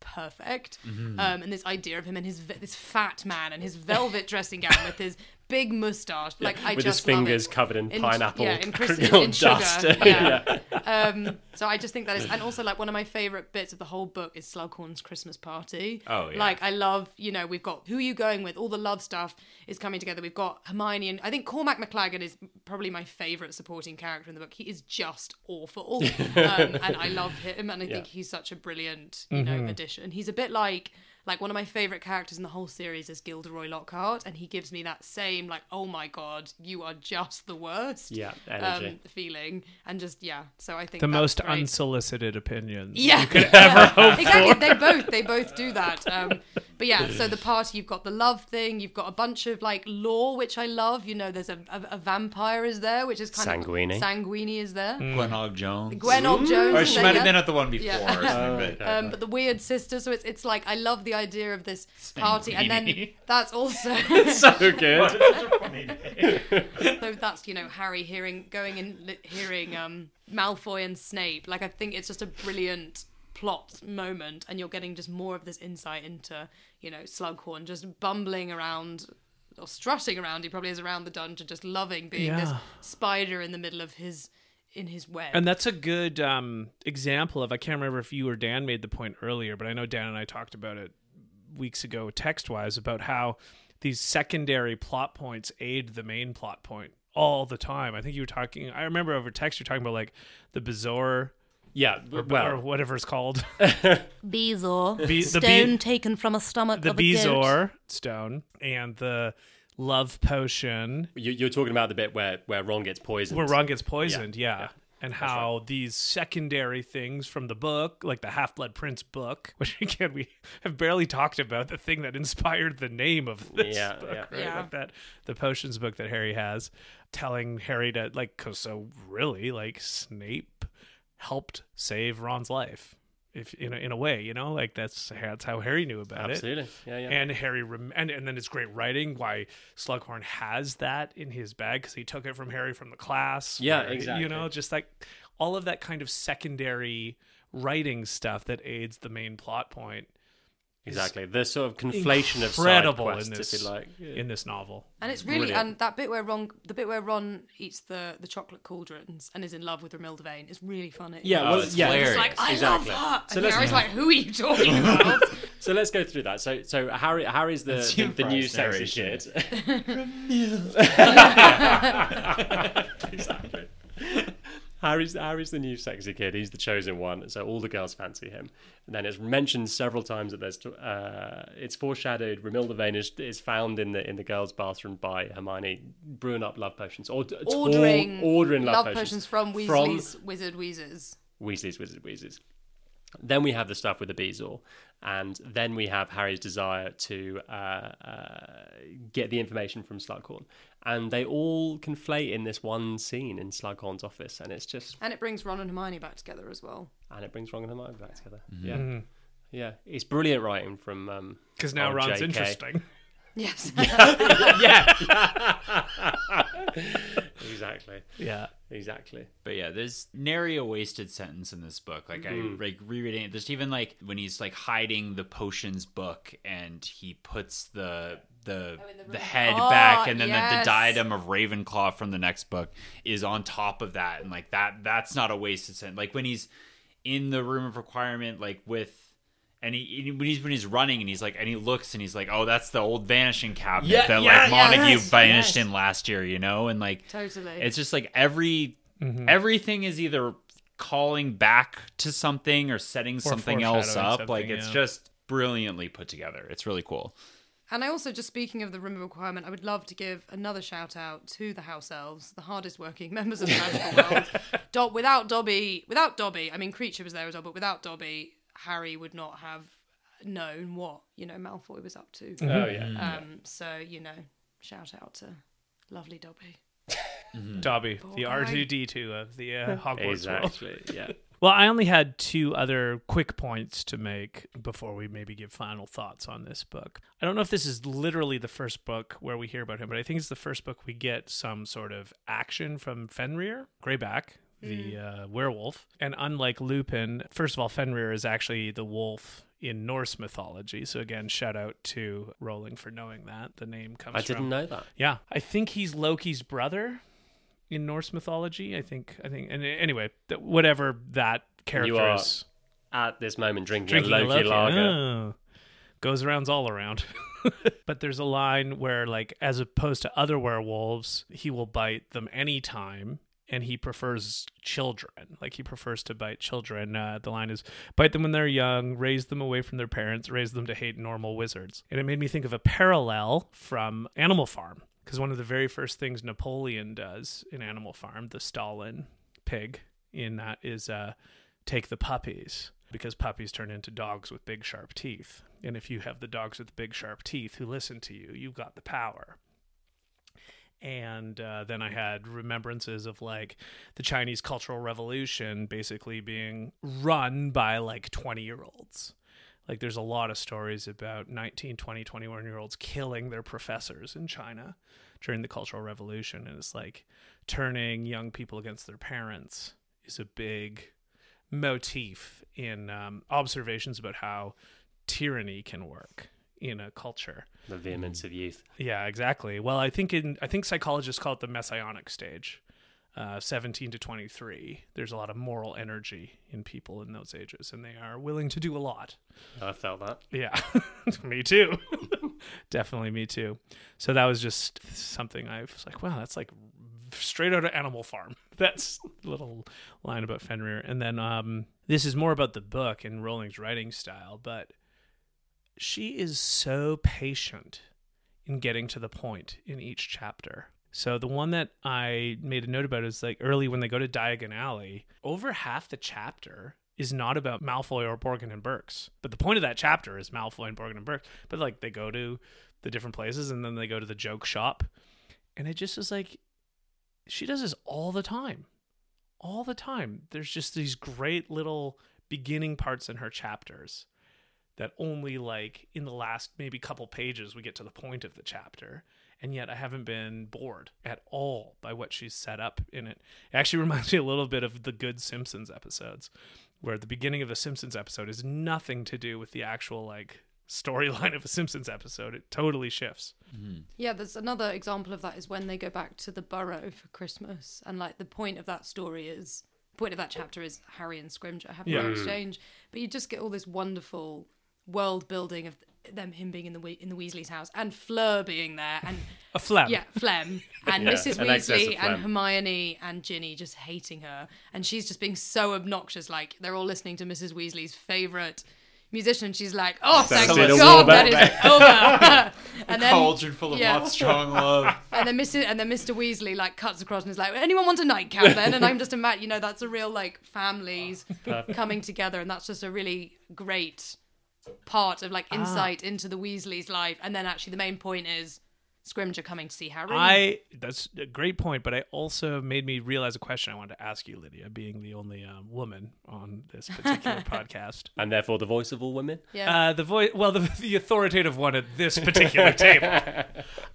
[0.00, 0.78] perfect.
[0.86, 1.18] Mm-hmm.
[1.18, 4.26] Um, and this idea of him and his ve- this fat man and his velvet
[4.26, 5.16] dressing gown with his
[5.48, 7.50] big mustache, like I with his just love fingers it.
[7.50, 9.50] covered in, In- pineapple, yeah, in, crystal, crystal in sugar.
[9.50, 9.86] dust.
[10.04, 10.58] Yeah.
[10.86, 13.72] Um, so I just think that is, and also like one of my favorite bits
[13.72, 16.02] of the whole book is Slughorn's Christmas party.
[16.06, 16.38] Oh, yeah.
[16.38, 18.56] Like I love, you know, we've got who are you going with?
[18.56, 19.36] All the love stuff
[19.66, 20.22] is coming together.
[20.22, 24.34] We've got Hermione and I think Cormac McLaggen is probably my favorite supporting character in
[24.34, 24.54] the book.
[24.54, 26.02] He is just awful,
[26.36, 30.10] um, and I love him, and I think he's such a brilliant, you know, addition.
[30.10, 30.90] He's a bit like.
[31.24, 34.46] Like one of my favorite characters in the whole series is Gilderoy Lockhart, and he
[34.48, 38.86] gives me that same like, oh my god, you are just the worst Yeah, energy.
[38.86, 40.44] um, feeling, and just yeah.
[40.58, 41.60] So I think The most great.
[41.60, 42.96] unsolicited opinions.
[42.96, 44.54] Yeah, you could ever hope exactly.
[44.54, 46.04] They both they both do that.
[46.10, 46.40] Um,
[46.82, 49.62] but yeah, so the party you've got the love thing, you've got a bunch of
[49.62, 51.04] like lore, which I love.
[51.04, 53.94] You know, there's a, a, a vampire is there, which is kind Sanguini.
[53.94, 54.98] of Sanguini is there.
[54.98, 55.94] Gwenog Jones.
[55.94, 57.22] Gwenog Jones, Or she might have yeah.
[57.22, 57.86] been at the one before.
[57.86, 58.18] Yeah.
[58.18, 61.14] or something, but- Um, but the weird sister, so it's it's like I love the
[61.14, 61.86] idea of this
[62.16, 63.94] party, and then that's also
[64.32, 65.08] so good.
[67.00, 71.46] so that's you know Harry hearing going and hearing um Malfoy and Snape.
[71.46, 73.04] Like I think it's just a brilliant
[73.42, 76.48] plot moment, and you're getting just more of this insight into
[76.80, 79.06] you know Slughorn just bumbling around
[79.58, 80.44] or strutting around.
[80.44, 83.94] He probably is around the dungeon, just loving being this spider in the middle of
[83.94, 84.30] his
[84.74, 85.32] in his web.
[85.34, 87.50] And that's a good um, example of.
[87.50, 90.06] I can't remember if you or Dan made the point earlier, but I know Dan
[90.06, 90.92] and I talked about it
[91.54, 93.38] weeks ago, text wise, about how
[93.80, 97.96] these secondary plot points aid the main plot point all the time.
[97.96, 98.70] I think you were talking.
[98.70, 100.12] I remember over text you're talking about like
[100.52, 101.32] the Bazaar
[101.74, 103.44] Yeah, or well, whatever it's called,
[104.26, 109.34] Bezoar, Be- the be- taken from a stomach the Bezoar stone and the
[109.78, 113.36] love potion you, you're talking about the bit where, where Ron gets poisoned.
[113.38, 114.36] where Ron gets poisoned.
[114.36, 114.68] Yeah.
[115.00, 119.76] and how these secondary things from the book, like the Half Blood Prince book, which
[119.80, 120.28] again we
[120.60, 124.18] have barely talked about, the thing that inspired the name of this Yeah, book, yeah.
[124.30, 124.40] right?
[124.40, 124.56] Yeah.
[124.60, 124.92] Like that,
[125.24, 126.70] the potions book that Harry has,
[127.12, 130.64] telling Harry to like, cause so really, like Snape
[131.22, 132.96] helped save Ron's life,
[133.32, 136.30] if in a, in a way, you know, like that's that's how Harry knew about
[136.30, 136.34] it.
[136.34, 136.66] Absolutely.
[136.84, 137.08] Yeah, yeah.
[137.10, 139.46] And Harry, rem- and, and then it's great writing why
[139.76, 143.60] Slughorn has that in his bag because he took it from Harry from the class.
[143.60, 144.22] Yeah, where, exactly.
[144.22, 144.86] You know, just like
[145.38, 147.16] all of that kind of secondary
[147.52, 150.08] writing stuff that aids the main plot point.
[150.84, 151.26] Is exactly.
[151.26, 153.88] The sort of conflation of side quests, in this if you like.
[154.00, 154.86] in this novel.
[155.00, 155.68] And it's really Brilliant.
[155.68, 159.44] and that bit where Ron, the bit where Ron eats the the chocolate cauldrons and
[159.44, 161.20] is in love with Romilda Vane is really funny.
[161.22, 161.86] Yeah, Oh, well, it's yeah.
[161.86, 162.08] hilarious.
[162.10, 162.90] It's like I Exactly.
[162.90, 163.22] love her.
[163.28, 165.22] So and let's- Harry's like, who are you talking about?
[165.60, 166.40] So let's go through that.
[166.40, 169.32] So, so Harry, Harry's the the, the new humorous sexy narration.
[170.28, 170.62] kid.
[173.12, 173.68] exactly.
[174.82, 176.34] Harry's Harry's the new sexy kid.
[176.34, 177.28] He's the chosen one.
[177.28, 178.50] So all the girls fancy him.
[178.86, 182.42] And then it's mentioned several times that there's uh, it's foreshadowed.
[182.42, 186.58] Romilda Vane is, is found in the in the girls' bathroom by Hermione brewing up
[186.58, 191.16] love potions or ordering ordering love, love potions from From- Weasley's Wizard Weezers.
[191.40, 192.40] Weasley's Wizard Wheezes.
[193.22, 194.60] Then we have the stuff with the Beazle,
[195.02, 198.46] and then we have Harry's desire to uh, uh,
[199.12, 200.44] get the information from Slughorn,
[200.84, 205.12] and they all conflate in this one scene in Slughorn's office, and it's just And
[205.12, 206.90] it brings Ron and Hermione back together as well.
[207.10, 208.42] and it brings Ron and Hermione back together.
[208.52, 208.66] Mm-hmm.
[208.66, 209.00] Yeah,
[209.50, 212.22] yeah, it's brilliant writing from um, Because now oh, Ron's JK.
[212.22, 212.82] interesting.
[213.34, 213.72] Yes.
[213.78, 214.84] Yeah.
[217.50, 218.46] Exactly, Yeah.
[218.82, 219.26] Exactly.
[219.44, 222.08] But yeah, there's nary a wasted sentence in this book.
[222.08, 222.60] Like I mm-hmm.
[222.60, 223.32] like rereading it.
[223.32, 228.78] There's even like when he's like hiding the potions book and he puts the the
[228.80, 232.50] oh, the head Oh, back and then the, the diadem of Ravenclaw from the next
[232.50, 232.72] book
[233.04, 235.96] is on top of that and like that that's not a wasted sentence.
[235.96, 236.48] Like when he's
[237.04, 239.01] in the room of requirement like with
[239.62, 242.14] and he when he's when he's running and he's like and he looks and he's
[242.14, 245.64] like oh that's the old vanishing cabinet Yeah, that yeah, like Montague yes, vanished yes.
[245.66, 247.52] in last year you know and like Totally.
[247.60, 249.28] it's just like every Mm-hmm.
[249.28, 250.32] everything is either
[250.78, 254.28] calling back to something or setting something else foreshadowing up.
[254.28, 254.72] like something, it's yeah.
[254.72, 256.46] just brilliantly put together.
[256.50, 257.16] It's really cool.
[257.72, 260.24] And I also, just speaking of the room of requirement, I would love to give
[260.30, 264.30] another shout out to the house elves, the hardest working members of the magical world.
[264.72, 268.34] Do- without Dobby, without Dobby, I mean, Kreacher was there as well, but without Dobby,
[268.64, 269.64] Harry would not have
[270.24, 272.36] known what you know Malfoy was up to.
[272.42, 274.14] Oh yeah, Um, so you know,
[274.60, 275.26] shout out to
[275.90, 276.58] lovely Dobby.
[277.60, 278.24] Dobby, Poor the.
[278.26, 280.44] R two D two of the uh, Hogwarts world.
[280.44, 280.82] exactly.
[280.94, 281.12] Yeah.
[281.42, 285.88] Well, I only had two other quick points to make before we maybe give final
[285.88, 287.00] thoughts on this book.
[287.20, 289.88] I don't know if this is literally the first book where we hear about him,
[289.88, 293.66] but I think it's the first book we get some sort of action from Fenrir,
[293.84, 295.86] Greyback, the uh, werewolf.
[296.00, 300.84] And unlike Lupin, first of all, Fenrir is actually the wolf in Norse mythology.
[300.84, 303.56] So again, shout out to Rowling for knowing that.
[303.56, 304.86] The name comes from I from didn't know that.
[304.96, 307.00] yeah, I think he's Loki's brother
[307.70, 308.76] in Norse mythology.
[308.76, 309.16] I think.
[309.24, 309.48] I think.
[309.50, 312.44] And anyway, th- whatever that character are is,
[312.92, 314.48] At this moment, drinking, drinking a a Loki, Loki.
[314.48, 314.80] lager.
[314.80, 315.34] Oh.
[316.00, 317.04] goes around all around.
[317.86, 322.28] but there's a line where, like, as opposed to other werewolves, he will bite them
[322.32, 323.18] anytime.
[323.52, 325.36] And he prefers children.
[325.40, 326.96] Like he prefers to bite children.
[326.96, 327.62] Uh, the line is
[327.94, 330.98] bite them when they're young, raise them away from their parents, raise them to hate
[330.98, 331.84] normal wizards.
[331.90, 334.82] And it made me think of a parallel from Animal Farm.
[335.04, 339.06] Because one of the very first things Napoleon does in Animal Farm, the Stalin
[339.44, 339.80] pig
[340.12, 341.12] in that, is uh,
[341.66, 345.42] take the puppies because puppies turn into dogs with big sharp teeth.
[345.64, 348.54] And if you have the dogs with big sharp teeth who listen to you, you've
[348.54, 349.38] got the power.
[350.82, 353.56] And uh, then I had remembrances of like
[353.94, 359.14] the Chinese Cultural Revolution basically being run by like 20 year olds.
[359.68, 364.16] Like there's a lot of stories about 19, 20, 21 year olds killing their professors
[364.16, 364.76] in China
[365.20, 366.48] during the Cultural Revolution.
[366.48, 367.06] And it's like
[367.46, 370.90] turning young people against their parents is a big
[371.50, 374.54] motif in um, observations about how
[375.06, 376.30] tyranny can work
[376.62, 377.46] in a culture.
[377.68, 378.62] The vehemence of youth.
[378.78, 379.60] Yeah, exactly.
[379.60, 382.62] Well, I think in I think psychologists call it the messianic stage.
[383.14, 387.70] Uh, 17 to 23 there's a lot of moral energy in people in those ages
[387.70, 389.16] and they are willing to do a lot
[389.60, 390.20] I felt that.
[390.30, 390.58] yeah
[391.22, 391.76] me too
[392.70, 393.58] definitely me too
[393.98, 396.52] so that was just something i was like wow that's like
[397.12, 399.66] straight out of animal farm that's a little
[400.02, 403.92] line about fenrir and then um this is more about the book and rowling's writing
[403.92, 404.70] style but
[405.78, 407.80] she is so patient
[408.46, 412.70] in getting to the point in each chapter So the one that I made a
[412.70, 416.76] note about is like early when they go to Diagon Alley, over half the chapter
[416.98, 419.08] is not about Malfoy or Borgin and Burkes.
[419.22, 421.26] But the point of that chapter is Malfoy and Borgin and Burkes.
[421.48, 422.38] But like they go to
[422.82, 424.84] the different places and then they go to the joke shop.
[425.56, 426.38] And it just is like
[427.26, 428.66] she does this all the time.
[429.40, 430.22] All the time.
[430.30, 434.06] There's just these great little beginning parts in her chapters
[434.76, 438.34] that only like in the last maybe couple pages we get to the point of
[438.34, 439.04] the chapter
[439.42, 443.20] and yet I haven't been bored at all by what she's set up in it.
[443.52, 446.30] It actually reminds me a little bit of the good Simpsons episodes,
[446.80, 450.44] where the beginning of the Simpsons episode is nothing to do with the actual like
[450.68, 452.34] storyline of a Simpsons episode.
[452.36, 453.34] It totally shifts.
[453.54, 453.80] Mm-hmm.
[453.96, 457.08] Yeah, there's another example of that is when they go back to the burrow for
[457.08, 459.64] Christmas, and like the point of that story is
[459.96, 462.00] point of that chapter is Harry and Scrimgeour having Yeah.
[462.00, 462.12] an mm.
[462.12, 462.60] exchange,
[462.92, 464.46] but you just get all this wonderful
[464.86, 465.76] world building of
[466.12, 469.16] them him being in the We- in the Weasley's house and Fleur being there and
[469.54, 469.88] A phlegm.
[469.88, 474.48] yeah Phlegm and Yeah, Mrs an Weasley of and Hermione and Ginny just hating her
[474.74, 478.64] and she's just being so obnoxious like they're all listening to Mrs Weasley's favorite
[479.12, 481.64] musician she's like oh thank Celestina God that Warbeck.
[481.66, 482.52] over
[482.88, 484.00] and then Cauldron full of yeah.
[484.00, 484.94] hot, strong love.
[485.12, 485.62] and then Mr.
[485.64, 486.14] and then Mr.
[486.16, 488.74] Weasley like cuts across and is like, anyone want a nightcap then?
[488.74, 491.26] And I'm just imagine, you know, that's a real like families
[491.74, 494.16] coming together, and that's just a really great
[494.86, 497.18] part of like insight into the Weasleys' life.
[497.22, 498.60] And then actually the main point is
[499.04, 500.10] Scrimgeour coming to see Harry.
[500.12, 503.96] I that's a great point, but I also made me realize a question I wanted
[503.96, 508.04] to ask you, Lydia, being the only um, woman on this particular podcast.
[508.16, 509.40] And therefore the voice of all women.
[509.52, 509.88] yeah.
[509.88, 513.08] Uh, the voice, well, the, the authoritative one at this particular table.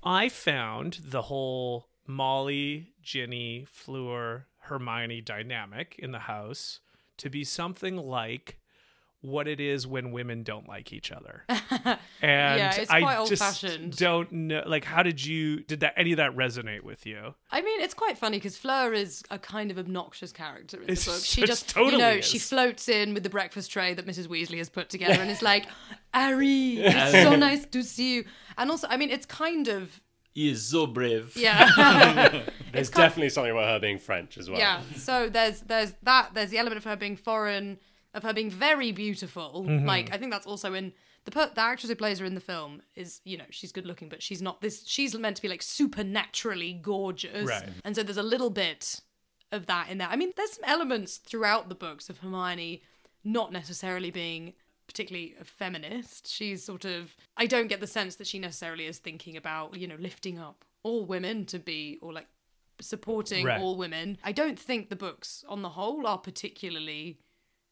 [0.04, 6.82] I found the whole Molly, Ginny, Fleur, Hermione dynamic in the house
[7.18, 8.60] to be something like
[9.22, 11.44] what it is when women don't like each other.
[12.20, 13.96] And Yeah, it's I just old-fashioned.
[13.98, 14.64] don't know.
[14.66, 15.62] Like, how did you?
[15.64, 17.36] Did that any of that resonate with you?
[17.52, 20.94] I mean, it's quite funny because Fleur is a kind of obnoxious character in the
[20.94, 21.20] It's book.
[21.24, 22.26] She it's just, totally you know, is.
[22.26, 24.28] she floats in with the breakfast tray that Mrs.
[24.28, 25.68] Weasley has put together and is like,
[26.14, 28.24] Harry, it's so nice to see you.
[28.58, 30.02] And also, I mean, it's kind of,
[30.34, 31.34] He is so brave.
[31.36, 31.66] yeah.
[32.74, 34.60] There's kind- definitely something about her being French as well.
[34.60, 34.82] Yeah.
[34.96, 37.78] So there's there's that there's the element of her being foreign,
[38.14, 39.66] of her being very beautiful.
[39.68, 39.86] Mm-hmm.
[39.86, 40.94] Like I think that's also in
[41.26, 43.86] the per- the actress who plays her in the film is you know she's good
[43.86, 44.84] looking, but she's not this.
[44.88, 47.70] She's meant to be like supernaturally gorgeous, Right.
[47.84, 49.02] And so there's a little bit
[49.52, 50.08] of that in there.
[50.10, 52.82] I mean, there's some elements throughout the books of Hermione
[53.24, 54.54] not necessarily being
[54.88, 56.28] particularly a feminist.
[56.28, 59.88] She's sort of I don't get the sense that she necessarily is thinking about, you
[59.88, 62.28] know, lifting up all women to be or like
[62.80, 63.60] supporting Right.
[63.60, 64.18] all women.
[64.24, 67.20] I don't think the books on the whole are particularly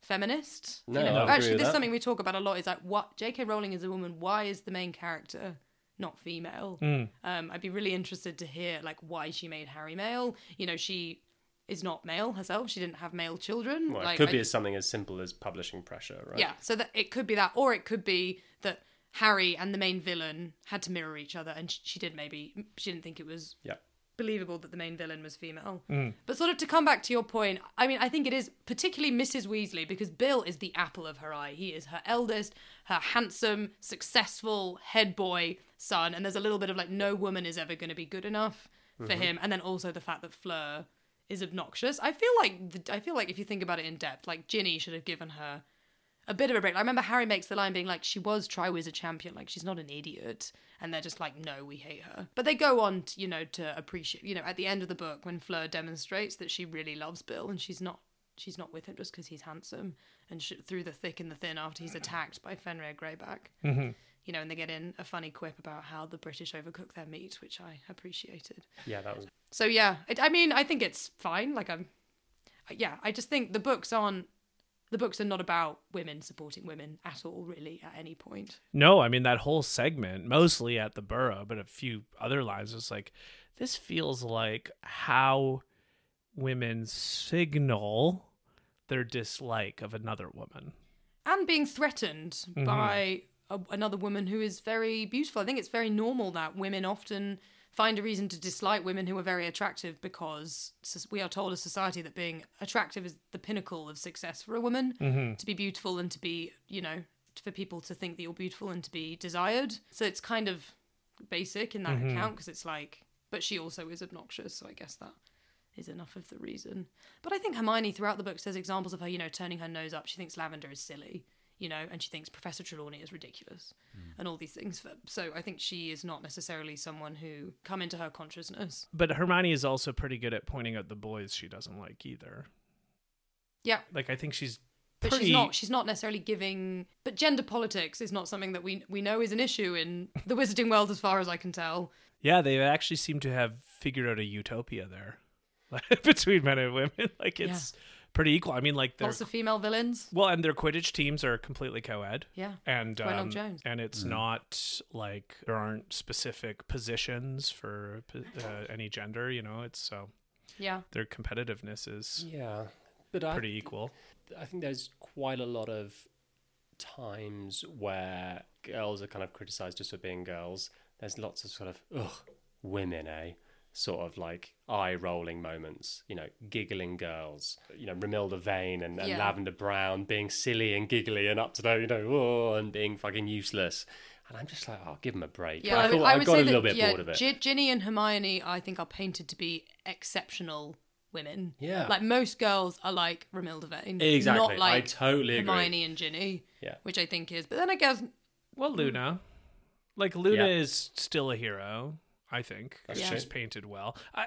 [0.05, 0.83] feminist.
[0.87, 2.79] No, you know, actually with this is something we talk about a lot is like
[2.83, 3.43] what J.K.
[3.43, 5.57] Rowling is a woman, why is the main character
[5.97, 6.77] not female?
[6.81, 7.03] Hmm.
[7.23, 10.35] Um, I'd be really interested to hear like why she made Harry male.
[10.57, 11.21] You know, she
[11.67, 12.69] is not male herself.
[12.69, 13.91] She didn't have male children.
[13.91, 16.39] Well, it like, could I- be as something as simple as publishing pressure, right?
[16.39, 18.79] yeah, so that it could be that, or it could be that
[19.13, 22.53] Harry and the main villain had to mirror each other, and sh- she did maybe
[22.77, 23.75] she didn't think it was Yeah.
[24.17, 25.81] Believable that the main villain was female.
[25.89, 26.13] Mm.
[26.25, 28.51] But sort of to come back to your point, I mean, I think it is
[28.65, 29.47] particularly Mrs.
[29.47, 31.53] Weasley because Bill is the apple of her eye.
[31.53, 32.55] He is her eldest,
[32.85, 37.45] her handsome, successful head boy son, and there's a little bit of like no woman
[37.45, 38.67] is ever going to be good enough
[38.97, 39.21] for mm-hmm.
[39.21, 40.85] him, and then also the fact that Fleur
[41.29, 41.99] is obnoxious.
[41.99, 44.47] I feel like the, I feel like if you think about it in depth, like
[44.47, 45.63] Ginny should have given her
[46.27, 46.75] a bit of a break.
[46.75, 49.79] I remember Harry makes the line being like, she was Triwizard champion, like she's not
[49.79, 50.51] an idiot.
[50.81, 52.27] And they're just like, no, we hate her.
[52.35, 54.87] But they go on, to, you know, to appreciate, you know, at the end of
[54.87, 57.99] the book when Fleur demonstrates that she really loves Bill and she's not,
[58.35, 59.95] she's not with him just because he's handsome
[60.29, 63.51] and sh- through the thick and the thin after he's attacked by Fenrir Greyback.
[63.63, 63.91] Mm-hmm.
[64.25, 67.05] You know, and they get in a funny quip about how the British overcook their
[67.05, 68.65] meat, which I appreciated.
[68.85, 69.27] Yeah, that was.
[69.51, 71.53] So yeah, it, I mean, I think it's fine.
[71.53, 71.85] Like I'm,
[72.71, 74.25] yeah, I just think the books aren't.
[74.95, 78.61] The books are not about women supporting women at all, really, at any point.
[78.71, 82.73] No, I mean that whole segment, mostly at the Burrow, but a few other lines.
[82.73, 83.11] It's like
[83.57, 85.63] this feels like how
[86.33, 88.25] women signal
[88.87, 90.71] their dislike of another woman.
[91.25, 92.63] And being threatened mm-hmm.
[92.63, 95.41] by a, another woman who is very beautiful.
[95.41, 97.39] I think it's very normal that women often
[97.75, 100.71] find a reason to dislike women who are very attractive because
[101.11, 104.61] we are told as society that being attractive is the pinnacle of success for a
[104.61, 104.93] woman.
[104.99, 105.35] Mm-hmm.
[105.35, 107.03] To be beautiful and to be, you know,
[107.43, 109.75] for people to think that you're beautiful and to be desired.
[109.91, 110.73] So it's kind of
[111.29, 112.11] basic in that mm-hmm.
[112.11, 114.55] account because it's like, but she also is obnoxious.
[114.55, 115.13] So I guess that
[115.75, 116.85] is enough of the reason.
[117.21, 119.67] But I think Hermione throughout the book says examples of her, you know, turning her
[119.67, 120.07] nose up.
[120.07, 121.25] She thinks lavender is silly,
[121.57, 124.11] you know, and she thinks Professor Trelawney is ridiculous hmm.
[124.17, 124.85] and all these things.
[125.07, 128.87] So I think she is not necessarily someone who come into her consciousness.
[128.93, 132.45] But Hermione is also pretty good at pointing out the boys she doesn't like either.
[133.63, 134.59] Yeah, Like I think she's
[135.01, 138.63] but pretty she's not she's not necessarily giving but gender politics is not something that
[138.63, 141.51] we we know is an issue in the wizarding world as far as I can
[141.51, 141.91] tell.
[142.21, 145.17] Yeah, they actually seem to have figured out a utopia there.
[146.03, 147.09] Between men and women.
[147.19, 147.73] Like it's
[148.15, 148.53] pretty equal.
[148.53, 150.07] I mean like they're Lots of female villains.
[150.11, 152.25] well and their Quidditch teams are completely co ed.
[152.33, 152.53] Yeah.
[152.65, 153.61] and Gwyneth um, Jones.
[153.63, 159.79] and it's not like there aren't specific positions for uh, any gender you know it's
[159.79, 160.09] so
[160.57, 160.81] Yeah.
[160.91, 162.63] their competitiveness is Yeah,
[163.11, 163.91] but I, pretty equal
[164.39, 165.93] I think there's quite a lot of
[166.77, 170.69] times where girls are kind of criticized just for being girls.
[170.99, 172.11] There's lots of sort of ugh,
[172.61, 173.31] women, eh?
[173.77, 178.97] Sort of like eye rolling moments, you know, giggling girls, you know, Romilda Vane and,
[179.01, 179.17] and Yeah.
[179.17, 182.97] Lavender Brown being silly and giggly and up to the, you know, oh, and being
[182.97, 183.85] fucking useless.
[184.29, 185.65] And I'm just like, oh, give them a break.
[185.65, 187.01] Yeah, I, I, thought, would, I, I got say a little that bit yeah, bored
[187.01, 187.17] of it.
[187.17, 190.77] Gi- Ginny and Hermione, I think, are painted to be exceptional
[191.11, 191.53] women.
[191.59, 191.85] Yeah.
[191.87, 194.47] like most girls are like Romilda Vane, Exactly.
[194.47, 195.51] Not like I totally agree.
[195.53, 196.43] Hermione and Ginny.
[196.61, 196.75] Yeah.
[196.83, 197.45] which I think is.
[197.45, 198.01] But then I guess
[198.55, 199.19] well luna
[199.97, 200.59] like luna Yeah.
[200.61, 201.97] is still a hero
[202.31, 202.95] i think Yeah.
[203.09, 204.25] she's painted well i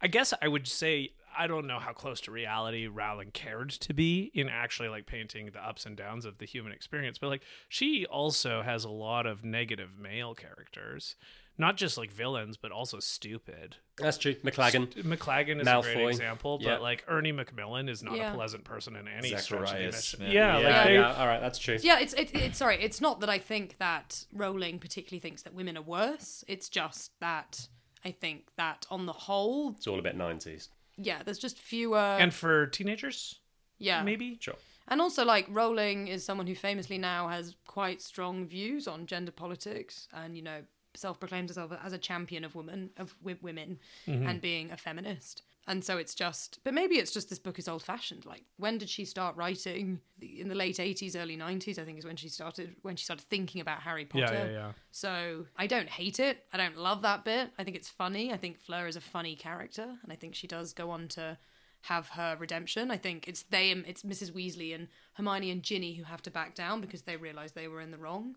[0.00, 3.92] i guess i would say i don't know how close to reality rowling cared to
[3.94, 7.42] be in actually like painting the ups and downs of the human experience but like
[7.68, 11.16] she also has a lot of negative male characters
[11.58, 14.34] not just like villains but also stupid That's true.
[14.36, 14.92] McLaggen.
[15.04, 16.74] McLaggen is a great example, Yeah.
[16.74, 18.32] but like Ernie Macmillan is not Yeah.
[18.32, 21.26] a pleasant person in any Zacharias stretch of the Yeah, yeah, like they, yeah, all
[21.26, 21.78] right, that's true.
[21.82, 25.54] yeah, it's it, it's sorry, it's not that I think that Rowling particularly thinks that
[25.54, 26.44] women are worse.
[26.46, 27.68] It's just that
[28.04, 30.68] I think that on the whole, It's all about 90s.
[30.96, 31.98] yeah, there's just fewer.
[31.98, 33.40] and for teenagers,
[33.78, 34.36] yeah, maybe.
[34.40, 34.54] Sure.
[34.88, 39.32] And also, like, Rowling is someone who famously now has quite strong views on gender
[39.32, 40.62] politics and, you know,
[40.96, 44.26] self proclaims herself as a champion of women, of w- women, mm-hmm.
[44.26, 45.42] and being a feminist.
[45.68, 48.24] And so it's just, but maybe it's just this book is old fashioned.
[48.24, 50.00] Like, when did she start writing?
[50.22, 53.26] In the late 80s, early 90s, I think is when she started, when she started
[53.28, 54.32] thinking about Harry Potter.
[54.32, 54.72] Yeah, yeah, yeah.
[54.92, 56.44] So I don't hate it.
[56.52, 57.50] I don't love that bit.
[57.58, 58.32] I think it's funny.
[58.32, 61.36] I think Fleur is a funny character, and I think she does go on to
[61.82, 62.92] have her redemption.
[62.92, 64.32] I think it's they, it's Mrs.
[64.32, 67.80] Weasley and Hermione and Ginny who have to back down because they realise they were
[67.80, 68.36] in the wrong.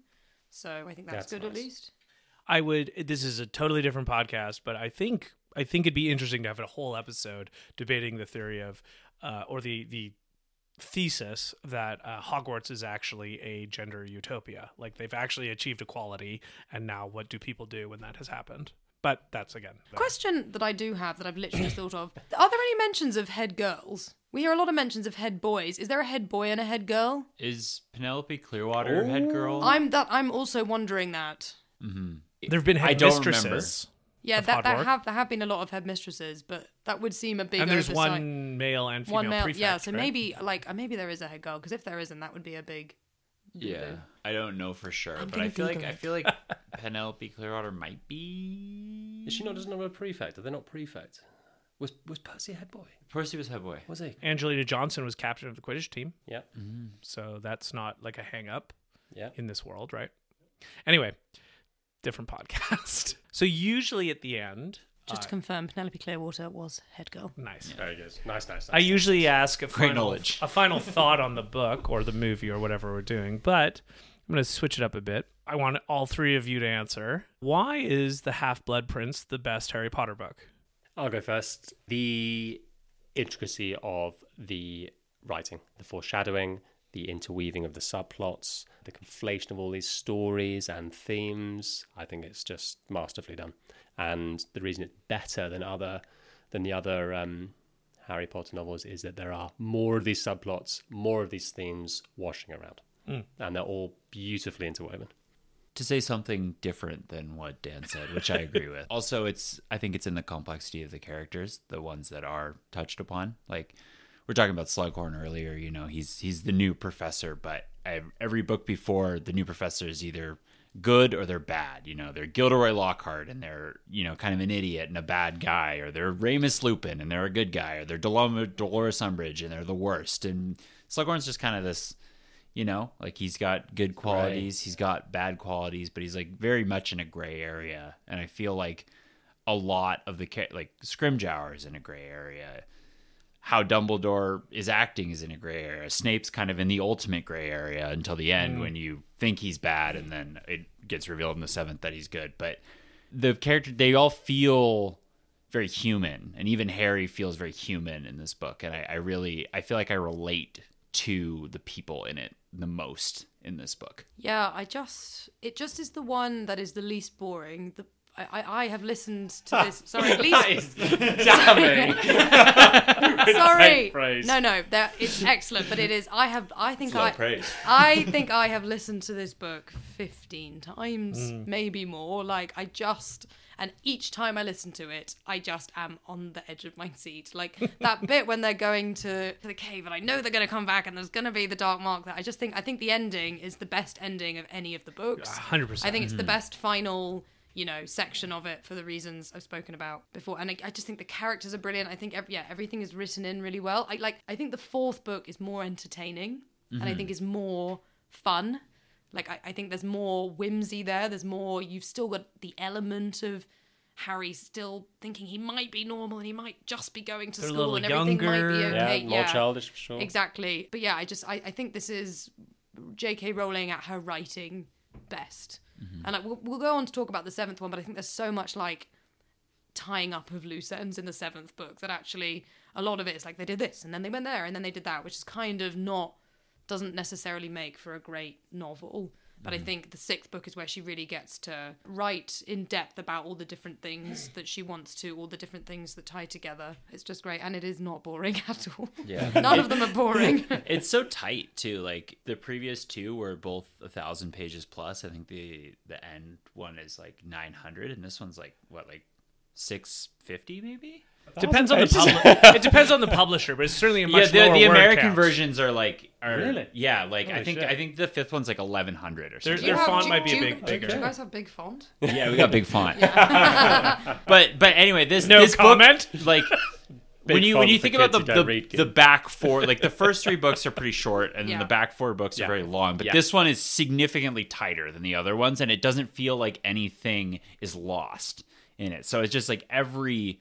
[0.50, 1.92] So I think that's, That's good at least.
[2.50, 2.92] I would.
[2.98, 6.50] This is a totally different podcast, but I think I think it'd be interesting to
[6.50, 8.82] have a whole episode debating the theory of,
[9.22, 10.14] uh, or the the
[10.80, 14.72] thesis that uh, Hogwarts is actually a gender utopia.
[14.78, 18.72] Like they've actually achieved equality, and now what do people do when that has happened?
[19.02, 19.76] But that's again.
[19.96, 23.16] Question that I do have that I've literally just thought of: Are there any mentions
[23.16, 24.16] of head girls?
[24.32, 25.78] We hear a lot of mentions of head boys.
[25.80, 27.26] Is there a head boy and a head girl?
[27.38, 29.62] Is Penelope Clearwater head girl?
[29.64, 30.08] I'm that.
[30.10, 31.54] I'm also wondering that.
[31.82, 33.88] There've been I don't headmistresses.
[34.22, 37.40] Yeah, that, that have there have been a lot of headmistresses, but that would seem
[37.40, 38.12] a big And there's oversight.
[38.12, 39.60] one male and female one male prefect.
[39.60, 39.98] yeah so right?
[39.98, 42.44] maybe like uh, maybe there is a head girl because if there isn't that would
[42.44, 42.96] be a big
[43.56, 46.28] yeah, I don't know for sure, I'm but I feel like Google I feel like
[46.78, 49.24] Penelope Clearwater might be.
[49.26, 50.38] Is she not doesn't have a prefect?
[50.38, 51.22] Are they not prefects?
[51.80, 52.86] Was was Percy a head boy?
[53.10, 53.80] Percy was head boy.
[53.88, 54.16] Was he?
[54.22, 56.42] Angelina Johnson was captain of the Quidditch team, Yeah.
[57.02, 58.72] so that's not like a hang up.
[59.12, 59.30] Yeah.
[59.36, 60.10] in this world, right?
[60.86, 61.14] Anyway,
[62.02, 63.16] different podcast.
[63.32, 67.72] so usually at the end, just to uh, confirm penelope clearwater was head girl nice.
[67.72, 68.14] Very good.
[68.26, 68.70] Nice, nice, nice.
[68.72, 70.40] I usually ask a final, knowledge.
[70.42, 73.82] a final thought on the book or the movie or whatever we're doing, but
[74.28, 75.26] I'm going to switch it up a bit.
[75.48, 77.26] I want all three of you to answer.
[77.40, 80.48] Why is The Half Blood Prince the best Harry Potter book?
[80.96, 81.74] I'll go first.
[81.88, 82.62] The
[83.16, 84.92] intricacy of the
[85.26, 86.62] writing, the foreshadowing,
[86.92, 91.86] the interweaving of the subplots, the conflation of all these stories and themes.
[91.96, 93.54] I think it's just masterfully done.
[93.98, 96.02] And the reason it's better than other
[96.52, 97.54] than the other um,
[98.08, 102.02] Harry Potter novels is that there are more of these subplots, more of these themes
[102.18, 102.82] washing around,
[103.40, 105.08] and they're all beautifully interwoven.
[105.76, 108.86] to say something different than what Dan said, which I agree with.
[108.90, 112.56] Also, it's I think it's in the complexity of the characters, the ones that are
[112.72, 113.36] touched upon.
[113.48, 113.76] Like
[114.30, 115.54] we're talking about Slughorn earlier.
[115.54, 117.68] You know, he's he's the new professor, but
[118.22, 120.38] every book before the new professor is either
[120.80, 121.88] good or they're bad.
[121.88, 125.02] You know, they're Gilderoy Lockhart and they're you know kind of an idiot and a
[125.02, 129.42] bad guy, or they're Remus Lupin and they're a good guy, or they're Dolores Umbridge
[129.42, 130.26] and they're the worst.
[130.26, 131.96] And Slughorn's just kind of this
[132.54, 136.64] you know like he's got good qualities he's got bad qualities but he's like very
[136.64, 138.88] much in a gray area and i feel like
[139.46, 142.64] a lot of the like scrimgeour is in a gray area
[143.42, 145.90] how Dumbledore is acting is in a gray area.
[145.90, 148.62] Snape's kind of in the ultimate gray area until the end hmm.
[148.62, 152.08] when you think he's bad and then it gets revealed in the seventh that he's
[152.08, 152.34] good.
[152.38, 152.60] But
[153.12, 155.00] the character they all feel
[155.52, 158.64] very human and even Harry feels very human in this book.
[158.64, 160.60] And I, I really I feel like I relate
[160.92, 164.06] to the people in it the most in this book.
[164.18, 167.74] Yeah, I just it just is the one that is the least boring.
[167.76, 167.86] The
[168.32, 169.82] I, I, have listened to this.
[169.86, 170.78] Sorry, least.
[170.78, 171.94] Damning.
[173.34, 173.92] sorry.
[174.26, 176.08] No, no, that it's excellent, but it is.
[176.12, 176.52] I have.
[176.56, 177.42] I think I.
[177.66, 181.48] I think I have listened to this book fifteen times, Mm.
[181.48, 182.24] maybe more.
[182.24, 183.28] Like I just.
[183.62, 186.92] And each time I listen to it, I just am on the edge of my
[186.96, 187.36] seat.
[187.36, 190.50] Like that bit when they're going to the cave, and I know they're going to
[190.50, 192.06] come back, and there's going to be the dark mark.
[192.06, 194.86] That I just think, I think the ending is the best ending of any of
[194.86, 195.30] the books.
[195.38, 195.86] 100%.
[195.86, 197.26] I think it's the best final,
[197.60, 200.40] you know, section of it for the reasons I've spoken about before.
[200.40, 201.90] And I, I just think the characters are brilliant.
[201.90, 203.86] I think, ev- yeah, everything is written in really well.
[203.90, 204.16] I like.
[204.30, 206.98] I think the fourth book is more entertaining, and I mm-hmm.
[206.98, 207.82] think is more
[208.12, 208.62] fun.
[209.12, 211.10] Like I, I think there's more whimsy there.
[211.10, 211.62] There's more.
[211.62, 213.46] You've still got the element of.
[214.06, 217.50] Harry still thinking he might be normal and he might just be going to They're
[217.50, 218.98] school and everything might be okay.
[219.00, 220.00] Yeah, more childish for sure.
[220.00, 220.70] Exactly.
[220.72, 222.32] But yeah, I just I, I think this is
[222.96, 223.34] J.K.
[223.34, 224.68] Rowling at her writing
[225.10, 225.60] best.
[225.82, 226.06] Mm-hmm.
[226.06, 227.96] And like, we'll, we'll go on to talk about the seventh one, but I think
[227.96, 228.88] there's so much like
[229.74, 233.16] tying up of loose ends in the seventh book that actually a lot of it
[233.16, 235.04] is like they did this and then they went there and then they did that,
[235.04, 236.16] which is kind of not
[236.68, 239.12] doesn't necessarily make for a great novel.
[239.42, 239.66] But I mm.
[239.66, 243.36] think the sixth book is where she really gets to write in depth about all
[243.36, 246.76] the different things that she wants to, all the different things that tie together.
[246.92, 248.90] It's just great, and it is not boring at all.
[249.06, 249.30] Yeah.
[249.36, 250.46] None of them are boring.
[250.66, 251.80] it's so tight too.
[251.80, 255.06] Like the previous two were both a thousand pages plus.
[255.06, 258.88] I think the the end one is like nine hundred, and this one's like what,
[258.88, 259.04] like
[259.54, 261.06] six fifty maybe?
[261.40, 264.44] Depends on the pub- it depends on the publisher, but it's certainly a much yeah,
[264.44, 265.16] the, lower the American count.
[265.16, 266.68] versions are like are, Really?
[266.74, 267.70] Yeah, like I think shit.
[267.70, 269.62] I think the fifth one's like eleven hundred or Their, something.
[269.66, 271.32] their You have- font do- might be do a you- big do you guys have
[271.32, 271.88] big font?
[272.02, 273.00] yeah, we got big font.
[274.28, 276.08] but but anyway, this No this comment?
[276.14, 276.44] book like.
[277.24, 280.36] when you when you think about the the, the back four like the first three
[280.36, 283.14] books are pretty short and then the back four books are very long but Yeah.
[283.14, 287.40] this one is significantly tighter than the other ones and it doesn't feel like anything
[287.62, 288.46] is lost
[288.80, 290.40] in it so it's just like every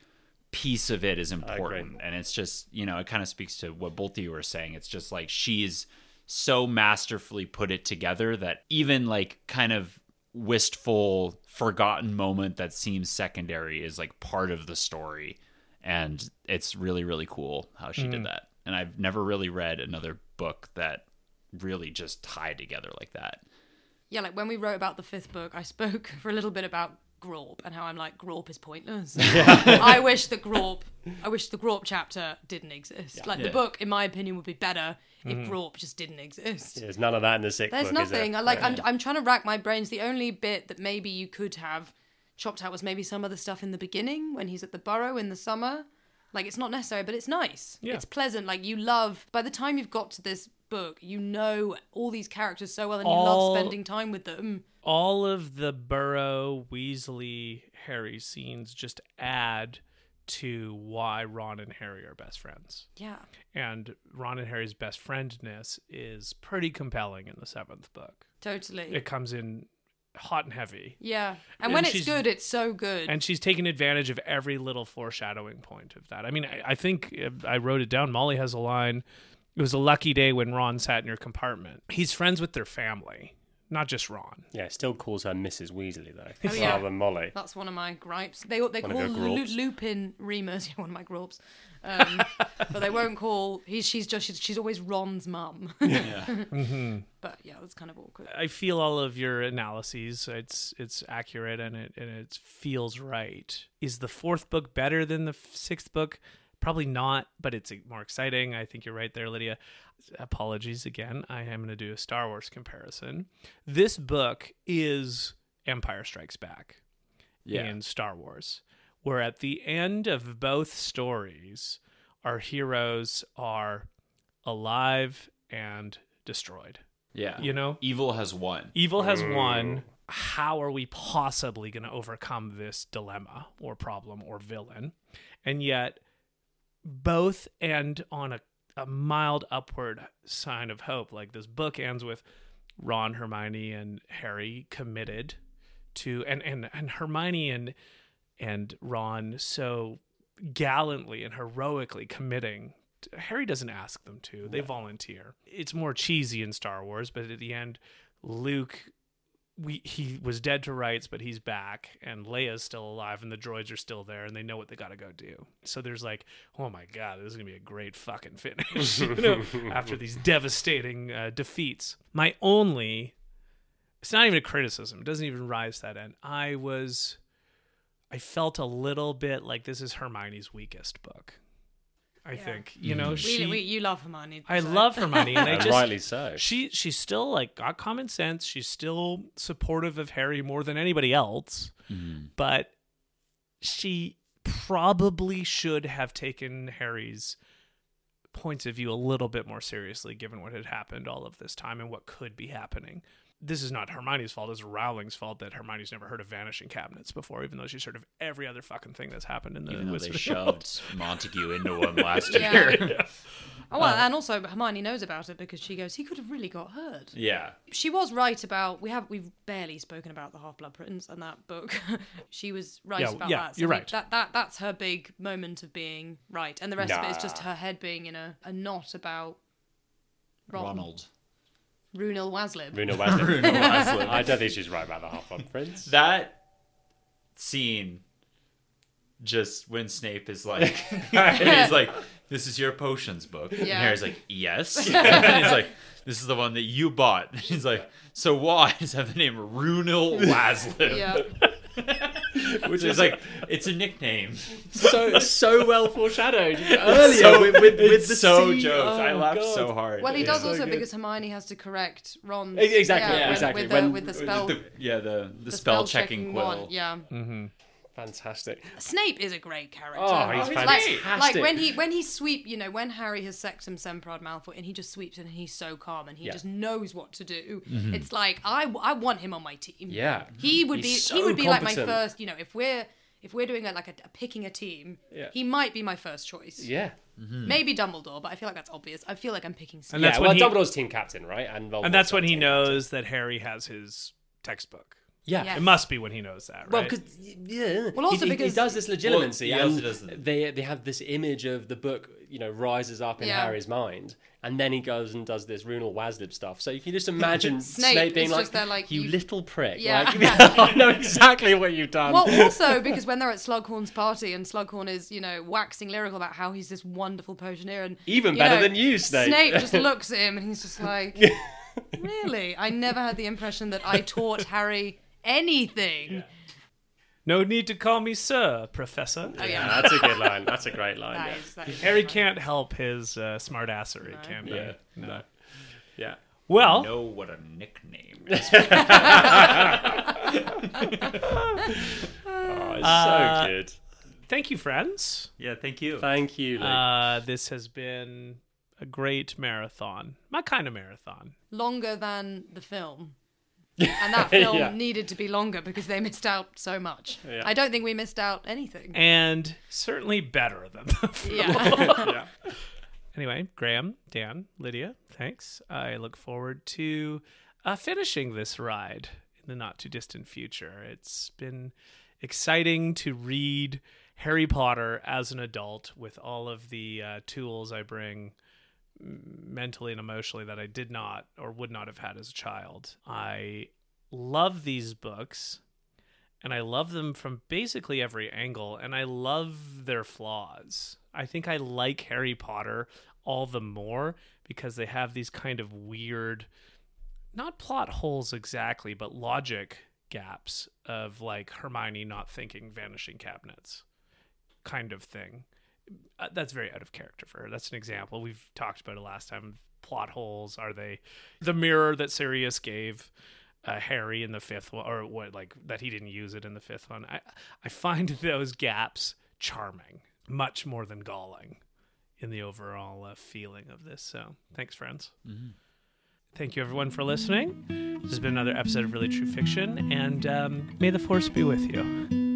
[0.50, 1.96] piece of it is important.
[2.02, 4.42] And it's just you know it kind of speaks to what both of you were
[4.42, 4.74] saying.
[4.74, 5.86] It's just like she's
[6.26, 9.98] so masterfully put it together that even like kind of
[10.34, 15.38] wistful forgotten moment that seems secondary is like part of the story.
[15.82, 18.24] And it's really really cool how she did mm.
[18.24, 18.48] that.
[18.66, 21.06] And i've never really read another book that
[21.52, 23.40] really just tied together like that.
[24.10, 26.64] Yeah, like when we wrote about the fifth book, I spoke for a little bit
[26.64, 29.16] about Grawp and how I'm like Grawp is pointless.
[29.18, 30.82] I wish that Grawp,
[31.22, 33.26] I wish the Grawp chapter didn't exist.
[33.26, 35.52] Like the book, in my opinion, would be better if mm-hmm.
[35.52, 36.80] Grawp just didn't exist.
[36.80, 38.36] There's none of that in the sixth There's book, nothing.
[38.36, 38.62] I like.
[38.62, 38.76] I'm.
[38.84, 39.90] I'm trying to rack my brains.
[39.90, 41.92] The only bit that maybe you could have
[42.36, 44.78] chopped out was maybe some of the stuff in the beginning when he's at the
[44.78, 45.84] burrow in the summer.
[46.32, 47.78] Like it's not necessary, but it's nice.
[47.80, 47.94] Yeah.
[47.94, 48.46] It's pleasant.
[48.46, 49.26] Like you love.
[49.32, 52.98] By the time you've got to this book, you know all these characters so well,
[53.00, 54.64] and you love spending time with them.
[54.82, 59.80] all of the Burrow, Weasley, Harry scenes just add
[60.26, 62.86] to why Ron and Harry are best friends.
[62.96, 63.16] Yeah.
[63.54, 68.26] And Ron and Harry's best friendness is pretty compelling in the seventh book.
[68.42, 68.94] Totally.
[68.94, 69.66] It comes in
[70.16, 70.96] hot and heavy.
[71.00, 71.30] yeah.
[71.60, 73.08] And, And when it's good, it's so good.
[73.08, 76.26] And she's taken advantage of every little foreshadowing point of that.
[76.26, 78.10] I mean, I, I think uh, I wrote it down.
[78.12, 79.04] Molly has a line.
[79.58, 81.82] It was a lucky day when Ron sat in your compartment.
[81.88, 83.34] He's friends with their family,
[83.70, 84.44] not just Ron.
[84.52, 85.72] Yeah, still calls her Mrs.
[85.72, 86.70] Weasley though, Oh, yeah.
[86.70, 87.32] rather than Molly.
[87.34, 88.44] That's one of my gripes.
[88.44, 91.40] They they One call your Lu- Lupin Remus, yeah, one of my grawps,
[91.82, 92.22] um,
[92.70, 93.60] but they won't call.
[93.66, 95.74] He's she's just she's, she's always Ron's mum.
[95.80, 96.24] Yeah.
[97.20, 98.28] But yeah, it's kind of awkward.
[98.38, 100.28] I feel all of your analyses.
[100.28, 103.64] It's it's accurate and it and it feels right.
[103.80, 106.20] Is the fourth book better than the f- sixth book?
[106.60, 108.54] Probably not, but it's more exciting.
[108.54, 109.58] I think you're right there, Lydia.
[110.18, 111.24] Apologies again.
[111.28, 113.26] I am going to do a Star Wars comparison.
[113.66, 115.34] This book is
[115.66, 116.76] Empire Strikes Back
[117.68, 118.62] in Star Wars,
[119.02, 121.78] where at the end of both stories,
[122.24, 123.84] our heroes are
[124.44, 126.80] alive and destroyed.
[127.12, 129.82] yeah You know, evil has won Evil has won.
[130.10, 134.92] How are we possibly going to overcome this dilemma or problem or villain?
[135.44, 136.00] And yet,
[136.88, 138.40] both end on a,
[138.76, 141.12] a mild upward sign of hope.
[141.12, 142.22] Like this book ends with
[142.80, 145.34] Ron, Hermione, and Harry committed
[145.94, 147.74] to, and and and Hermione and
[148.40, 149.98] and Ron so
[150.52, 152.72] gallantly and heroically committing
[153.16, 154.48] Harry doesn't ask them to.
[154.50, 155.34] They volunteer.
[155.46, 157.78] It's more cheesy in Star Wars, but at the end,
[158.22, 158.86] Luke
[159.60, 163.36] we he was dead to rights, but he's back, and Leia's still alive, and the
[163.36, 165.46] droids are still there, and they know what they got to go do.
[165.64, 166.24] So there's like,
[166.58, 170.16] oh my god, this is gonna be a great fucking finish, you know, after these
[170.16, 171.96] devastating uh, defeats.
[172.12, 173.14] My only,
[174.00, 175.00] it's not even a criticism.
[175.00, 176.14] It doesn't even rise to that end.
[176.22, 177.18] I was,
[178.12, 181.40] I felt a little bit like this is Hermione's weakest book.
[182.28, 183.46] I think you know We, she.
[183.46, 184.44] we, you love Hermione.
[184.48, 186.34] I so- love Hermione, and I And just rightly so.
[186.36, 188.44] she she's still like got common sense.
[188.44, 191.72] She's still supportive of Harry more than anybody else.
[191.90, 192.26] Mm-hmm.
[192.36, 192.70] But
[193.62, 197.36] she probably should have taken Harry's
[198.32, 201.54] points of view a little bit more seriously given what had happened all of this
[201.54, 203.02] time and what could be happening.
[203.40, 207.12] This is not Hermione's fault, it's Rowling's fault that Hermione's never heard of vanishing cabinets
[207.12, 209.82] before, even though she's heard of every other fucking thing that's happened in the world.
[209.82, 210.66] Even though they Wizarding World.
[210.66, 212.52] shoved Montague into one last Yeah.
[212.70, 212.98] year.
[213.70, 216.30] Oh, well, um, and also Hermione knows about it because she goes, he could have
[216.30, 217.12] really got hurt.
[217.12, 217.50] yeah.
[217.70, 221.20] She was right about we have we've barely spoken about the Half Blood Prince and
[221.20, 221.78] that book.
[222.30, 223.58] she was right Yeah, about yeah, that.
[223.58, 223.86] you're right.
[223.88, 227.18] That that that's her big moment of being right, and the rest of it is
[227.22, 229.36] just her head being in a, a knot about
[230.50, 231.08] Ron, Ronald.
[231.96, 232.76] Roonil Wazlib.
[232.76, 233.24] Runa Wesley.
[233.24, 234.06] Bruno Wesley.
[234.06, 235.86] I don't think she's right about the Half Blood Prince.
[235.86, 236.42] that
[237.36, 238.00] scene
[239.24, 240.76] just when Snape is like
[241.12, 241.90] and he's like,
[242.28, 243.52] This is your potions book.
[243.52, 243.80] And Yeah.
[243.80, 244.76] Harry's like, Yes.
[244.94, 245.66] and he's like,
[246.04, 247.32] This is the one that you bought.
[247.32, 250.96] And he's like, So why does it have the name Roonil Wazlib?
[250.96, 252.12] yeah,
[252.68, 254.34] Which is like it's a nickname.
[254.70, 258.60] so so well foreshadowed earlier so, with, with, with the so sea.
[258.60, 258.98] jokes.
[258.98, 259.54] I Oh, laughed God.
[259.54, 260.02] so hard.
[260.02, 260.70] well, he does also good.
[260.72, 263.62] because Hermione has to correct Ron's E- exactly, yeah, yeah, with- exactly.
[263.62, 264.46] with, the, When- with the spell.
[264.46, 266.44] The- yeah, the the, the spell checking quill.
[266.46, 266.98] one, yeah.
[267.10, 267.46] Mm-hmm.
[267.98, 268.62] Fantastic.
[268.78, 270.00] Snape is a great character.
[270.00, 271.04] Oh, he's like, fantastic.
[271.04, 274.64] like when he when he sweep, you know, when Harry has Sectum Semprad Malfoy and
[274.64, 276.32] he just sweeps in and he's so calm and he Yeah.
[276.32, 277.62] just knows what to do.
[277.68, 277.94] Mm-hmm.
[277.94, 279.88] It's like I, I want him on my team.
[279.90, 280.24] Yeah.
[280.38, 282.20] he would be He's he would be like my first.
[282.20, 282.86] You know, if we're
[283.20, 285.30] if we're doing a, like a, a picking a team, Yeah.
[285.32, 286.60] he might be my first choice.
[286.62, 286.90] Yeah.
[287.16, 289.02] Maybe Dumbledore, but I feel like that's obvious.
[289.08, 289.82] I feel like I'm picking.
[289.82, 289.96] Snape.
[289.96, 291.48] And that's yeah, when well, he- Dumbledore's team captain, right?
[291.52, 292.64] And, and that's when he team captain.
[292.74, 294.12] knows that Harry has his
[294.44, 294.94] textbook.
[295.28, 295.44] Yeah.
[295.44, 295.56] Yeah.
[295.56, 296.72] It must be when he knows that, right?
[296.72, 299.72] Well, because yeah, Well, also he, he- because- he does this legitimacy, Well, he and
[299.74, 303.20] also does the- they they have this image of the book, you know, rises up
[303.22, 303.42] in Yeah.
[303.44, 306.60] Harry's mind, and then he goes and does this Roonil Wazlib stuff.
[306.60, 309.10] So you can just imagine Snape Snape, being is like, just there like, "You you-
[309.10, 309.76] little prick!
[309.80, 310.02] Yeah.
[310.02, 310.16] Like,
[310.58, 314.46] I know exactly what you've done." Well, also because when they're at Slughorn's party and
[314.46, 318.56] Slughorn is, you know, waxing lyrical about how he's this wonderful potioneer and Even better
[318.56, 319.28] know, than you, Snape.
[319.28, 321.18] Snape just looks at him and he's just like,
[322.00, 322.56] really?
[322.56, 326.22] I never had the impression that I taught Harry anything.
[327.26, 329.32] no need to call me sir, Professor.
[329.38, 330.44] Oh yeah, yeah, that's a good line.
[330.44, 331.14] That's a great line.
[331.18, 331.36] that yeah.
[331.36, 332.10] is, that is Harry fun.
[332.10, 334.18] can't help his uh, smartassery, No.
[334.22, 334.54] can he?
[334.54, 335.20] Yeah, no,
[335.96, 336.14] yeah.
[336.48, 338.48] Well, know what a nickname is.
[342.26, 343.72] Oh, it's Uh, so good.
[344.28, 345.30] thank you, friends.
[345.38, 345.98] yeah, thank you.
[345.98, 348.36] Thank you, Uh, this has been
[348.80, 350.16] a great marathon.
[350.30, 351.34] My kind of marathon.
[351.50, 353.14] longer than the film.
[354.02, 354.70] And that film Yeah.
[354.72, 357.18] needed to be longer because they missed out so much.
[357.28, 357.42] Yeah.
[357.44, 358.92] I don't think we missed out anything.
[358.94, 361.36] And certainly better than the film.
[361.36, 362.26] Yeah.
[363.16, 365.60] Anyway, Graham, Dan, Lydia, thanks.
[365.68, 367.20] I look forward to
[367.64, 369.08] uh, finishing this ride
[369.42, 370.84] in the not too distant future.
[370.88, 371.72] It's been
[372.20, 373.80] exciting to read
[374.16, 378.32] Harry Potter as an adult with all of the uh, tools I bring m-
[379.00, 382.96] mentally and emotionally that I did not or would not have had as a child.
[383.06, 383.68] I
[384.10, 385.60] love these books
[386.42, 390.96] and I love them from basically every angle, and I love their flaws.
[391.12, 392.86] I think I like Harry Potter
[393.24, 394.14] all the more
[394.46, 396.46] because they have these kind of weird,
[397.34, 399.78] not plot holes exactly, but logic
[400.10, 403.82] gaps of like Hermione not thinking vanishing cabinets
[404.64, 405.44] kind of thing.
[406.18, 407.50] Uh, that's very out of character for her.
[407.50, 408.20] That's an example.
[408.20, 409.58] We've talked about it last time.
[409.82, 411.00] Plot holes are they
[411.40, 413.10] the mirror that Sirius gave
[413.64, 416.54] uh, Harry in the fifth one, or what like that he didn't use it in
[416.54, 417.06] the fifth one.
[417.08, 417.20] I
[417.64, 421.56] I find those gaps charming, much more than galling,
[422.18, 424.02] in the overall uh, feeling of this.
[424.02, 425.12] So thanks, friends.
[426.34, 427.64] Thank you, everyone, for listening.
[428.02, 431.42] This has been another episode of Really True Fiction, and um, may the force be
[431.42, 432.27] with you.